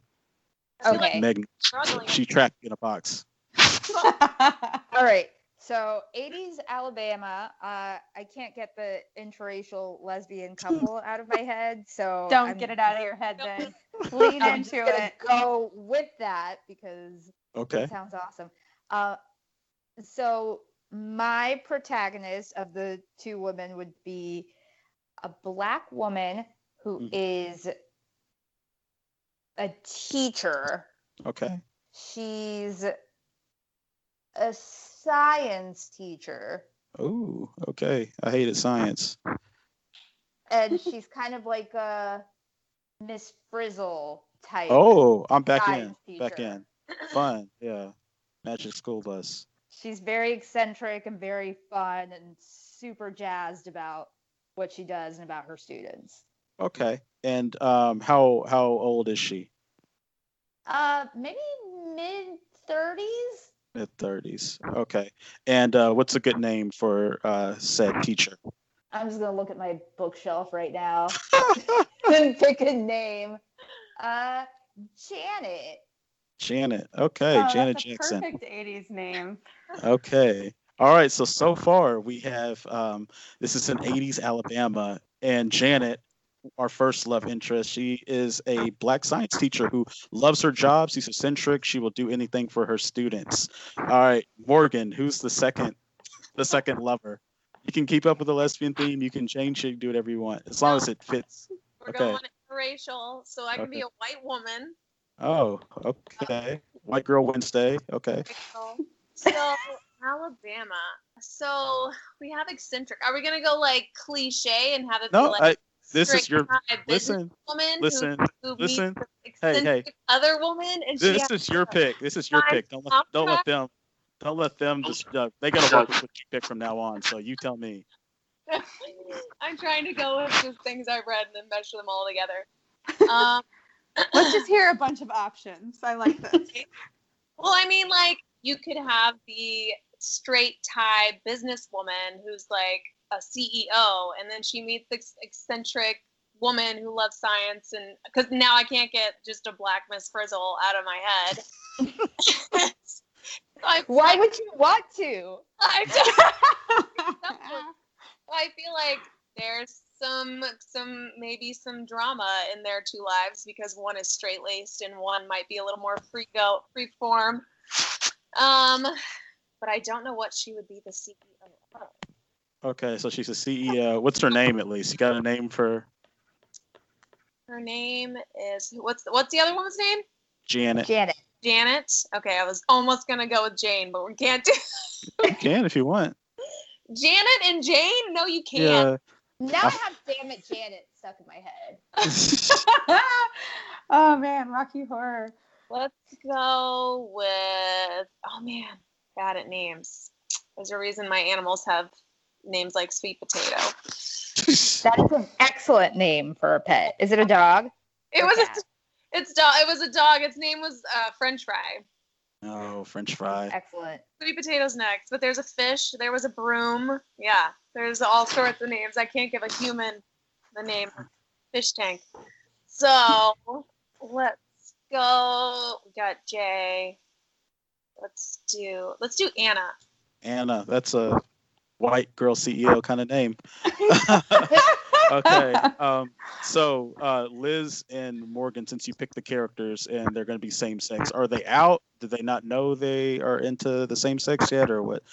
Okay. 0.86 1.20
Meg, 1.20 1.46
Struggling. 1.60 2.08
she 2.08 2.26
trapped 2.26 2.56
in 2.64 2.72
a 2.72 2.78
box. 2.78 3.26
All 3.96 5.04
right. 5.04 5.30
So 5.64 6.02
80s 6.18 6.56
Alabama. 6.68 7.52
Uh, 7.62 7.98
I 8.16 8.24
can't 8.34 8.56
get 8.56 8.76
the 8.76 9.00
interracial 9.20 10.04
lesbian 10.04 10.56
couple 10.58 11.00
out 11.06 11.20
of 11.20 11.28
my 11.30 11.42
head. 11.42 11.84
So 11.88 12.28
Don't 12.32 12.48
I'm- 12.50 12.58
get 12.58 12.72
it 12.72 12.80
out 12.80 12.96
of 12.98 13.04
your 13.04 13.16
head 13.16 13.40
then. 13.44 13.74
Lean 14.12 14.42
I'm 14.42 14.64
just 14.64 14.74
into 14.74 14.92
gonna 14.92 15.06
it. 15.06 15.14
Go 15.20 15.72
with 15.76 16.08
that 16.20 16.58
because 16.68 17.32
Okay. 17.56 17.84
it 17.84 17.90
sounds 17.92 18.14
awesome. 18.16 18.50
Uh, 18.90 19.18
so 20.02 20.62
my 20.92 21.62
protagonist 21.66 22.54
of 22.58 22.74
the 22.74 23.00
two 23.20 23.40
women 23.40 23.78
would 23.78 23.94
be 24.04 24.48
a 25.24 25.30
black 25.44 25.92
woman 25.92 26.44
who 26.84 27.02
Mhm. 27.02 27.10
is 27.14 27.70
a 29.58 29.70
teacher. 29.84 30.88
Okay. 31.26 31.62
She's 31.94 32.84
a 34.36 34.54
science 34.54 35.90
teacher. 35.90 36.64
Oh, 37.00 37.50
okay. 37.70 38.12
I 38.22 38.32
hated 38.32 38.58
science. 38.58 39.18
And 40.50 40.80
she's 40.80 41.08
kind 41.08 41.34
of 41.34 41.46
like 41.46 41.74
a 41.74 42.24
Miss 43.00 43.34
Frizzle 43.50 44.24
type. 44.44 44.70
Oh, 44.72 45.26
I'm 45.30 45.44
back 45.44 45.68
in. 45.68 45.96
Back 46.20 46.40
in. 46.40 46.66
Fun. 47.12 47.50
Yeah. 47.60 47.92
Magic 48.44 48.74
School 48.74 49.02
Bus. 49.02 49.46
She's 49.70 50.00
very 50.00 50.34
eccentric 50.34 51.06
and 51.06 51.20
very 51.20 51.56
fun 51.70 52.12
and 52.12 52.36
super 52.40 53.10
jazzed 53.10 53.68
about 53.68 54.10
what 54.56 54.72
she 54.72 54.84
does 54.84 55.16
and 55.16 55.24
about 55.24 55.46
her 55.46 55.56
students. 55.58 56.24
Okay. 56.60 57.00
And 57.24 57.60
um, 57.62 58.00
how 58.02 58.44
how 58.48 58.66
old 58.66 59.08
is 59.08 59.20
she? 59.20 59.50
Uh, 60.68 61.06
maybe 61.16 61.38
mid 61.96 62.38
30s. 62.70 63.51
Mid 63.74 63.90
thirties. 63.98 64.60
Okay. 64.76 65.10
And 65.48 65.76
uh, 65.76 65.94
what's 65.94 66.16
a 66.16 66.20
good 66.20 66.38
name 66.40 66.72
for 66.72 67.20
uh, 67.24 67.56
said 67.58 68.02
teacher? 68.04 68.38
I'm 68.92 69.08
just 69.08 69.20
gonna 69.20 69.36
look 69.36 69.50
at 69.50 69.58
my 69.58 69.80
bookshelf 69.98 70.54
right 70.54 70.72
now 70.72 71.08
and 72.14 72.38
pick 72.38 72.62
a 72.62 72.74
name. 72.74 73.38
Uh, 74.02 74.46
Janet. 75.10 75.80
Janet. 76.40 76.88
Okay, 76.98 77.44
Oh, 77.44 77.44
Janet 77.44 77.76
that's 77.76 77.86
a 77.86 77.90
Jackson. 77.90 78.22
Perfect 78.22 78.44
80s 78.44 78.90
name. 78.90 79.38
Okay. 79.84 80.52
All 80.80 80.94
right. 80.94 81.12
So 81.12 81.26
so 81.26 81.56
far 81.56 82.00
we 82.00 82.20
have 82.22 82.66
um, 82.68 83.08
this 83.40 83.56
is 83.56 83.70
in 83.70 83.78
80s 83.84 84.20
Alabama, 84.20 85.00
and 85.22 85.52
Janet, 85.52 86.02
our 86.58 86.70
first 86.70 87.08
love 87.08 87.28
interest, 87.28 87.70
she 87.70 88.04
is 88.08 88.42
a 88.48 88.70
black 88.72 89.06
science 89.06 89.38
teacher 89.38 89.68
who 89.68 89.86
loves 90.12 90.42
her 90.42 90.52
job. 90.52 90.90
She's 90.90 91.08
eccentric. 91.08 91.64
She 91.66 91.80
will 91.80 91.90
do 91.92 92.10
anything 92.10 92.48
for 92.48 92.66
her 92.66 92.78
students. 92.78 93.48
All 93.78 94.00
right, 94.00 94.26
Morgan, 94.46 94.92
who's 94.92 95.20
the 95.20 95.30
second, 95.30 95.76
the 96.36 96.46
second 96.46 96.80
lover? 96.80 97.20
You 97.64 97.72
can 97.74 97.86
keep 97.86 98.06
up 98.06 98.18
with 98.20 98.26
the 98.26 98.34
lesbian 98.34 98.74
theme. 98.74 99.02
You 99.02 99.12
can 99.12 99.28
change 99.28 99.64
it. 99.66 99.80
Do 99.80 99.88
whatever 99.88 100.10
you 100.10 100.20
want, 100.20 100.44
as 100.48 100.62
long 100.62 100.78
as 100.78 100.88
it 100.88 101.04
fits. 101.04 101.48
We're 101.80 101.90
Okay. 101.90 102.00
going 102.00 102.18
interracial, 102.50 103.26
so 103.26 103.46
I 103.46 103.58
can 103.58 103.70
be 103.70 103.82
a 103.82 103.88
white 103.98 104.24
woman. 104.24 104.76
Oh, 105.20 105.60
okay. 105.86 106.60
White 106.84 107.06
girl 107.06 107.26
Wednesday. 107.26 107.78
Okay. 107.94 108.24
So 109.16 109.56
Alabama. 110.04 110.74
So 111.20 111.92
we 112.20 112.32
have 112.32 112.48
eccentric. 112.50 113.00
Are 113.06 113.14
we 113.14 113.22
gonna 113.22 113.44
go 113.44 113.60
like 113.60 113.90
cliche 113.96 114.74
and 114.74 114.92
have 114.92 115.04
it 115.04 115.12
be 115.12 115.18
No, 115.18 115.30
like 115.30 115.42
I. 115.42 115.56
This 115.94 116.14
is 116.14 116.30
your. 116.30 116.48
Listen. 116.88 117.32
woman 117.48 117.66
Listen. 117.80 118.18
who, 118.44 118.56
listen. 118.56 118.96
this 119.26 119.34
Hey, 119.42 119.64
hey. 119.64 119.84
other 120.08 120.40
woman 120.40 120.82
and 120.88 121.00
This 121.00 121.22
has 121.22 121.32
is 121.32 121.50
your 121.50 121.66
pick. 121.66 122.00
This 122.00 122.18
is 122.18 122.30
your 122.30 122.42
Five 122.42 122.52
pick. 122.52 122.70
Don't 122.70 122.86
let, 122.86 123.04
don't 123.12 123.28
let 123.28 123.46
them. 123.46 123.68
Don't 124.20 124.38
let 124.38 124.58
them 124.58 124.84
just. 124.84 125.14
Uh, 125.16 125.30
they 125.42 125.52
gotta 125.52 125.76
work 125.76 125.88
with 125.88 126.02
what 126.02 126.12
you 126.16 126.26
pick 126.32 126.46
from 126.46 126.60
now 126.60 126.78
on. 126.78 127.02
So 127.02 127.18
you 127.18 127.36
tell 127.36 127.58
me. 127.58 127.86
I'm 129.42 129.58
trying 129.58 129.86
to 129.86 129.94
go 129.94 130.24
with 130.24 130.32
just 130.44 130.62
things 130.64 130.88
I've 130.88 131.06
read 131.08 131.28
and 131.28 131.36
then 131.36 131.50
measure 131.50 131.78
them 131.78 131.86
all 131.88 132.06
together. 132.08 133.10
Um, 133.10 133.42
Let's 134.14 134.32
just 134.32 134.48
hear 134.48 134.70
a 134.70 134.76
bunch 134.76 135.02
of 135.02 135.10
options. 135.10 135.80
I 135.84 135.96
like 135.96 136.18
this. 136.22 136.32
well, 137.38 137.54
I 137.54 137.68
mean, 137.68 137.90
like 137.90 138.18
you 138.42 138.56
could 138.58 138.78
have 138.78 139.16
the 139.28 139.74
straight 140.00 140.56
tie 140.74 141.20
businesswoman 141.28 142.22
who's 142.26 142.48
like 142.50 142.84
a 143.12 143.18
CEO, 143.18 144.12
and 144.20 144.30
then 144.30 144.44
she 144.44 144.62
meets 144.62 144.88
this 144.90 145.16
eccentric 145.22 145.98
woman 146.40 146.78
who 146.78 146.96
loves 146.96 147.18
science, 147.18 147.74
and 147.74 147.98
because 148.06 148.32
now 148.32 148.56
I 148.56 148.64
can't 148.64 148.92
get 148.92 149.16
just 149.26 149.48
a 149.48 149.52
black 149.52 149.84
Miss 149.90 150.10
Frizzle 150.10 150.58
out 150.64 150.76
of 150.76 150.86
my 150.86 151.00
head. 151.06 151.40
I, 153.64 153.84
Why 153.88 154.16
would 154.16 154.38
you 154.38 154.52
want 154.58 154.86
to? 154.98 155.38
I, 155.60 155.86
I 158.34 158.48
feel 158.56 158.74
like 158.74 159.00
there's 159.38 159.82
some 160.02 160.44
some 160.60 161.12
maybe 161.18 161.54
some 161.54 161.86
drama 161.86 162.28
in 162.56 162.64
their 162.64 162.82
two 162.82 163.04
lives 163.06 163.44
because 163.46 163.76
one 163.76 163.98
is 163.98 164.10
straight 164.10 164.42
laced 164.44 164.82
and 164.82 165.00
one 165.00 165.28
might 165.28 165.48
be 165.48 165.58
a 165.58 165.64
little 165.64 165.80
more 165.80 165.98
free 166.12 166.28
go 166.36 166.62
free 166.74 166.90
form. 167.00 167.44
Um, 168.40 168.84
but 169.60 169.70
I 169.70 169.80
don't 169.80 170.04
know 170.04 170.14
what 170.14 170.34
she 170.34 170.54
would 170.54 170.68
be 170.68 170.82
the 170.86 170.92
CEO. 170.92 171.16
Okay, 172.64 172.98
so 172.98 173.10
she's 173.10 173.30
a 173.30 173.34
CEO. 173.34 174.00
What's 174.02 174.22
her 174.22 174.30
name 174.30 174.60
at 174.60 174.68
least? 174.68 174.92
You 174.92 174.98
got 174.98 175.16
a 175.16 175.22
name 175.22 175.50
for 175.50 175.88
Her 177.48 177.60
name 177.60 178.16
is 178.56 178.72
what's 178.78 179.04
the, 179.04 179.12
what's 179.12 179.32
the 179.32 179.40
other 179.40 179.56
woman's 179.56 179.78
name? 179.80 180.00
Janet? 180.46 180.86
Janet. 180.86 181.16
Janet. 181.44 181.92
Okay, 182.16 182.38
I 182.40 182.44
was 182.46 182.62
almost 182.70 183.08
gonna 183.08 183.28
go 183.28 183.44
with 183.44 183.58
Jane, 183.58 183.92
but 183.92 184.06
we 184.06 184.14
can't 184.14 184.44
do 184.44 184.54
You 185.24 185.36
can 185.36 185.66
if 185.66 185.76
you 185.76 185.86
want. 185.86 186.16
Janet 186.96 187.46
and 187.46 187.64
Jane. 187.64 188.14
No, 188.14 188.28
you 188.28 188.44
can't. 188.44 188.64
Yeah. 188.64 188.98
Now 189.40 189.64
I 189.64 189.70
have 189.70 190.00
damn 190.06 190.30
it 190.30 190.46
Janet 190.48 190.88
stuck 190.96 191.16
in 191.20 191.26
my 191.26 191.42
head. 191.42 191.80
oh 193.90 194.18
man, 194.18 194.50
Rocky 194.50 194.86
Horror. 194.86 195.34
Let's 195.72 195.96
go 196.32 197.10
with 197.12 198.08
oh 198.30 198.42
man, 198.42 198.78
bad 199.16 199.38
at 199.38 199.48
names. 199.48 200.12
There's 200.56 200.70
a 200.70 200.78
reason 200.78 201.10
my 201.10 201.20
animals 201.20 201.64
have 201.68 201.90
names 202.46 202.76
like 202.76 202.92
sweet 202.92 203.20
potato. 203.20 203.58
That 204.84 204.98
is 204.98 205.12
an 205.12 205.28
excellent 205.40 205.96
name 205.96 206.36
for 206.40 206.56
a 206.56 206.60
pet. 206.60 206.96
Is 207.00 207.12
it 207.12 207.20
a 207.20 207.26
dog? 207.26 207.68
It 208.12 208.24
was 208.24 208.38
cat? 208.38 208.58
a 208.58 208.62
it's 209.20 209.34
dog. 209.34 209.54
It 209.60 209.68
was 209.68 209.82
a 209.82 209.92
dog. 209.92 210.22
Its 210.22 210.38
name 210.38 210.62
was 210.62 210.82
uh, 210.96 211.12
French 211.18 211.44
fry. 211.46 211.80
oh, 212.44 212.84
French 212.84 213.16
fry. 213.16 213.50
Excellent. 213.54 214.02
Sweet 214.22 214.36
potatoes 214.36 214.76
next, 214.76 215.10
but 215.12 215.22
there's 215.22 215.38
a 215.38 215.44
fish. 215.44 215.92
There 216.00 216.12
was 216.12 216.26
a 216.26 216.30
broom. 216.30 217.00
Yeah, 217.20 217.50
there's 217.76 218.02
all 218.02 218.26
sorts 218.26 218.62
of 218.62 218.70
names. 218.70 218.98
I 218.98 219.06
can't 219.06 219.32
give 219.32 219.44
a 219.44 219.54
human 219.54 220.02
the 220.56 220.64
name 220.64 220.90
fish 221.54 221.74
tank. 221.74 222.02
So 222.68 223.34
let's 224.02 224.74
go. 224.92 225.78
We 225.86 225.92
got 225.96 226.18
Jay. 226.28 226.98
Let's 228.02 228.40
do 228.52 228.94
let's 229.00 229.16
do 229.16 229.30
Anna. 229.38 229.70
Anna. 230.24 230.66
That's 230.68 230.94
a 230.94 231.22
white 231.82 232.16
girl 232.16 232.36
CEO 232.36 232.82
kind 232.82 233.02
of 233.02 233.10
name. 233.10 233.36
okay. 235.12 235.54
Um, 235.80 236.12
so 236.44 236.96
uh, 237.02 237.28
Liz 237.32 237.84
and 237.90 238.22
Morgan, 238.32 238.68
since 238.68 238.88
you 238.88 238.94
picked 238.94 239.16
the 239.16 239.22
characters 239.22 239.88
and 239.88 240.16
they're 240.16 240.26
going 240.26 240.40
to 240.40 240.46
be 240.46 240.52
same 240.52 240.80
sex, 240.80 241.12
are 241.12 241.28
they 241.28 241.44
out? 241.46 241.82
Do 242.00 242.08
they 242.08 242.22
not 242.22 242.44
know 242.44 242.76
they 242.76 243.20
are 243.20 243.40
into 243.40 243.88
the 243.88 243.96
same 243.96 244.20
sex 244.20 244.52
yet, 244.52 244.70
or 244.70 244.84
what? 244.84 245.04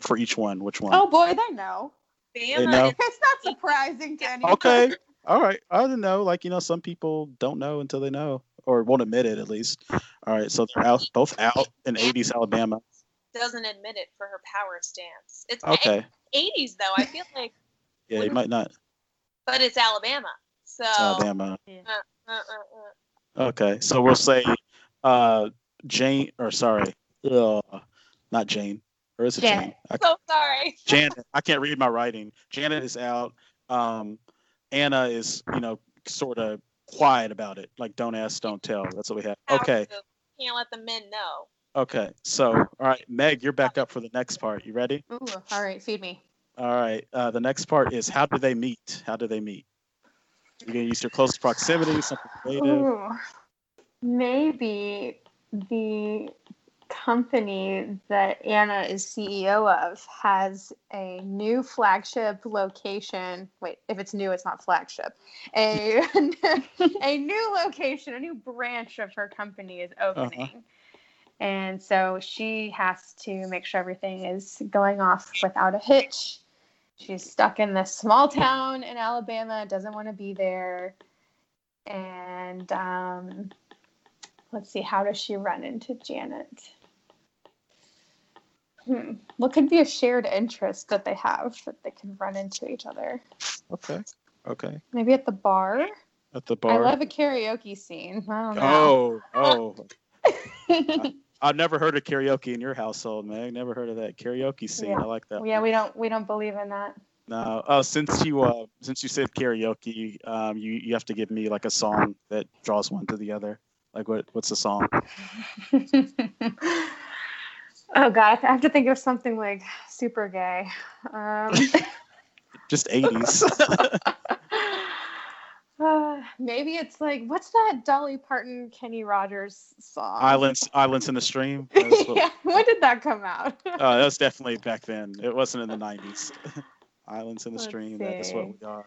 For 0.00 0.18
each 0.18 0.36
one, 0.36 0.62
which 0.62 0.80
one? 0.80 0.92
Oh 0.94 1.08
boy, 1.08 1.32
they 1.34 1.54
know. 1.54 1.92
Bama 2.36 2.70
know. 2.70 2.92
It's 3.00 3.18
not 3.22 3.54
surprising 3.54 4.18
to 4.18 4.30
anyone. 4.30 4.52
Okay. 4.54 4.94
All 5.24 5.40
right. 5.40 5.60
I 5.70 5.86
don't 5.86 6.00
know. 6.00 6.22
Like 6.22 6.44
you 6.44 6.50
know, 6.50 6.58
some 6.58 6.80
people 6.80 7.26
don't 7.38 7.58
know 7.58 7.80
until 7.80 8.00
they 8.00 8.10
know, 8.10 8.42
or 8.64 8.82
won't 8.82 9.02
admit 9.02 9.26
it 9.26 9.38
at 9.38 9.48
least. 9.48 9.82
All 9.90 10.34
right. 10.36 10.50
So 10.50 10.66
they're 10.74 10.84
out, 10.84 11.08
both 11.14 11.38
out 11.40 11.68
in 11.86 11.94
'80s 11.94 12.32
Alabama. 12.34 12.80
Doesn't 13.38 13.64
admit 13.64 13.96
it 13.96 14.08
for 14.16 14.26
her 14.26 14.40
power 14.52 14.78
stance. 14.82 15.44
It's 15.48 15.64
Okay. 15.64 16.04
80s 16.34 16.76
though. 16.76 16.92
I 16.96 17.04
feel 17.06 17.24
like, 17.34 17.52
Yeah, 18.08 18.22
you 18.22 18.30
might 18.30 18.48
not. 18.48 18.72
but 19.46 19.60
it's 19.60 19.76
Alabama. 19.76 20.28
So 20.64 20.84
Alabama. 20.84 21.58
uh, 21.68 21.92
uh, 22.28 22.32
uh. 22.32 23.42
Okay. 23.48 23.78
So 23.80 24.00
we'll 24.02 24.14
say 24.14 24.44
uh 25.04 25.50
Jane 25.86 26.30
or 26.38 26.50
sorry, 26.50 26.92
uh, 27.30 27.60
not 28.32 28.46
Jane. 28.46 28.80
Or 29.18 29.24
is 29.24 29.38
it 29.38 29.42
Jane? 29.42 29.58
Janet. 29.58 29.74
I, 29.90 29.96
so 30.02 30.16
sorry. 30.28 30.76
Janet. 30.86 31.26
I 31.32 31.40
can't 31.40 31.60
read 31.60 31.78
my 31.78 31.88
writing. 31.88 32.32
Janet 32.50 32.84
is 32.84 32.96
out. 32.96 33.32
Um, 33.68 34.18
Anna 34.72 35.04
is, 35.08 35.42
you 35.54 35.60
know, 35.60 35.78
sort 36.06 36.38
of 36.38 36.60
quiet 36.86 37.32
about 37.32 37.58
it. 37.58 37.70
Like 37.78 37.96
don't 37.96 38.14
ask, 38.14 38.42
don't 38.42 38.62
tell. 38.62 38.84
That's 38.94 39.08
what 39.10 39.16
we 39.16 39.22
have. 39.22 39.36
Okay. 39.50 39.86
Power 39.86 39.96
move. 39.96 40.02
Can't 40.38 40.54
let 40.56 40.66
the 40.70 40.78
men 40.78 41.08
know. 41.10 41.48
Okay. 41.76 42.10
So 42.24 42.54
all 42.54 42.66
right, 42.80 43.04
Meg, 43.06 43.42
you're 43.42 43.52
back 43.52 43.76
up 43.76 43.90
for 43.90 44.00
the 44.00 44.10
next 44.14 44.38
part. 44.38 44.64
You 44.64 44.72
ready? 44.72 45.04
Ooh, 45.12 45.28
all 45.52 45.62
right, 45.62 45.82
feed 45.82 46.00
me. 46.00 46.22
All 46.56 46.74
right. 46.74 47.06
Uh, 47.12 47.30
the 47.30 47.40
next 47.40 47.66
part 47.66 47.92
is 47.92 48.08
how 48.08 48.24
do 48.24 48.38
they 48.38 48.54
meet? 48.54 49.02
How 49.04 49.16
do 49.16 49.26
they 49.26 49.40
meet? 49.40 49.66
You're 50.64 50.72
gonna 50.72 50.86
use 50.86 51.02
your 51.02 51.10
close 51.10 51.36
proximity, 51.36 52.00
something 52.00 52.30
creative. 52.40 52.64
Ooh, 52.66 53.10
maybe 54.00 55.20
the 55.52 56.28
company 56.88 57.98
that 58.08 58.44
Anna 58.44 58.82
is 58.82 59.04
CEO 59.04 59.70
of 59.70 60.04
has 60.22 60.72
a 60.94 61.20
new 61.20 61.62
flagship 61.62 62.40
location. 62.46 63.50
Wait, 63.60 63.78
if 63.88 63.98
it's 63.98 64.14
new, 64.14 64.32
it's 64.32 64.46
not 64.46 64.64
flagship. 64.64 65.12
A 65.54 66.00
a 67.02 67.18
new 67.18 67.54
location, 67.64 68.14
a 68.14 68.20
new 68.20 68.34
branch 68.34 68.98
of 68.98 69.12
her 69.14 69.28
company 69.28 69.80
is 69.80 69.90
opening. 70.00 70.64
And 71.38 71.82
so 71.82 72.18
she 72.20 72.70
has 72.70 73.14
to 73.20 73.46
make 73.48 73.66
sure 73.66 73.78
everything 73.80 74.24
is 74.24 74.62
going 74.70 75.00
off 75.00 75.30
without 75.42 75.74
a 75.74 75.78
hitch. 75.78 76.38
She's 76.96 77.30
stuck 77.30 77.60
in 77.60 77.74
this 77.74 77.94
small 77.94 78.28
town 78.28 78.82
in 78.82 78.96
Alabama, 78.96 79.66
doesn't 79.68 79.94
want 79.94 80.08
to 80.08 80.14
be 80.14 80.32
there. 80.32 80.94
And 81.86 82.70
um, 82.72 83.50
let's 84.50 84.70
see, 84.70 84.80
how 84.80 85.04
does 85.04 85.18
she 85.18 85.36
run 85.36 85.62
into 85.62 85.94
Janet? 85.94 86.70
Hmm. 88.86 89.14
What 89.36 89.52
could 89.52 89.68
be 89.68 89.80
a 89.80 89.84
shared 89.84 90.26
interest 90.26 90.88
that 90.88 91.04
they 91.04 91.14
have 91.14 91.56
that 91.66 91.82
they 91.82 91.90
can 91.90 92.16
run 92.18 92.36
into 92.36 92.66
each 92.66 92.86
other? 92.86 93.20
Okay. 93.70 94.00
Okay. 94.46 94.80
Maybe 94.92 95.12
at 95.12 95.26
the 95.26 95.32
bar? 95.32 95.86
At 96.34 96.46
the 96.46 96.56
bar. 96.56 96.72
I 96.72 96.78
love 96.78 97.00
a 97.00 97.06
karaoke 97.06 97.76
scene. 97.76 98.24
I 98.28 98.42
don't 98.42 98.56
know. 98.56 99.20
oh, 99.34 99.76
oh. 100.68 101.12
I've 101.46 101.56
never 101.56 101.78
heard 101.78 101.96
of 101.96 102.04
karaoke 102.04 102.52
in 102.52 102.60
your 102.60 102.74
household, 102.74 103.26
Meg. 103.26 103.54
Never 103.54 103.72
heard 103.74 103.88
of 103.88 103.96
that 103.96 104.16
karaoke 104.16 104.68
scene. 104.68 104.90
Yeah. 104.90 105.00
I 105.00 105.04
like 105.04 105.28
that. 105.28 105.46
yeah, 105.46 105.60
we 105.60 105.70
don't 105.70 105.96
we 105.96 106.08
don't 106.08 106.26
believe 106.26 106.54
in 106.56 106.68
that. 106.70 106.94
No. 107.28 107.62
Oh, 107.66 107.82
since 107.82 108.24
you 108.24 108.42
uh 108.42 108.66
since 108.80 109.02
you 109.02 109.08
said 109.08 109.32
karaoke, 109.32 110.18
um, 110.26 110.56
you 110.56 110.72
you 110.72 110.94
have 110.94 111.04
to 111.06 111.14
give 111.14 111.30
me 111.30 111.48
like 111.48 111.64
a 111.64 111.70
song 111.70 112.14
that 112.30 112.46
draws 112.64 112.90
one 112.90 113.06
to 113.06 113.16
the 113.16 113.32
other. 113.32 113.60
Like 113.94 114.08
what 114.08 114.26
what's 114.32 114.48
the 114.48 114.56
song? 114.56 114.88
oh 117.94 118.10
god, 118.10 118.38
I 118.42 118.46
have 118.46 118.60
to 118.62 118.68
think 118.68 118.88
of 118.88 118.98
something 118.98 119.36
like 119.36 119.62
super 119.88 120.28
gay. 120.28 120.68
Um, 121.12 121.52
Just 122.68 122.88
80s. 122.88 124.10
uh, 125.78 126.20
maybe 126.38 126.76
it's 126.76 127.00
like 127.00 127.22
what's 127.26 127.50
that 127.50 127.82
Dolly 127.84 128.16
Parton 128.16 128.70
Kenny 128.70 129.04
Rogers 129.04 129.74
song? 129.78 130.18
Islands 130.20 130.68
Islands 130.72 131.08
in 131.08 131.14
the 131.14 131.20
Stream. 131.20 131.68
What- 131.74 132.16
yeah, 132.16 132.30
when 132.44 132.64
did 132.64 132.80
that 132.80 133.02
come 133.02 133.22
out? 133.24 133.60
Oh, 133.66 133.70
that 133.98 134.04
was 134.04 134.18
definitely 134.18 134.56
back 134.56 134.82
then. 134.82 135.14
It 135.22 135.34
wasn't 135.34 135.64
in 135.64 135.78
the 135.78 135.84
90s. 135.84 136.32
Islands 137.08 137.46
in 137.46 137.52
the 137.52 137.58
Let's 137.58 137.68
Stream. 137.68 137.98
That's 137.98 138.32
what 138.32 138.46
we 138.48 138.66
are. 138.66 138.84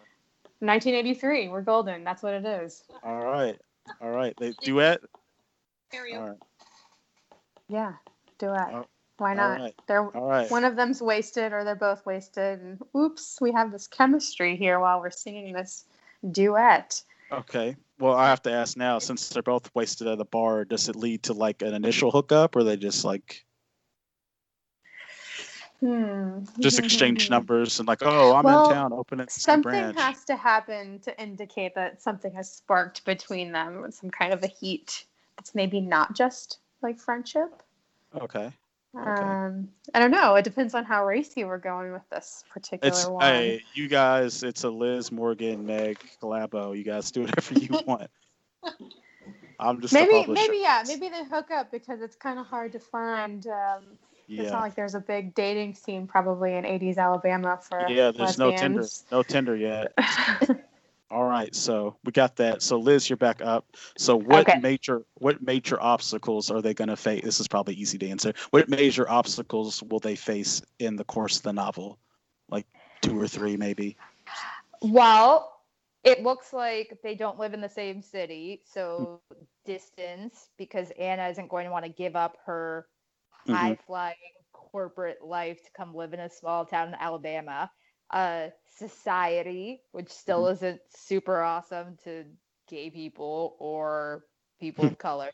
1983. 0.62 1.48
We're 1.48 1.62
golden. 1.62 2.04
That's 2.04 2.22
what 2.22 2.34
it 2.34 2.46
is. 2.46 2.84
All 3.04 3.24
right. 3.24 3.58
All 4.02 4.10
right. 4.10 4.36
They 4.38 4.54
duet. 4.62 5.00
Karaoke. 5.94 6.18
All 6.18 6.28
right. 6.28 6.38
Yeah, 7.70 7.94
duet. 8.40 8.70
Oh, 8.74 8.86
Why 9.20 9.36
not? 9.36 9.60
right. 9.60 9.76
They're 9.88 10.06
All 10.08 10.28
right. 10.28 10.50
one 10.52 10.66
of 10.66 10.76
them's 10.76 11.02
wasted 11.02 11.54
or 11.54 11.64
they're 11.64 11.76
both 11.76 12.06
wasted 12.06 12.60
and 12.60 12.82
oops 12.98 13.38
we 13.40 13.52
have 13.52 13.72
this 13.72 13.88
chemistry 13.88 14.56
here 14.58 14.80
while 14.80 15.00
we're 15.00 15.12
singing 15.12 15.54
this 15.54 15.86
duet 16.32 17.04
Okay. 17.32 17.76
Well, 18.00 18.16
I 18.16 18.30
have 18.30 18.42
to 18.44 18.52
ask 18.52 18.78
now, 18.78 19.00
since 19.00 19.30
they're 19.30 19.44
both 19.44 19.70
wasted 19.76 20.08
at 20.08 20.20
a 20.20 20.26
bar, 20.26 20.66
does 20.66 20.90
it 20.90 20.96
lead 20.96 21.24
to 21.24 21.34
like 21.34 21.62
an 21.62 21.74
initial 21.74 22.12
hookup, 22.12 22.56
or 22.56 22.64
they 22.64 22.78
just 22.78 23.04
like 23.04 23.46
hmm. 25.80 26.40
just 26.60 26.80
exchange 26.80 27.30
numbers 27.30 27.80
and 27.80 27.88
like, 27.88 28.00
oh, 28.02 28.34
I'm 28.34 28.46
Well, 28.46 28.70
in 28.70 28.74
town, 28.74 28.94
open 28.94 29.20
it 29.20 29.32
something 29.32 29.94
has 29.94 30.24
to 30.26 30.36
happen 30.36 31.00
to 31.00 31.22
indicate 31.22 31.76
that 31.76 32.02
something 32.02 32.34
has 32.34 32.52
sparked 32.52 33.06
between 33.06 33.52
them 33.52 33.92
some 33.92 34.10
kind 34.10 34.34
of 34.34 34.44
a 34.44 34.48
heat 34.48 35.06
it's 35.38 35.54
maybe 35.54 35.80
not 35.80 36.16
just 36.16 36.60
like 36.82 36.98
friendship 36.98 37.62
Okay. 38.20 38.52
Um 38.96 39.68
i 39.94 40.00
don't 40.00 40.12
know 40.12 40.36
it 40.36 40.44
depends 40.44 40.74
on 40.74 40.84
how 40.84 41.06
racy 41.06 41.44
we're 41.44 41.58
going 41.58 41.92
with 41.94 42.08
this 42.10 42.44
particular 42.50 42.90
It's 42.90 43.10
one 43.10 43.24
hey, 43.24 43.62
you 43.74 43.88
guys. 43.88 44.44
It's 44.44 44.64
a 44.64 44.70
Liz 44.70 45.12
Morgan, 45.12 45.66
Meg 45.66 45.98
collabo. 46.22 46.76
You 46.78 46.84
guys 46.84 47.12
do 47.12 47.22
whatever 47.22 47.54
you 47.56 47.80
want. 47.88 48.10
I'm 49.60 49.82
just 49.82 49.94
maybe 49.94 50.26
maybe 50.28 50.58
yeah 50.62 50.84
maybe 50.88 51.10
they 51.10 51.24
hook 51.26 51.52
up 51.52 51.72
because 51.72 52.02
it's 52.02 52.16
kind 52.16 52.40
of 52.40 52.46
hard 52.48 52.72
to 52.72 52.80
find 52.80 53.46
um 53.48 53.84
It's 54.30 54.40
Yeah. 54.46 54.52
not 54.52 54.62
like 54.62 54.76
there's 54.76 54.96
a 54.96 55.00
big 55.00 55.36
dating 55.36 55.76
scene 55.76 56.08
probably 56.08 56.56
in 56.56 56.64
80s 56.64 56.98
Alabama 56.98 57.60
for 57.62 57.86
Yeah. 57.90 58.12
There's 58.12 58.38
no 58.38 58.52
Tinder. 58.52 58.86
No 59.12 59.24
Tinder 59.24 59.56
yet. 59.56 59.94
All 61.12 61.26
right, 61.26 61.54
so 61.56 61.98
we 62.04 62.12
got 62.12 62.36
that. 62.36 62.62
So 62.62 62.78
Liz, 62.78 63.10
you're 63.10 63.18
back 63.18 63.42
up. 63.42 63.66
So 63.98 64.16
what 64.16 64.48
Okay. 64.48 64.60
major 64.60 65.04
what 65.16 65.42
major 65.42 65.82
obstacles 65.82 66.52
are 66.52 66.62
they 66.62 66.76
going 66.76 66.90
to 66.90 66.96
face? 66.96 67.24
This 67.24 67.40
is 67.40 67.48
probably 67.48 67.74
easy 67.74 67.98
to 67.98 68.08
answer. 68.10 68.34
What 68.52 68.70
major 68.70 69.10
obstacles 69.10 69.82
will 69.82 70.00
they 70.00 70.16
face 70.16 70.62
in 70.78 70.96
the 70.96 71.04
course 71.04 71.38
of 71.38 71.44
the 71.44 71.54
novel? 71.54 71.98
Like 72.50 72.68
two 73.02 73.20
or 73.20 73.28
three, 73.28 73.58
maybe. 73.58 73.98
Well, 74.82 75.52
it 76.04 76.22
looks 76.22 76.54
like 76.54 77.00
they 77.02 77.16
don't 77.16 77.40
live 77.40 77.56
in 77.56 77.62
the 77.62 77.70
same 77.70 78.04
city, 78.04 78.62
so 78.66 79.20
distance 79.66 80.50
because 80.58 80.92
Anna 80.92 81.28
isn't 81.30 81.50
going 81.50 81.66
to 81.66 81.72
want 81.72 81.86
to 81.86 81.92
give 81.92 82.16
up 82.16 82.38
her 82.46 82.88
Mhm. 83.48 83.54
high 83.54 83.76
flying 83.88 84.16
corporate 84.54 85.24
life 85.24 85.64
to 85.64 85.72
come 85.72 85.96
live 85.96 86.14
in 86.14 86.20
a 86.20 86.30
small 86.30 86.66
town 86.66 86.90
in 86.90 86.96
Alabama. 86.96 87.72
Uh, 88.12 88.50
society, 88.68 89.82
which 89.92 90.10
still 90.10 90.48
isn't 90.48 90.80
super 90.90 91.42
awesome 91.42 91.98
to 92.04 92.26
gay 92.70 92.90
people 92.90 93.56
or 93.60 94.24
people 94.60 94.86
of 94.86 94.98
color 95.00 95.32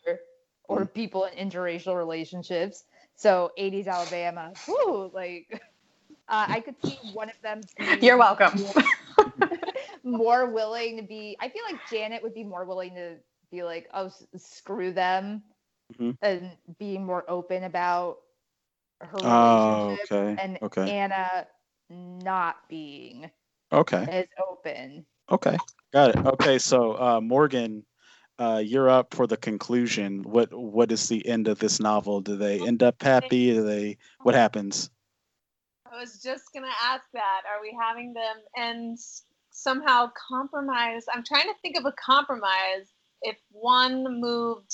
or 0.64 0.86
people 0.86 1.26
in 1.26 1.50
interracial 1.50 1.96
relationships. 1.96 2.84
So 3.16 3.52
80s 3.58 3.88
Alabama, 3.88 4.54
whoo, 4.68 5.12
like 5.14 5.48
uh, 6.30 6.48
I 6.50 6.60
could 6.62 6.76
see 6.84 7.00
one 7.04 7.30
of 7.30 7.36
them. 7.44 7.68
being 7.78 8.02
You're 8.02 8.18
welcome. 8.18 8.54
more 10.04 10.50
willing 10.50 10.98
to 10.98 11.04
be. 11.04 11.38
I 11.42 11.50
feel 11.50 11.64
like 11.70 11.86
Janet 11.86 12.24
would 12.24 12.34
be 12.34 12.44
more 12.44 12.66
willing 12.66 12.96
to 12.96 13.16
be 13.52 13.64
like, 13.64 13.88
oh, 13.94 14.06
s- 14.08 14.26
screw 14.38 14.92
them, 14.92 15.44
Mhm. 16.00 16.18
and 16.22 16.52
be 16.80 16.98
more 16.98 17.24
open 17.30 17.64
about 17.64 18.18
her 19.02 19.22
Oh, 19.24 19.24
relationship, 19.24 20.10
okay. 20.12 20.38
and 20.38 20.60
Okay. 20.62 20.88
Anna 20.88 21.46
not 21.90 22.68
being 22.70 23.30
Okay. 23.72 24.06
as 24.10 24.28
open. 24.50 25.06
Okay. 25.30 25.58
Got 25.92 26.12
it. 26.12 26.26
Okay. 26.26 26.60
So 26.60 27.00
uh, 27.00 27.22
Morgan, 27.22 27.86
uh, 28.38 28.62
you're 28.64 28.90
up 28.90 29.14
for 29.14 29.28
the 29.28 29.38
conclusion. 29.38 30.24
What 30.24 30.54
What 30.54 30.92
is 30.92 31.08
the 31.08 31.26
end 31.28 31.48
of 31.48 31.60
this 31.60 31.80
novel? 31.80 32.22
Do 32.22 32.36
they 32.36 32.66
end 32.66 32.84
up 32.84 33.02
happy? 33.02 33.54
Do 33.54 33.64
they? 33.64 33.98
What 34.24 34.36
happens? 34.36 34.90
I 35.92 36.00
was 36.00 36.22
just 36.22 36.54
gonna 36.54 36.68
ask 36.84 37.04
that. 37.14 37.42
Are 37.50 37.62
we 37.62 37.76
having 37.80 38.14
them 38.14 38.38
end 38.58 39.00
somehow 39.52 40.12
compromise? 40.30 41.06
I'm 41.14 41.24
trying 41.24 41.48
to 41.48 41.56
think 41.62 41.78
of 41.78 41.86
a 41.86 41.94
compromise. 41.94 42.94
If 43.22 43.38
one 43.50 44.20
moved, 44.20 44.74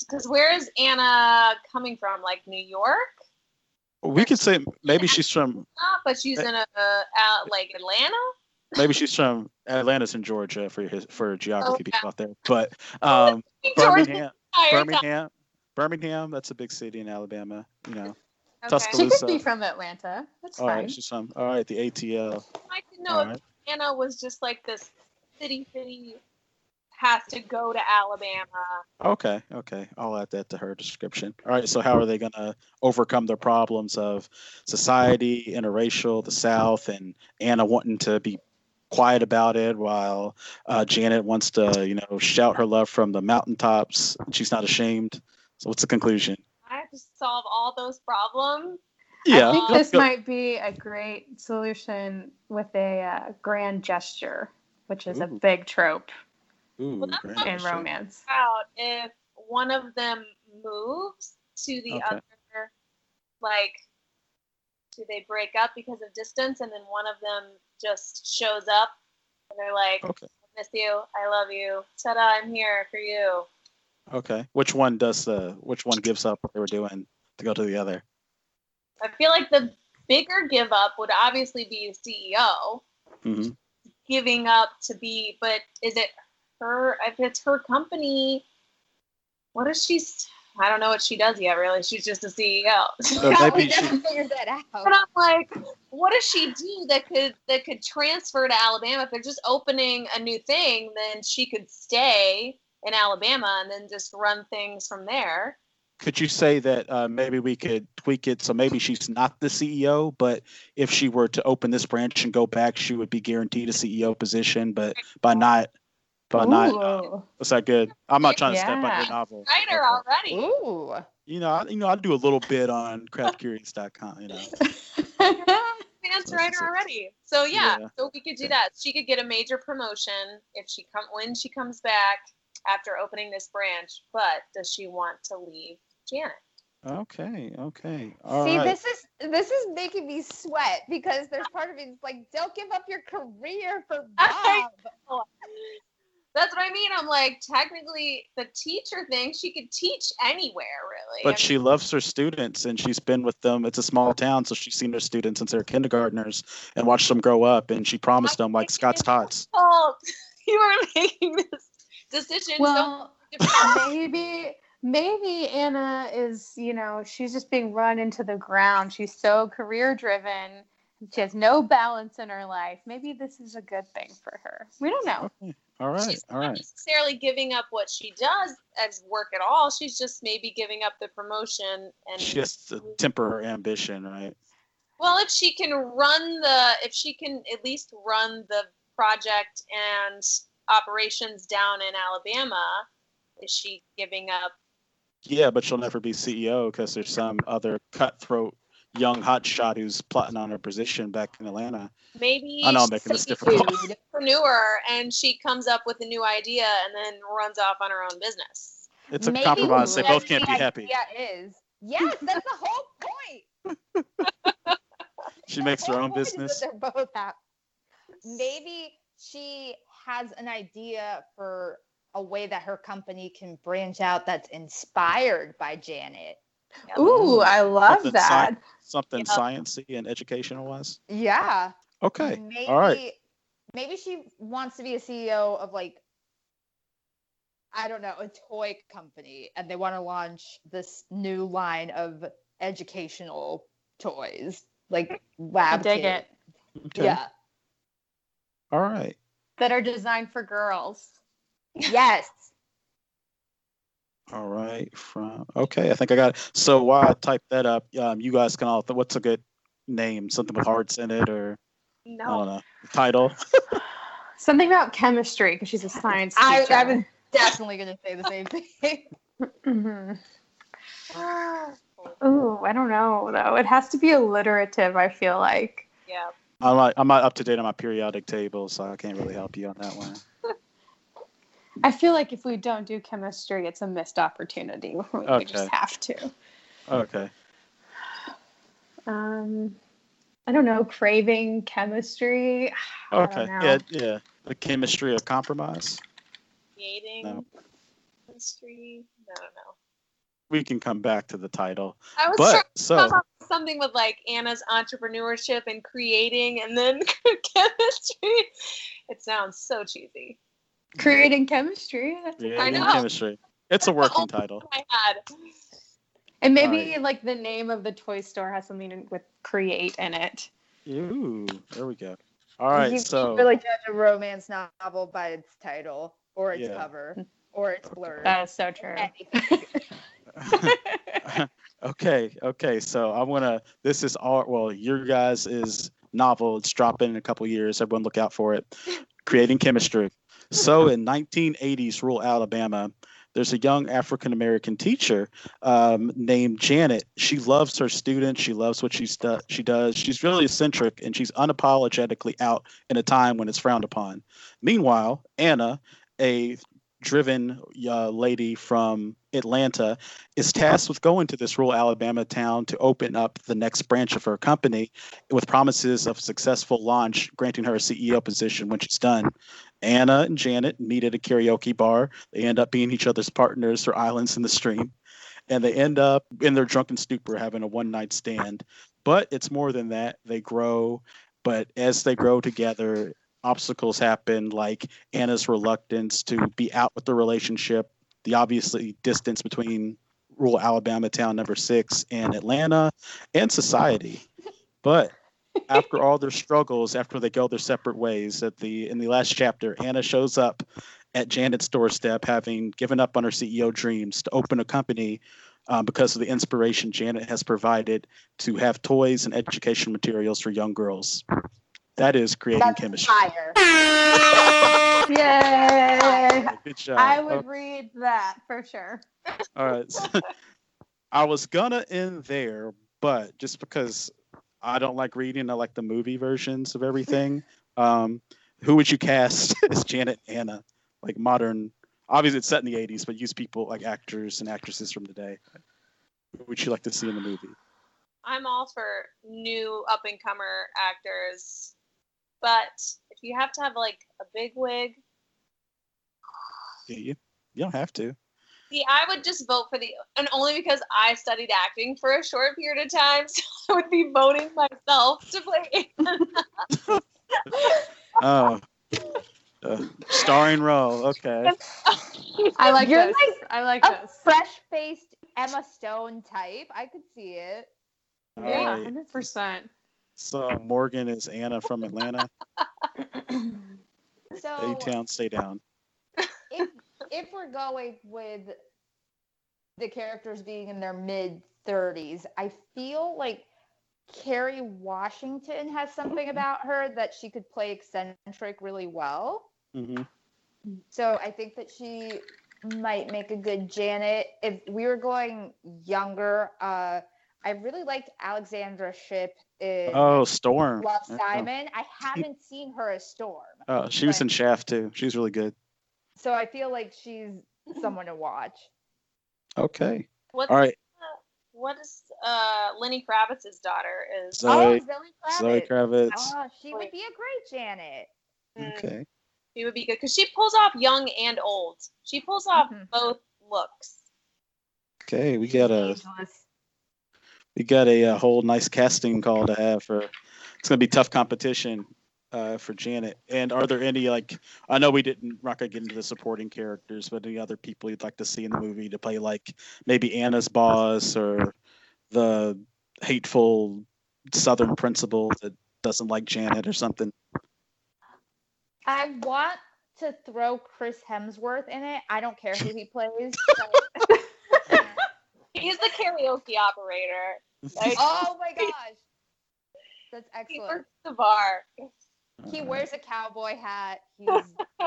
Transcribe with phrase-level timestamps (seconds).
[0.00, 2.22] because where is Anna coming from?
[2.22, 3.21] Like New York?
[4.02, 5.66] We could say maybe she's from
[6.04, 8.16] but she's in a, uh, out like Atlanta.
[8.76, 11.82] maybe she's from Atlanta's in Georgia for his for geography Okay.
[11.84, 12.34] people out there.
[12.46, 12.72] But
[13.02, 13.42] um,
[13.76, 14.70] Georgia Birmingham, time.
[14.72, 15.30] Birmingham,
[15.76, 16.30] Birmingham.
[16.30, 17.64] That's a big city in Alabama.
[17.88, 18.16] You know.
[18.64, 19.26] she Tuscaloosa.
[19.26, 20.26] could be from Atlanta.
[20.42, 20.78] That's All fine.
[20.78, 20.90] right.
[20.90, 21.30] She's from.
[21.36, 21.66] All right.
[21.66, 22.32] The ATL.
[22.54, 23.40] I'd like to know All if right.
[23.68, 24.90] Anna was just like this
[25.40, 26.16] city city
[27.02, 28.46] has to go to Alabama.
[29.04, 29.88] Okay, okay.
[29.98, 31.34] I'll add that to her description.
[31.44, 34.28] All right, so how are they going to overcome their problems of
[34.66, 38.38] society, interracial, the South, and Anna wanting to be
[38.90, 40.36] quiet about it while
[40.66, 44.16] uh, Janet wants to, you know, shout her love from the mountaintops.
[44.30, 45.20] She's not ashamed.
[45.58, 46.36] So what's the conclusion?
[46.70, 48.78] I have to solve all those problems.
[49.26, 49.48] Yeah.
[49.48, 54.50] I think go- this go- might be a great solution with a uh, grand gesture,
[54.86, 56.10] which is a big trope
[56.82, 57.36] Ooh, Well, that's great.
[57.36, 57.72] not in Sure.
[57.72, 58.24] romance.
[58.28, 60.26] Out if one of them
[60.64, 62.04] moves to the Okay.
[62.06, 62.72] other,
[63.40, 63.74] like,
[64.96, 68.90] do they break up because of distance, and then one of them just shows up,
[69.50, 70.26] and they're like, Okay.
[70.26, 73.46] "I miss you, I love you, ta-da, I'm here for you."
[74.12, 74.46] Okay.
[74.52, 77.06] Which one does the which one gives up what they were doing
[77.38, 78.02] to go to the other?
[79.00, 79.74] I feel like the
[80.08, 82.82] bigger give up would obviously be a CEO
[83.22, 83.50] hmm
[84.06, 86.10] giving up to be, but is it
[86.62, 86.98] her?
[87.06, 88.44] If it's her company,
[89.52, 90.00] what is she?
[90.60, 91.54] i don't know what she does yet.
[91.54, 92.84] Really, she's just a CEO.
[93.02, 94.64] So maybe she- figured that out.
[94.72, 95.50] But I'm like,
[95.90, 99.04] what does she do that could that could transfer to Alabama?
[99.04, 103.88] If they're just opening a new thing, then she could stay in Alabama and then
[103.90, 105.58] just run things from there.
[106.00, 109.46] Could you say that uh, maybe we could tweak it so maybe she's not the
[109.46, 110.42] CEO, but
[110.74, 113.72] if she were to open this branch and go back, she would be guaranteed a
[113.72, 115.70] CEO position, but by not,
[116.32, 117.22] by not, uh, Ooh.
[117.38, 117.92] was that good?
[118.08, 119.44] I'm not trying to step on your novel.
[119.48, 120.36] Writer Okay.
[120.36, 120.46] already.
[120.46, 120.94] Ooh.
[121.26, 124.20] You know, I, you know, I do a little bit on crabicurious.com.
[124.20, 124.40] You know,
[125.20, 127.10] Advanced So- writer so- already.
[127.24, 127.88] So yeah, Yeah.
[127.98, 128.48] so we could do Okay.
[128.48, 128.70] that.
[128.78, 132.18] She could get a major promotion if she come when she comes back
[132.68, 134.02] after opening this branch.
[134.12, 135.76] But does she want to leave
[136.10, 136.32] Janet?
[136.84, 138.64] okay, okay, all See, right.
[138.64, 142.52] this is this is making me sweat because there's part of me that's like, don't
[142.56, 144.66] give up your career for I
[145.08, 145.22] Bob.
[146.34, 146.90] That's what I mean.
[146.96, 151.20] I'm like, technically, the teacher thing, she could teach anywhere, really.
[151.24, 153.66] I But she loves her students and she's been with them.
[153.66, 156.42] It's a small town, so she's seen her students since they're kindergartners
[156.74, 157.70] and watched them grow up.
[157.70, 159.48] And she promised them like Scott's Tots.
[159.54, 159.96] fault.
[160.44, 161.68] You are making this
[162.10, 162.56] decision.
[162.58, 168.92] well, so maybe maybe Anna is, you know, she's just being run into the ground.
[168.92, 170.64] She's so career driven.
[171.14, 172.80] She has no balance in her life.
[172.86, 174.66] Maybe this is a good thing for her.
[174.80, 175.30] We don't know.
[175.42, 175.54] Okay.
[175.82, 176.56] All right, she's all not right.
[176.56, 178.54] necessarily giving up what she does
[178.86, 179.68] as work at all.
[179.68, 184.32] She's just maybe giving up the promotion and She has to temper her ambition, right?
[185.00, 188.62] Well, if she can run the, if she can at least run the
[188.94, 189.64] project
[190.06, 190.22] and
[190.68, 192.64] operations down in Alabama,
[193.42, 194.52] is she giving up?
[195.24, 198.54] Yeah, but she'll never be CEO because there's some other cutthroat
[198.98, 201.90] young hotshot who's plotting on her position back in Atlanta.
[202.18, 203.72] Maybe I know I'm she's making this a difficult.
[203.72, 208.02] entrepreneur and she comes up with a new idea and then runs off on her
[208.02, 208.88] own business.
[209.10, 209.94] It's a Maybe compromise.
[209.94, 210.88] They both can't be happy.
[210.90, 212.84] Yeah, is yes, that's the whole
[213.64, 214.78] point.
[215.48, 216.60] She The makes her own point is that business.
[216.60, 217.36] They're both happy.
[218.24, 219.74] Maybe she
[220.06, 221.78] has an idea for
[222.14, 226.36] a way that her company can branch out that's inspired by Janet.
[226.98, 228.50] Ooh, I love Something that.
[228.54, 229.24] sci- something Yeah.
[229.36, 231.00] sciencey and educational wise.
[231.08, 231.72] Yeah.
[232.02, 232.36] Okay.
[232.36, 233.12] Maybe All right.
[233.72, 235.96] maybe she wants to be a CEO of like
[237.74, 242.22] I don't know, a toy company and they want to launch this new line of
[242.60, 243.64] educational
[243.98, 245.08] toys like
[245.38, 246.26] lab I lab dig kit.
[246.76, 246.86] it.
[246.86, 247.04] Okay.
[247.04, 247.26] Yeah.
[248.70, 249.16] All right.
[249.58, 251.08] That are designed for girls.
[251.74, 252.28] Yes.
[254.32, 254.88] All right.
[254.96, 256.50] From okay, I think I got it.
[256.54, 258.82] So while I type that up, um, you guys can all.
[258.88, 259.42] What's a good
[259.86, 260.30] name?
[260.30, 261.58] Something with hearts in it, or
[262.06, 262.60] I don't know.
[262.92, 263.32] Title.
[264.38, 266.74] Something about chemistry because she's a science I, teacher.
[266.74, 269.06] I was definitely gonna say the same thing.
[269.66, 270.18] Mhm.
[272.24, 273.56] Ooh, I don't know though.
[273.56, 274.96] It has to be alliterative.
[274.96, 275.88] I feel like.
[276.08, 276.30] Yeah.
[276.60, 279.34] I'm not, I'm not up to date on my periodic table, so I can't really
[279.34, 280.14] help you on that one.
[281.84, 284.96] I feel like if we don't do chemistry, it's a missed opportunity.
[285.12, 285.44] We Okay.
[285.44, 286.30] just have to.
[286.88, 287.30] Okay.
[289.06, 289.74] Um,
[290.46, 290.84] I don't know.
[290.84, 292.72] Craving chemistry.
[293.12, 293.46] Okay.
[293.46, 293.78] Yeah.
[293.90, 294.18] Yeah.
[294.44, 295.98] The chemistry of compromise.
[296.74, 297.44] Creating No.
[298.26, 299.04] chemistry.
[299.28, 299.72] I don't know.
[300.50, 303.26] We can come back to the title, I was trying but to so come up
[303.40, 307.00] with something with like Anna's entrepreneurship and creating and then
[307.54, 308.44] chemistry.
[309.08, 310.38] It sounds so cheesy.
[310.98, 312.18] Creating chemistry.
[312.24, 312.90] That's yeah, I know.
[312.92, 313.38] chemistry.
[313.70, 314.62] It's a working title.
[314.72, 315.16] I had.
[316.42, 317.00] And maybe Right.
[317.00, 320.50] like the name of the toy store has something with create in it.
[320.88, 322.16] Ooh, there we go.
[322.58, 322.92] All right.
[322.92, 326.76] you So can't really judge a romance novel by its title or its Yeah.
[326.76, 328.24] cover or its blurb.
[328.24, 328.96] That is so true.
[331.84, 332.78] Okay, okay.
[332.78, 333.60] So I want to.
[333.82, 334.44] This is all.
[334.46, 336.56] Well, your guys is novel.
[336.58, 337.80] It's dropping in a couple years.
[337.80, 338.64] Everyone look out for it.
[339.26, 340.08] Creating chemistry.
[340.52, 342.90] So in 1980s, rural Alabama,
[343.34, 345.28] there's a young African American teacher
[345.62, 347.04] um, named Janet.
[347.16, 348.40] She loves her students.
[348.40, 349.96] She loves what she's do- she does.
[349.96, 354.22] She's really eccentric and she's unapologetically out in a time when it's frowned upon.
[354.60, 355.80] Meanwhile, Anna,
[356.20, 356.58] a
[357.02, 359.98] driven uh, lady from Atlanta
[360.36, 364.14] is tasked with going to this rural Alabama town to open up the next branch
[364.14, 364.92] of her company
[365.30, 369.28] with promises of successful launch, granting her a CEO position when she's done.
[369.82, 372.10] Anna and Janet meet at a karaoke bar.
[372.32, 374.92] They end up being each other's partners for Islands in the Stream.
[375.48, 378.64] And they end up in their drunken stupor having a one night stand.
[379.04, 380.18] But it's more than that.
[380.24, 381.02] They grow,
[381.42, 387.14] but as they grow together, obstacles happen like Anna's reluctance to be out with the
[387.14, 387.90] relationship,
[388.24, 389.96] the obviously distance between
[390.36, 392.90] rural Alabama town number six and Atlanta,
[393.34, 394.20] and society.
[394.82, 395.12] But
[395.68, 399.34] after all their struggles, after they go their separate ways, at the in the last
[399.34, 400.62] chapter, Anna shows up
[401.14, 405.20] at Janet's doorstep, having given up on her CEO dreams to open a company
[405.68, 408.06] um, because of the inspiration Janet has provided
[408.38, 411.24] to have toys and education materials for young girls.
[411.96, 413.14] That is creating That's chemistry.
[413.14, 413.52] fire.
[415.08, 416.48] Yay!
[416.64, 416.98] Good job.
[416.98, 417.48] I would Okay.
[417.48, 419.00] read that for sure.
[419.56, 419.90] All right.
[419.92, 420.20] so
[421.12, 424.10] I was gonna end there, but just because
[424.62, 427.42] I don't like reading, I like the movie versions of everything.
[427.76, 428.20] Um,
[428.62, 430.62] who would you cast as Janet Anna?
[431.02, 431.72] Like modern,
[432.08, 435.38] obviously it's set in the '80s, but use people like actors and actresses from today.
[436.36, 437.48] Who would you like to see in the movie?
[438.24, 441.74] I'm all for new up and comer actors,
[442.40, 442.70] but
[443.10, 444.92] if you have to have like a big wig,
[446.88, 447.14] Do you?
[447.54, 448.14] You don't have to.
[448.72, 452.24] See, I would just vote for the, and only because I studied acting for a
[452.24, 455.92] short period of time, so I would be voting myself to play.
[458.24, 458.60] Oh,
[459.64, 461.06] uh, starring role.
[461.08, 461.50] Okay.
[462.58, 463.16] I like You're this.
[463.16, 464.20] like I like A this.
[464.22, 466.68] fresh faced Emma Stone type.
[466.72, 467.66] I could see it.
[468.36, 469.68] All Yeah, hundred percent.
[470.14, 472.28] So Morgan is Anna from Atlanta.
[474.40, 475.60] So A town, stay down.
[477.10, 478.42] If we're going with
[479.78, 483.44] the characters being in their mid 30s, I feel like
[484.12, 489.50] Kerry Washington has something about her that she could play eccentric really well.
[489.74, 490.02] hmm
[490.90, 492.20] So I think that she
[492.62, 494.26] might make a good Janet.
[494.42, 495.52] If we were going
[495.84, 497.00] younger, uh,
[497.44, 500.82] I really liked Alexandra Shipp in Oh, Storm.
[500.82, 501.16] Love Oh.
[501.18, 501.68] Simon.
[501.74, 504.90] I haven't seen her as Storm, Oh, she was in Shaft too.
[504.94, 505.54] She's really good.
[506.22, 507.30] So I feel like she's
[507.80, 508.58] someone to watch.
[509.58, 510.06] Okay.
[510.30, 510.74] What's, All right.
[511.54, 514.38] What is uh, Lenny Kravitz's daughter is?
[514.38, 515.68] So- oh, Zoe- Zoe Zoe Kravitz.
[515.68, 516.10] Kravitz.
[516.34, 518.06] Oh, she would be a great Janet.
[518.58, 519.06] Mm, Okay.
[519.54, 521.76] She would be good because she pulls off young and old.
[522.04, 522.88] She pulls off Mhm.
[522.90, 523.18] both
[523.50, 523.98] looks.
[525.04, 525.36] Okay.
[525.36, 525.94] We got a
[527.54, 530.08] we got a, uh whole nice casting call to have for.
[530.58, 531.84] It's gonna be tough competition
[532.32, 533.18] uh, for Janet.
[533.28, 534.38] And are there any like
[534.68, 537.90] I know we didn't not gonna get into the supporting characters, but any other people
[537.90, 539.54] you'd like to see in the movie to play like
[539.86, 541.54] maybe Anna's boss or
[542.10, 542.58] the
[543.02, 543.84] hateful
[544.32, 545.52] Southern principal that
[545.82, 547.12] doesn't like Janet or something.
[548.86, 549.58] I want
[549.98, 552.02] to throw Chris Hemsworth in it.
[552.08, 553.34] I don't care who he plays.
[554.08, 554.20] but-
[555.54, 557.38] He's the karaoke operator.
[557.76, 558.72] Like, oh my gosh.
[560.12, 560.48] That's excellent.
[560.48, 560.78] he excellent.
[560.78, 561.62] works the bar.
[562.50, 562.68] He uh-huh.
[562.68, 564.00] wears a cowboy hat.
[564.18, 564.28] He's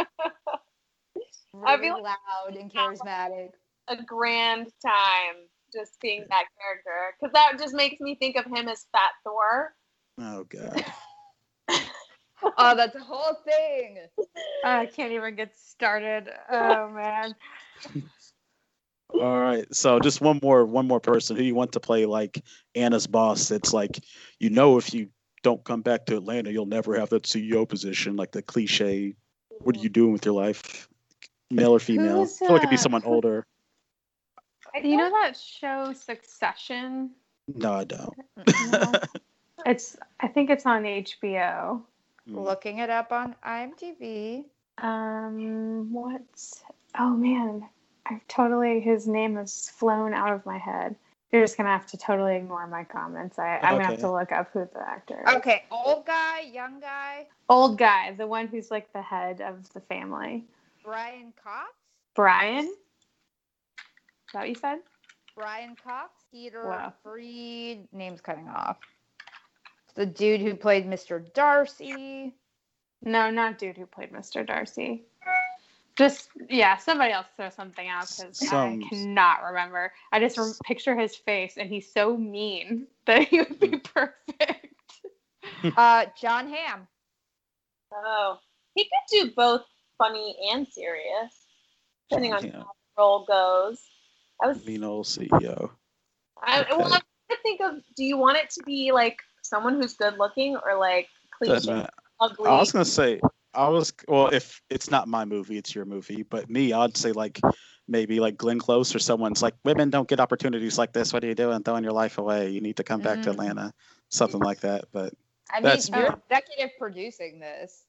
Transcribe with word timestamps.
I 1.66 1.76
really 1.76 2.02
like- 2.02 2.18
loud 2.18 2.56
and 2.56 2.72
charismatic. 2.72 3.50
A 3.88 4.02
grand 4.04 4.72
time 4.84 5.48
just 5.72 6.02
seeing 6.02 6.26
that 6.30 6.46
character 6.60 7.16
because 7.20 7.34
that 7.34 7.60
just 7.60 7.76
makes 7.76 8.00
me 8.00 8.16
think 8.16 8.36
of 8.36 8.46
him 8.46 8.68
as 8.68 8.88
Fat 8.92 9.12
Thor. 9.24 9.76
Oh 10.20 10.44
god. 10.50 10.84
Oh, 12.58 12.76
that's 12.76 12.96
a 12.96 13.00
whole 13.00 13.38
thing. 13.46 14.00
I 14.64 14.86
can't 14.88 15.12
even 15.12 15.36
get 15.36 15.56
started. 15.58 16.30
Oh 16.52 16.90
man. 16.90 17.36
All 19.14 19.40
right. 19.40 19.66
So 19.74 20.00
just 20.00 20.22
one 20.22 20.40
more 20.42 20.66
one 20.66 20.88
more 20.88 21.00
person 21.00 21.36
who 21.36 21.44
you 21.44 21.56
want 21.56 21.72
to 21.74 21.80
play 21.80 22.06
like 22.06 22.44
Anna's 22.74 23.08
boss. 23.08 23.52
It's 23.52 23.74
like 23.74 24.04
you 24.40 24.50
know 24.50 24.78
if 24.78 24.94
you 24.94 25.10
don't 25.46 25.64
come 25.64 25.82
back 25.82 26.08
to 26.08 26.18
Atlanta, 26.18 26.52
you'll 26.52 26.66
never 26.66 27.00
have 27.00 27.10
that 27.12 27.22
CEO 27.22 27.70
position, 27.70 28.16
like 28.16 28.32
the 28.32 28.42
cliche. 28.42 29.14
What 29.62 29.78
are 29.78 29.80
you 29.80 29.90
doing 29.90 30.12
with 30.12 30.26
your 30.26 30.34
life? 30.34 30.90
Male 31.52 31.76
or 31.76 31.80
female? 31.80 32.22
Who's, 32.22 32.42
I 32.42 32.46
feel 32.48 32.54
like 32.54 32.62
it'd 32.62 32.72
be 32.72 32.78
someone 32.78 33.04
older. 33.04 33.46
I 34.74 34.80
You 34.80 34.98
know 34.98 35.12
that 35.12 35.38
show 35.38 35.94
Succession? 35.94 37.12
No, 37.48 37.74
I 37.74 37.84
don't. 37.84 38.14
No. 38.72 38.94
it's 39.68 39.96
I 40.20 40.28
think 40.30 40.50
it's 40.50 40.66
on 40.66 40.82
HBO. 40.82 41.84
Mm. 42.28 42.44
Looking 42.44 42.80
it 42.80 42.90
up 42.90 43.12
on 43.12 43.36
IMDb. 43.46 44.46
Um 44.80 45.94
what's 45.94 46.64
oh 46.98 47.12
man. 47.12 47.70
I've 48.08 48.28
totally 48.28 48.80
his 48.80 49.08
name 49.08 49.36
has 49.36 49.70
flown 49.70 50.16
out 50.16 50.34
of 50.34 50.44
my 50.44 50.58
head. 50.58 50.96
You're 51.32 51.44
just 51.44 51.58
gonna 51.58 51.70
have 51.70 51.88
to 51.88 51.98
totally 51.98 52.38
ignore 52.38 52.68
my 52.68 52.84
comments. 52.84 53.40
I, 53.40 53.58
I'm 53.58 53.76
gonna 53.76 53.86
have 53.86 54.00
to 54.00 54.12
look 54.12 54.32
up 54.32 54.50
who 54.54 54.68
the 54.74 54.88
actor 54.88 55.22
is. 55.28 55.36
Okay, 55.36 55.64
old 55.72 56.06
guy, 56.06 56.42
young 56.42 56.80
guy, 56.80 57.28
Old 57.48 57.78
guy, 57.78 58.14
the 58.14 58.26
one 58.26 58.48
who's 58.48 58.72
like 58.72 58.92
the 58.94 59.02
head 59.02 59.40
of 59.42 59.72
the 59.74 59.80
family. 59.82 60.46
Brian 60.84 61.32
Cox. 61.44 61.72
Brian? 62.16 62.66
Is 62.66 62.74
that 64.34 64.40
what 64.40 64.50
you 64.50 64.56
said? 64.56 64.80
Brian 65.36 65.76
Cox, 65.76 66.24
Peter 66.32 66.68
Wow. 66.68 66.94
Freed. 67.04 67.88
Name's 67.92 68.22
cutting 68.22 68.48
off. 68.48 68.78
The 69.96 70.06
dude 70.06 70.42
who 70.42 70.56
played 70.56 70.88
Mr. 70.88 71.32
Darcy. 71.34 72.34
No, 73.04 73.30
not 73.30 73.60
dude 73.60 73.78
who 73.78 73.86
played 73.86 74.12
Mr. 74.12 74.46
Darcy. 74.46 75.04
Just 75.98 76.30
yeah, 76.50 76.76
somebody 76.78 77.14
else 77.14 77.28
throw 77.38 77.50
something 77.50 77.88
out 77.88 78.02
because 78.18 78.38
Some- 78.50 78.84
I 78.84 78.90
cannot 78.90 79.44
remember. 79.44 79.94
I 80.12 80.20
just 80.20 80.38
rem- 80.38 80.52
picture 80.66 80.96
his 81.00 81.16
face, 81.16 81.56
and 81.58 81.70
he's 81.70 81.92
so 81.92 82.18
mean 82.18 82.88
that 83.06 83.28
he 83.28 83.40
would 83.40 83.60
be 83.60 83.78
perfect. 83.78 84.74
Uh, 85.78 86.06
Jon 86.20 86.50
Hamm. 86.52 86.88
Oh, 87.94 88.38
he 88.74 88.84
could 88.84 89.26
do 89.28 89.32
both 89.36 89.62
funny 89.98 90.36
and 90.52 90.68
serious. 90.68 91.46
depending 92.10 92.34
on 92.34 92.44
Yeah. 92.46 92.52
how 92.52 92.60
the 92.64 93.02
role 93.02 93.26
goes. 93.26 93.82
I 94.44 94.48
was 94.48 94.66
Mean 94.66 94.84
old 94.84 95.06
CEO. 95.06 95.72
I, 96.44 96.62
Okay. 96.62 96.70
well, 96.76 96.84
I'm 96.86 96.90
trying 96.90 97.02
to 97.30 97.38
think 97.42 97.62
of 97.62 97.76
do 97.96 98.04
you 98.04 98.18
want 98.18 98.38
it 98.38 98.50
to 98.52 98.64
be 98.64 98.92
like 98.92 99.18
someone 99.44 99.76
who's 99.82 99.94
good 99.94 100.18
looking 100.20 100.58
or 100.58 100.78
like 100.78 101.08
cliche, 101.38 101.88
ugly? 102.20 102.50
I 102.50 102.60
was 102.60 102.72
gonna 102.74 102.84
say 102.84 103.22
I 103.56 103.70
was 103.70 103.94
well 104.08 104.28
if 104.28 104.62
it's 104.70 104.90
not 104.92 105.08
my 105.08 105.26
movie, 105.26 105.58
it's 105.58 105.74
your 105.74 105.86
movie. 105.86 106.24
But 106.24 106.50
me, 106.50 106.74
I'd 106.74 106.98
say 106.98 107.12
like 107.12 107.40
maybe 107.88 108.20
like 108.20 108.38
Glenn 108.38 108.60
Close 108.60 108.96
or 108.96 109.00
someone's 109.00 109.42
like 109.42 109.54
women 109.64 109.90
don't 109.90 110.08
get 110.08 110.20
opportunities 110.20 110.78
like 110.78 110.94
this. 110.94 111.14
What 111.14 111.24
are 111.24 111.28
you 111.28 111.36
doing? 111.36 111.64
Throwing 111.64 111.84
your 111.84 111.94
life 111.94 112.18
away. 112.18 112.50
You 112.50 112.62
need 112.62 112.78
to 112.78 112.84
come 112.84 113.02
back 113.02 113.22
to 113.24 113.30
Mhm. 113.30 113.34
Atlanta. 113.34 113.74
Something 114.10 114.42
like 114.42 114.60
that. 114.62 114.86
But 114.92 115.14
I 115.52 115.62
mean, 115.62 115.78
you're 115.94 116.12
me. 116.12 116.16
executive 116.30 116.72
producing 116.80 117.40
this. 117.40 117.86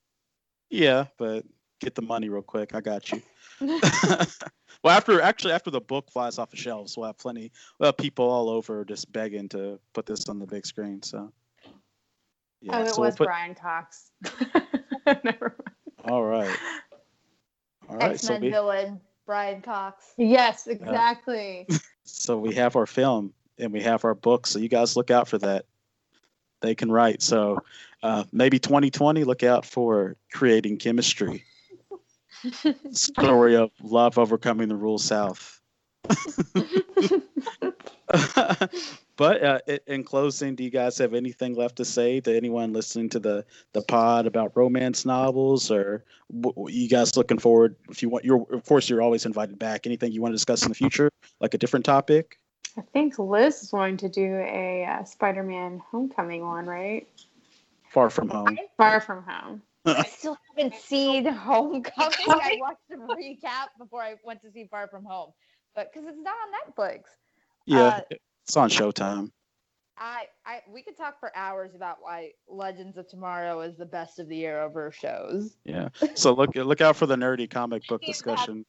yeah, 0.71 1.07
but 1.19 1.45
get 1.81 1.95
the 1.95 2.03
money 2.03 2.29
real 2.29 2.43
quick. 2.43 2.75
I 2.75 2.81
got 2.81 3.11
you. 3.13 3.23
well, 3.61 4.97
after 4.97 5.21
actually 5.21 5.53
after 5.55 5.71
the 5.71 5.81
book 5.81 6.11
flies 6.11 6.39
off 6.39 6.51
the 6.51 6.57
shelves, 6.57 6.97
we'll 6.97 7.07
have 7.07 7.19
plenty. 7.19 7.53
We'll 7.79 7.93
people 7.93 8.29
all 8.29 8.51
over 8.51 8.85
just 8.85 9.11
begging 9.13 9.49
to 9.51 9.79
put 9.95 10.07
this 10.07 10.29
on 10.29 10.39
the 10.39 10.47
big 10.47 10.67
screen. 10.67 11.03
So 11.03 11.33
yeah, 12.61 12.79
oh, 12.79 12.83
it 12.83 12.89
so 12.89 13.01
we'll 13.01 13.09
was 13.09 13.17
put- 13.17 13.27
Brian 13.27 13.55
Cox. 13.55 14.11
Never 15.07 15.55
mind. 15.59 15.71
all 16.05 16.25
right. 16.25 16.57
All 17.89 17.97
right, 17.97 18.13
X 18.13 18.23
so 18.23 18.33
Men 18.33 18.43
we 18.43 18.51
villain 18.51 19.01
Brian 19.27 19.63
Cox. 19.63 20.13
Yes, 20.17 20.67
exactly. 20.67 21.69
so 22.05 22.39
we 22.39 22.55
have 22.55 22.77
our 22.77 22.87
film 22.87 23.33
and 23.59 23.73
we 23.73 23.83
have 23.83 24.05
our 24.05 24.15
book. 24.15 24.47
So 24.47 24.59
you 24.59 24.69
guys 24.69 24.97
look 24.97 25.11
out 25.11 25.29
for 25.29 25.39
that. 25.39 25.67
They 26.63 26.75
can 26.75 26.91
write. 26.91 27.23
So 27.23 27.59
uh, 28.03 28.25
maybe 28.33 28.59
2020, 28.59 29.25
look 29.25 29.43
out 29.43 29.65
for 29.67 30.17
creating 30.33 30.79
chemistry. 30.79 31.45
Story 32.93 33.57
of 33.57 33.71
love 33.83 34.19
overcoming 34.19 34.69
the 34.69 34.77
rules 34.77 35.05
south. 35.05 35.61
But 39.17 39.43
uh, 39.43 39.59
in 39.87 40.05
closing, 40.05 40.55
do 40.55 40.65
you 40.65 40.71
guys 40.71 40.99
have 40.99 41.15
anything 41.15 41.55
left 41.55 41.77
to 41.77 41.85
say 41.85 42.21
to 42.21 42.37
anyone 42.37 42.73
listening 42.73 43.09
to 43.11 43.19
the 43.19 43.45
the 43.73 43.83
pod 43.83 44.27
about 44.27 44.57
romance 44.57 45.05
novels, 45.05 45.71
or 45.71 46.05
w- 46.31 46.55
w- 46.55 46.77
you 46.83 46.89
guys 46.89 47.17
looking 47.17 47.39
forward? 47.39 47.77
If 47.89 48.03
you 48.03 48.09
want, 48.09 48.25
you're 48.25 48.47
of 48.53 48.65
course 48.65 48.89
you're 48.89 49.03
always 49.03 49.25
invited 49.27 49.59
back. 49.59 49.87
Anything 49.87 50.13
you 50.13 50.21
want 50.21 50.33
to 50.33 50.37
discuss 50.37 50.63
in 50.63 50.69
the 50.69 50.75
future, 50.75 51.11
like 51.41 51.55
a 51.55 51.59
different 51.59 51.85
topic? 51.85 52.39
I 52.77 52.83
think 52.93 53.19
Liz 53.19 53.63
is 53.63 53.71
going 53.71 53.97
to 53.99 54.09
do 54.09 54.37
a 54.37 54.85
uh, 54.85 55.05
Spider-Man 55.05 55.83
Homecoming 55.91 56.43
one, 56.43 56.67
right? 56.67 57.09
Far 57.91 58.11
from 58.11 58.29
home. 58.29 58.59
Far 58.77 59.01
from 59.01 59.23
home. 59.23 59.63
I 59.87 60.03
still 60.03 60.37
haven't 60.51 60.75
seen 60.75 61.25
Homecoming. 61.25 62.13
I 62.29 62.59
watched 62.61 62.81
the 62.91 62.97
recap 62.97 63.69
before 63.79 64.03
I 64.03 64.17
went 64.25 64.43
to 64.43 64.51
see 64.51 64.67
Far 64.71 64.89
From 64.89 65.05
Home, 65.05 65.31
but 65.75 65.91
because 65.91 66.07
it's 66.07 66.19
not 66.21 66.35
on 66.35 66.73
Netflix. 66.75 67.05
Yeah, 67.65 68.01
Uh, 68.11 68.17
it's 68.47 68.57
on 68.57 68.71
Showtime. 68.71 69.31
I, 69.99 70.25
I, 70.45 70.61
we 70.71 70.83
could 70.83 70.97
talk 70.97 71.19
for 71.19 71.35
hours 71.35 71.75
about 71.75 71.97
why 72.01 72.33
Legends 72.49 72.97
of 72.99 73.09
Tomorrow 73.09 73.61
is 73.63 73.77
the 73.77 73.87
best 73.87 74.19
of 74.19 74.29
the 74.29 74.43
Arrowverse 74.43 74.93
shows. 74.93 75.57
Yeah. 75.65 75.89
So 76.15 76.35
look 76.35 76.55
look 76.55 76.81
out 76.83 76.97
for 76.97 77.07
the 77.07 77.17
nerdy 77.17 77.49
comic 77.51 77.87
book 77.89 78.03
discussion 78.03 78.65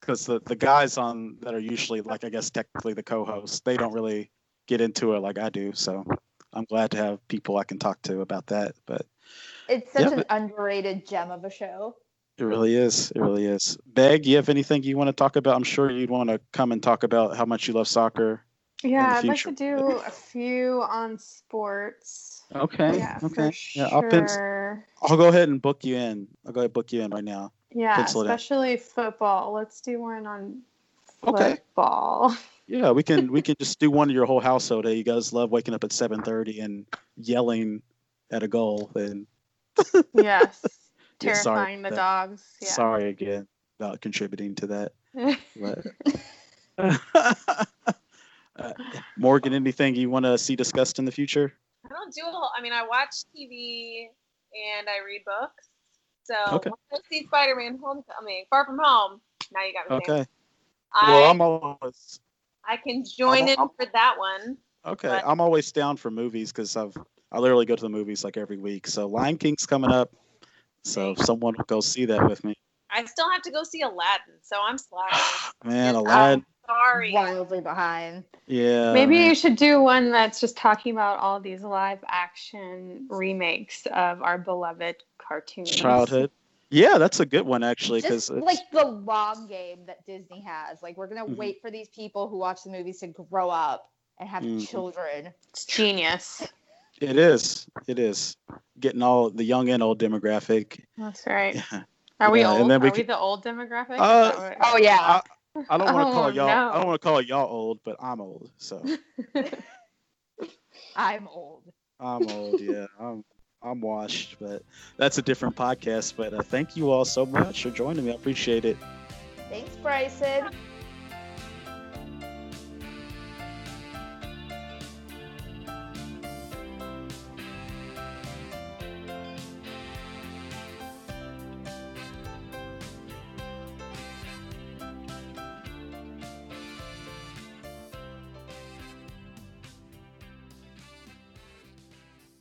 because 0.00 0.26
the 0.26 0.40
the 0.44 0.54
guys 0.54 0.98
on 0.98 1.38
that 1.40 1.54
are 1.54 1.58
usually 1.60 2.02
like 2.02 2.24
I 2.24 2.28
guess 2.28 2.50
technically 2.50 2.92
the 2.92 3.02
co-hosts 3.02 3.60
they 3.60 3.76
don't 3.78 3.92
really 3.94 4.30
get 4.68 4.80
into 4.82 5.14
it 5.14 5.20
like 5.20 5.38
I 5.38 5.48
do. 5.48 5.72
So 5.72 6.04
I'm 6.52 6.64
glad 6.64 6.90
to 6.92 6.98
have 6.98 7.26
people 7.28 7.56
I 7.56 7.64
can 7.64 7.78
talk 7.78 8.00
to 8.02 8.20
about 8.20 8.46
that. 8.48 8.74
But 8.86 9.06
It's 9.68 9.90
such 9.92 10.02
Yeah, 10.02 10.10
an 10.10 10.16
but- 10.18 10.26
underrated 10.28 11.08
gem 11.08 11.30
of 11.30 11.44
a 11.44 11.50
show. 11.50 11.96
It 12.40 12.44
really 12.44 12.74
is. 12.74 13.10
It 13.10 13.20
really 13.20 13.44
is. 13.44 13.76
Meg, 13.94 14.24
you 14.26 14.36
have 14.36 14.48
anything 14.48 14.82
you 14.82 14.96
want 14.96 15.08
to 15.08 15.12
talk 15.12 15.36
about? 15.36 15.56
I'm 15.56 15.62
sure 15.62 15.90
you'd 15.90 16.10
want 16.10 16.30
to 16.30 16.40
come 16.52 16.72
and 16.72 16.82
talk 16.82 17.02
about 17.02 17.36
how 17.36 17.44
much 17.44 17.68
you 17.68 17.74
love 17.74 17.86
soccer. 17.86 18.42
Yeah, 18.82 19.18
I'd 19.18 19.24
like 19.24 19.42
to 19.42 19.52
do 19.52 20.00
a 20.06 20.10
few 20.10 20.82
on 20.82 21.18
sports. 21.18 22.44
Okay. 22.54 22.98
Yeah, 22.98 23.18
okay. 23.22 23.50
for 23.50 23.78
Yeah, 23.78 23.88
I'll 23.92 24.02
pin. 24.02 24.26
I'll 25.02 25.16
go 25.16 25.28
ahead 25.28 25.48
and 25.50 25.60
book 25.60 25.84
you 25.84 25.96
in. 25.96 26.28
I'll 26.46 26.52
go 26.52 26.60
ahead 26.60 26.68
and 26.68 26.72
book 26.72 26.92
you 26.92 27.02
in 27.02 27.10
right 27.10 27.24
now. 27.24 27.52
Yeah, 27.72 27.94
pencil 27.96 28.22
especially 28.22 28.76
football. 28.78 29.52
Let's 29.52 29.80
do 29.80 30.00
one 30.00 30.26
on 30.26 30.62
Okay. 31.26 31.56
football. 31.56 32.36
Yeah, 32.66 32.92
we 32.92 33.02
can 33.02 33.32
we 33.32 33.42
can 33.42 33.56
just 33.58 33.80
do 33.80 33.90
one 33.90 34.08
of 34.10 34.14
your 34.14 34.26
whole 34.26 34.38
household. 34.38 34.84
Hey, 34.84 34.94
you 34.94 35.02
guys 35.02 35.32
love 35.32 35.50
waking 35.50 35.74
up 35.74 35.82
at 35.82 35.90
seven 35.90 36.22
thirty 36.22 36.60
and 36.60 36.86
yelling 37.16 37.82
at 38.30 38.44
a 38.44 38.48
goal. 38.48 38.92
And 38.94 39.26
yes. 40.14 40.64
Yeah, 41.22 41.32
Terrifying 41.34 41.82
the 41.82 41.90
that- 41.90 41.96
dogs. 41.96 42.44
Yeah. 42.62 42.68
sorry 42.68 43.08
again 43.08 43.46
about 43.78 44.00
contributing 44.00 44.54
to 44.56 44.66
that. 44.68 44.92
But 45.60 45.86
uh, 48.56 48.72
Morgan, 49.16 49.52
anything 49.54 49.94
you 49.96 50.10
want 50.10 50.24
to 50.24 50.38
see 50.38 50.56
discussed 50.56 50.98
in 50.98 51.04
the 51.04 51.12
future? 51.12 51.52
I 51.84 51.88
don't 51.88 52.12
do 52.14 52.22
a 52.26 52.30
whole. 52.30 52.50
I 52.56 52.60
mean, 52.62 52.72
I 52.72 52.86
watch 52.86 53.10
TV 53.36 54.06
and 54.78 54.88
I 54.88 55.04
read 55.04 55.22
books. 55.24 55.68
So 56.24 56.34
Okay. 56.56 56.70
once 56.70 56.80
I 56.92 56.98
see 57.10 57.24
Spider-Man 57.26 57.78
Homecoming, 57.82 58.44
Far 58.50 58.64
From 58.66 58.78
Home. 58.82 59.20
Now 59.52 59.64
you 59.64 59.72
got 59.72 59.90
me. 59.90 59.96
Okay. 59.96 60.26
I, 60.92 61.10
Well, 61.12 61.30
I'm 61.30 61.40
always 61.40 62.20
I 62.66 62.76
can 62.76 63.04
join 63.04 63.38
I'm- 63.44 63.48
in 63.48 63.58
I'm- 63.58 63.68
for 63.78 63.86
that 63.92 64.14
one. 64.18 64.56
okay. 64.86 65.08
But- 65.08 65.24
I'm 65.26 65.40
always 65.40 65.72
down 65.72 65.96
for 65.96 66.10
movies 66.10 66.52
because 66.52 66.76
I've 66.76 66.96
I 67.32 67.38
literally 67.38 67.64
go 67.66 67.76
to 67.76 67.82
the 67.82 67.88
movies 67.88 68.24
like 68.24 68.36
every 68.36 68.58
week. 68.58 68.86
So 68.88 69.06
Lion 69.06 69.38
King's 69.38 69.64
coming 69.66 69.90
up. 69.92 70.12
So 70.84 71.12
if 71.12 71.18
someone 71.18 71.54
will 71.56 71.64
go 71.64 71.80
see 71.80 72.04
that 72.06 72.28
with 72.28 72.42
me. 72.44 72.54
I 72.90 73.04
still 73.04 73.30
have 73.30 73.42
to 73.42 73.50
go 73.50 73.62
see 73.62 73.82
Aladdin, 73.82 74.34
so 74.42 74.56
I'm 74.62 74.78
slacking. 74.78 75.18
Man, 75.64 75.94
Yeah. 75.94 76.00
Aladdin. 76.00 76.44
Sorry. 76.66 77.12
Wildly 77.12 77.60
behind. 77.60 78.24
Yeah. 78.46 78.92
Maybe 78.92 79.16
man. 79.16 79.28
you 79.28 79.34
should 79.34 79.56
do 79.56 79.80
one 79.82 80.10
that's 80.10 80.40
just 80.40 80.56
talking 80.56 80.92
about 80.92 81.18
all 81.18 81.40
these 81.40 81.62
live 81.62 81.98
action 82.08 83.06
remakes 83.08 83.86
of 83.92 84.22
our 84.22 84.38
beloved 84.38 84.96
cartoons. 85.18 85.70
childhood. 85.70 86.30
Yeah, 86.70 86.98
that's 86.98 87.18
a 87.18 87.26
good 87.26 87.46
one 87.46 87.64
actually 87.64 88.00
because 88.00 88.30
like 88.30 88.58
the 88.72 88.84
long 88.84 89.48
game 89.48 89.86
that 89.86 90.06
Disney 90.06 90.40
has. 90.42 90.80
Like 90.82 90.96
we're 90.96 91.08
gonna 91.08 91.26
Mhm. 91.26 91.36
wait 91.36 91.60
for 91.60 91.70
these 91.70 91.88
people 91.88 92.28
who 92.28 92.38
watch 92.38 92.62
the 92.62 92.70
movies 92.70 93.00
to 93.00 93.08
grow 93.08 93.50
up 93.50 93.90
and 94.20 94.28
have 94.28 94.44
Mhm. 94.44 94.68
children. 94.68 95.34
It's 95.48 95.64
genius. 95.64 96.46
It 97.00 97.16
is. 97.18 97.66
It 97.86 97.98
is 97.98 98.36
getting 98.78 99.02
all 99.02 99.30
the 99.30 99.44
young 99.44 99.68
and 99.70 99.82
old 99.82 99.98
demographic. 99.98 100.80
That's 100.96 101.26
right. 101.26 101.54
Yeah. 101.54 101.82
Are 102.20 102.30
we 102.30 102.40
Yeah, 102.40 102.52
and 102.52 102.60
old? 102.62 102.70
then 102.70 102.80
we 102.82 102.88
Are 102.90 102.92
we 102.92 103.02
the 103.02 103.18
old 103.18 103.44
demographic? 103.44 103.96
Uh, 103.98 104.54
Oh 104.60 104.76
yeah. 104.76 105.20
I 105.68 105.78
don't 105.78 105.92
want 105.92 106.08
to 106.08 106.12
call 106.12 106.24
Oh, 106.24 106.28
y'all. 106.28 106.46
no. 106.46 106.70
I 106.70 106.74
don't 106.78 106.86
want 106.86 107.00
to 107.00 107.08
call 107.08 107.20
y'all 107.22 107.50
old, 107.50 107.80
but 107.82 107.96
I'm 107.98 108.20
old. 108.20 108.50
So 108.58 108.84
I'm 110.96 111.26
old. 111.28 111.62
I'm 111.98 112.28
old. 112.28 112.60
Yeah, 112.60 112.86
I'm. 113.00 113.24
I'm 113.62 113.82
washed, 113.82 114.36
but 114.40 114.62
that's 114.96 115.18
a 115.18 115.22
different 115.22 115.54
podcast. 115.54 116.14
But 116.16 116.32
uh, 116.32 116.42
thank 116.42 116.76
you 116.78 116.90
all 116.90 117.04
so 117.04 117.26
much 117.26 117.62
for 117.62 117.70
joining 117.70 118.06
me. 118.06 118.10
I 118.12 118.14
appreciate 118.14 118.64
it. 118.64 118.78
Thanks, 119.50 119.76
Bryson. 119.76 120.48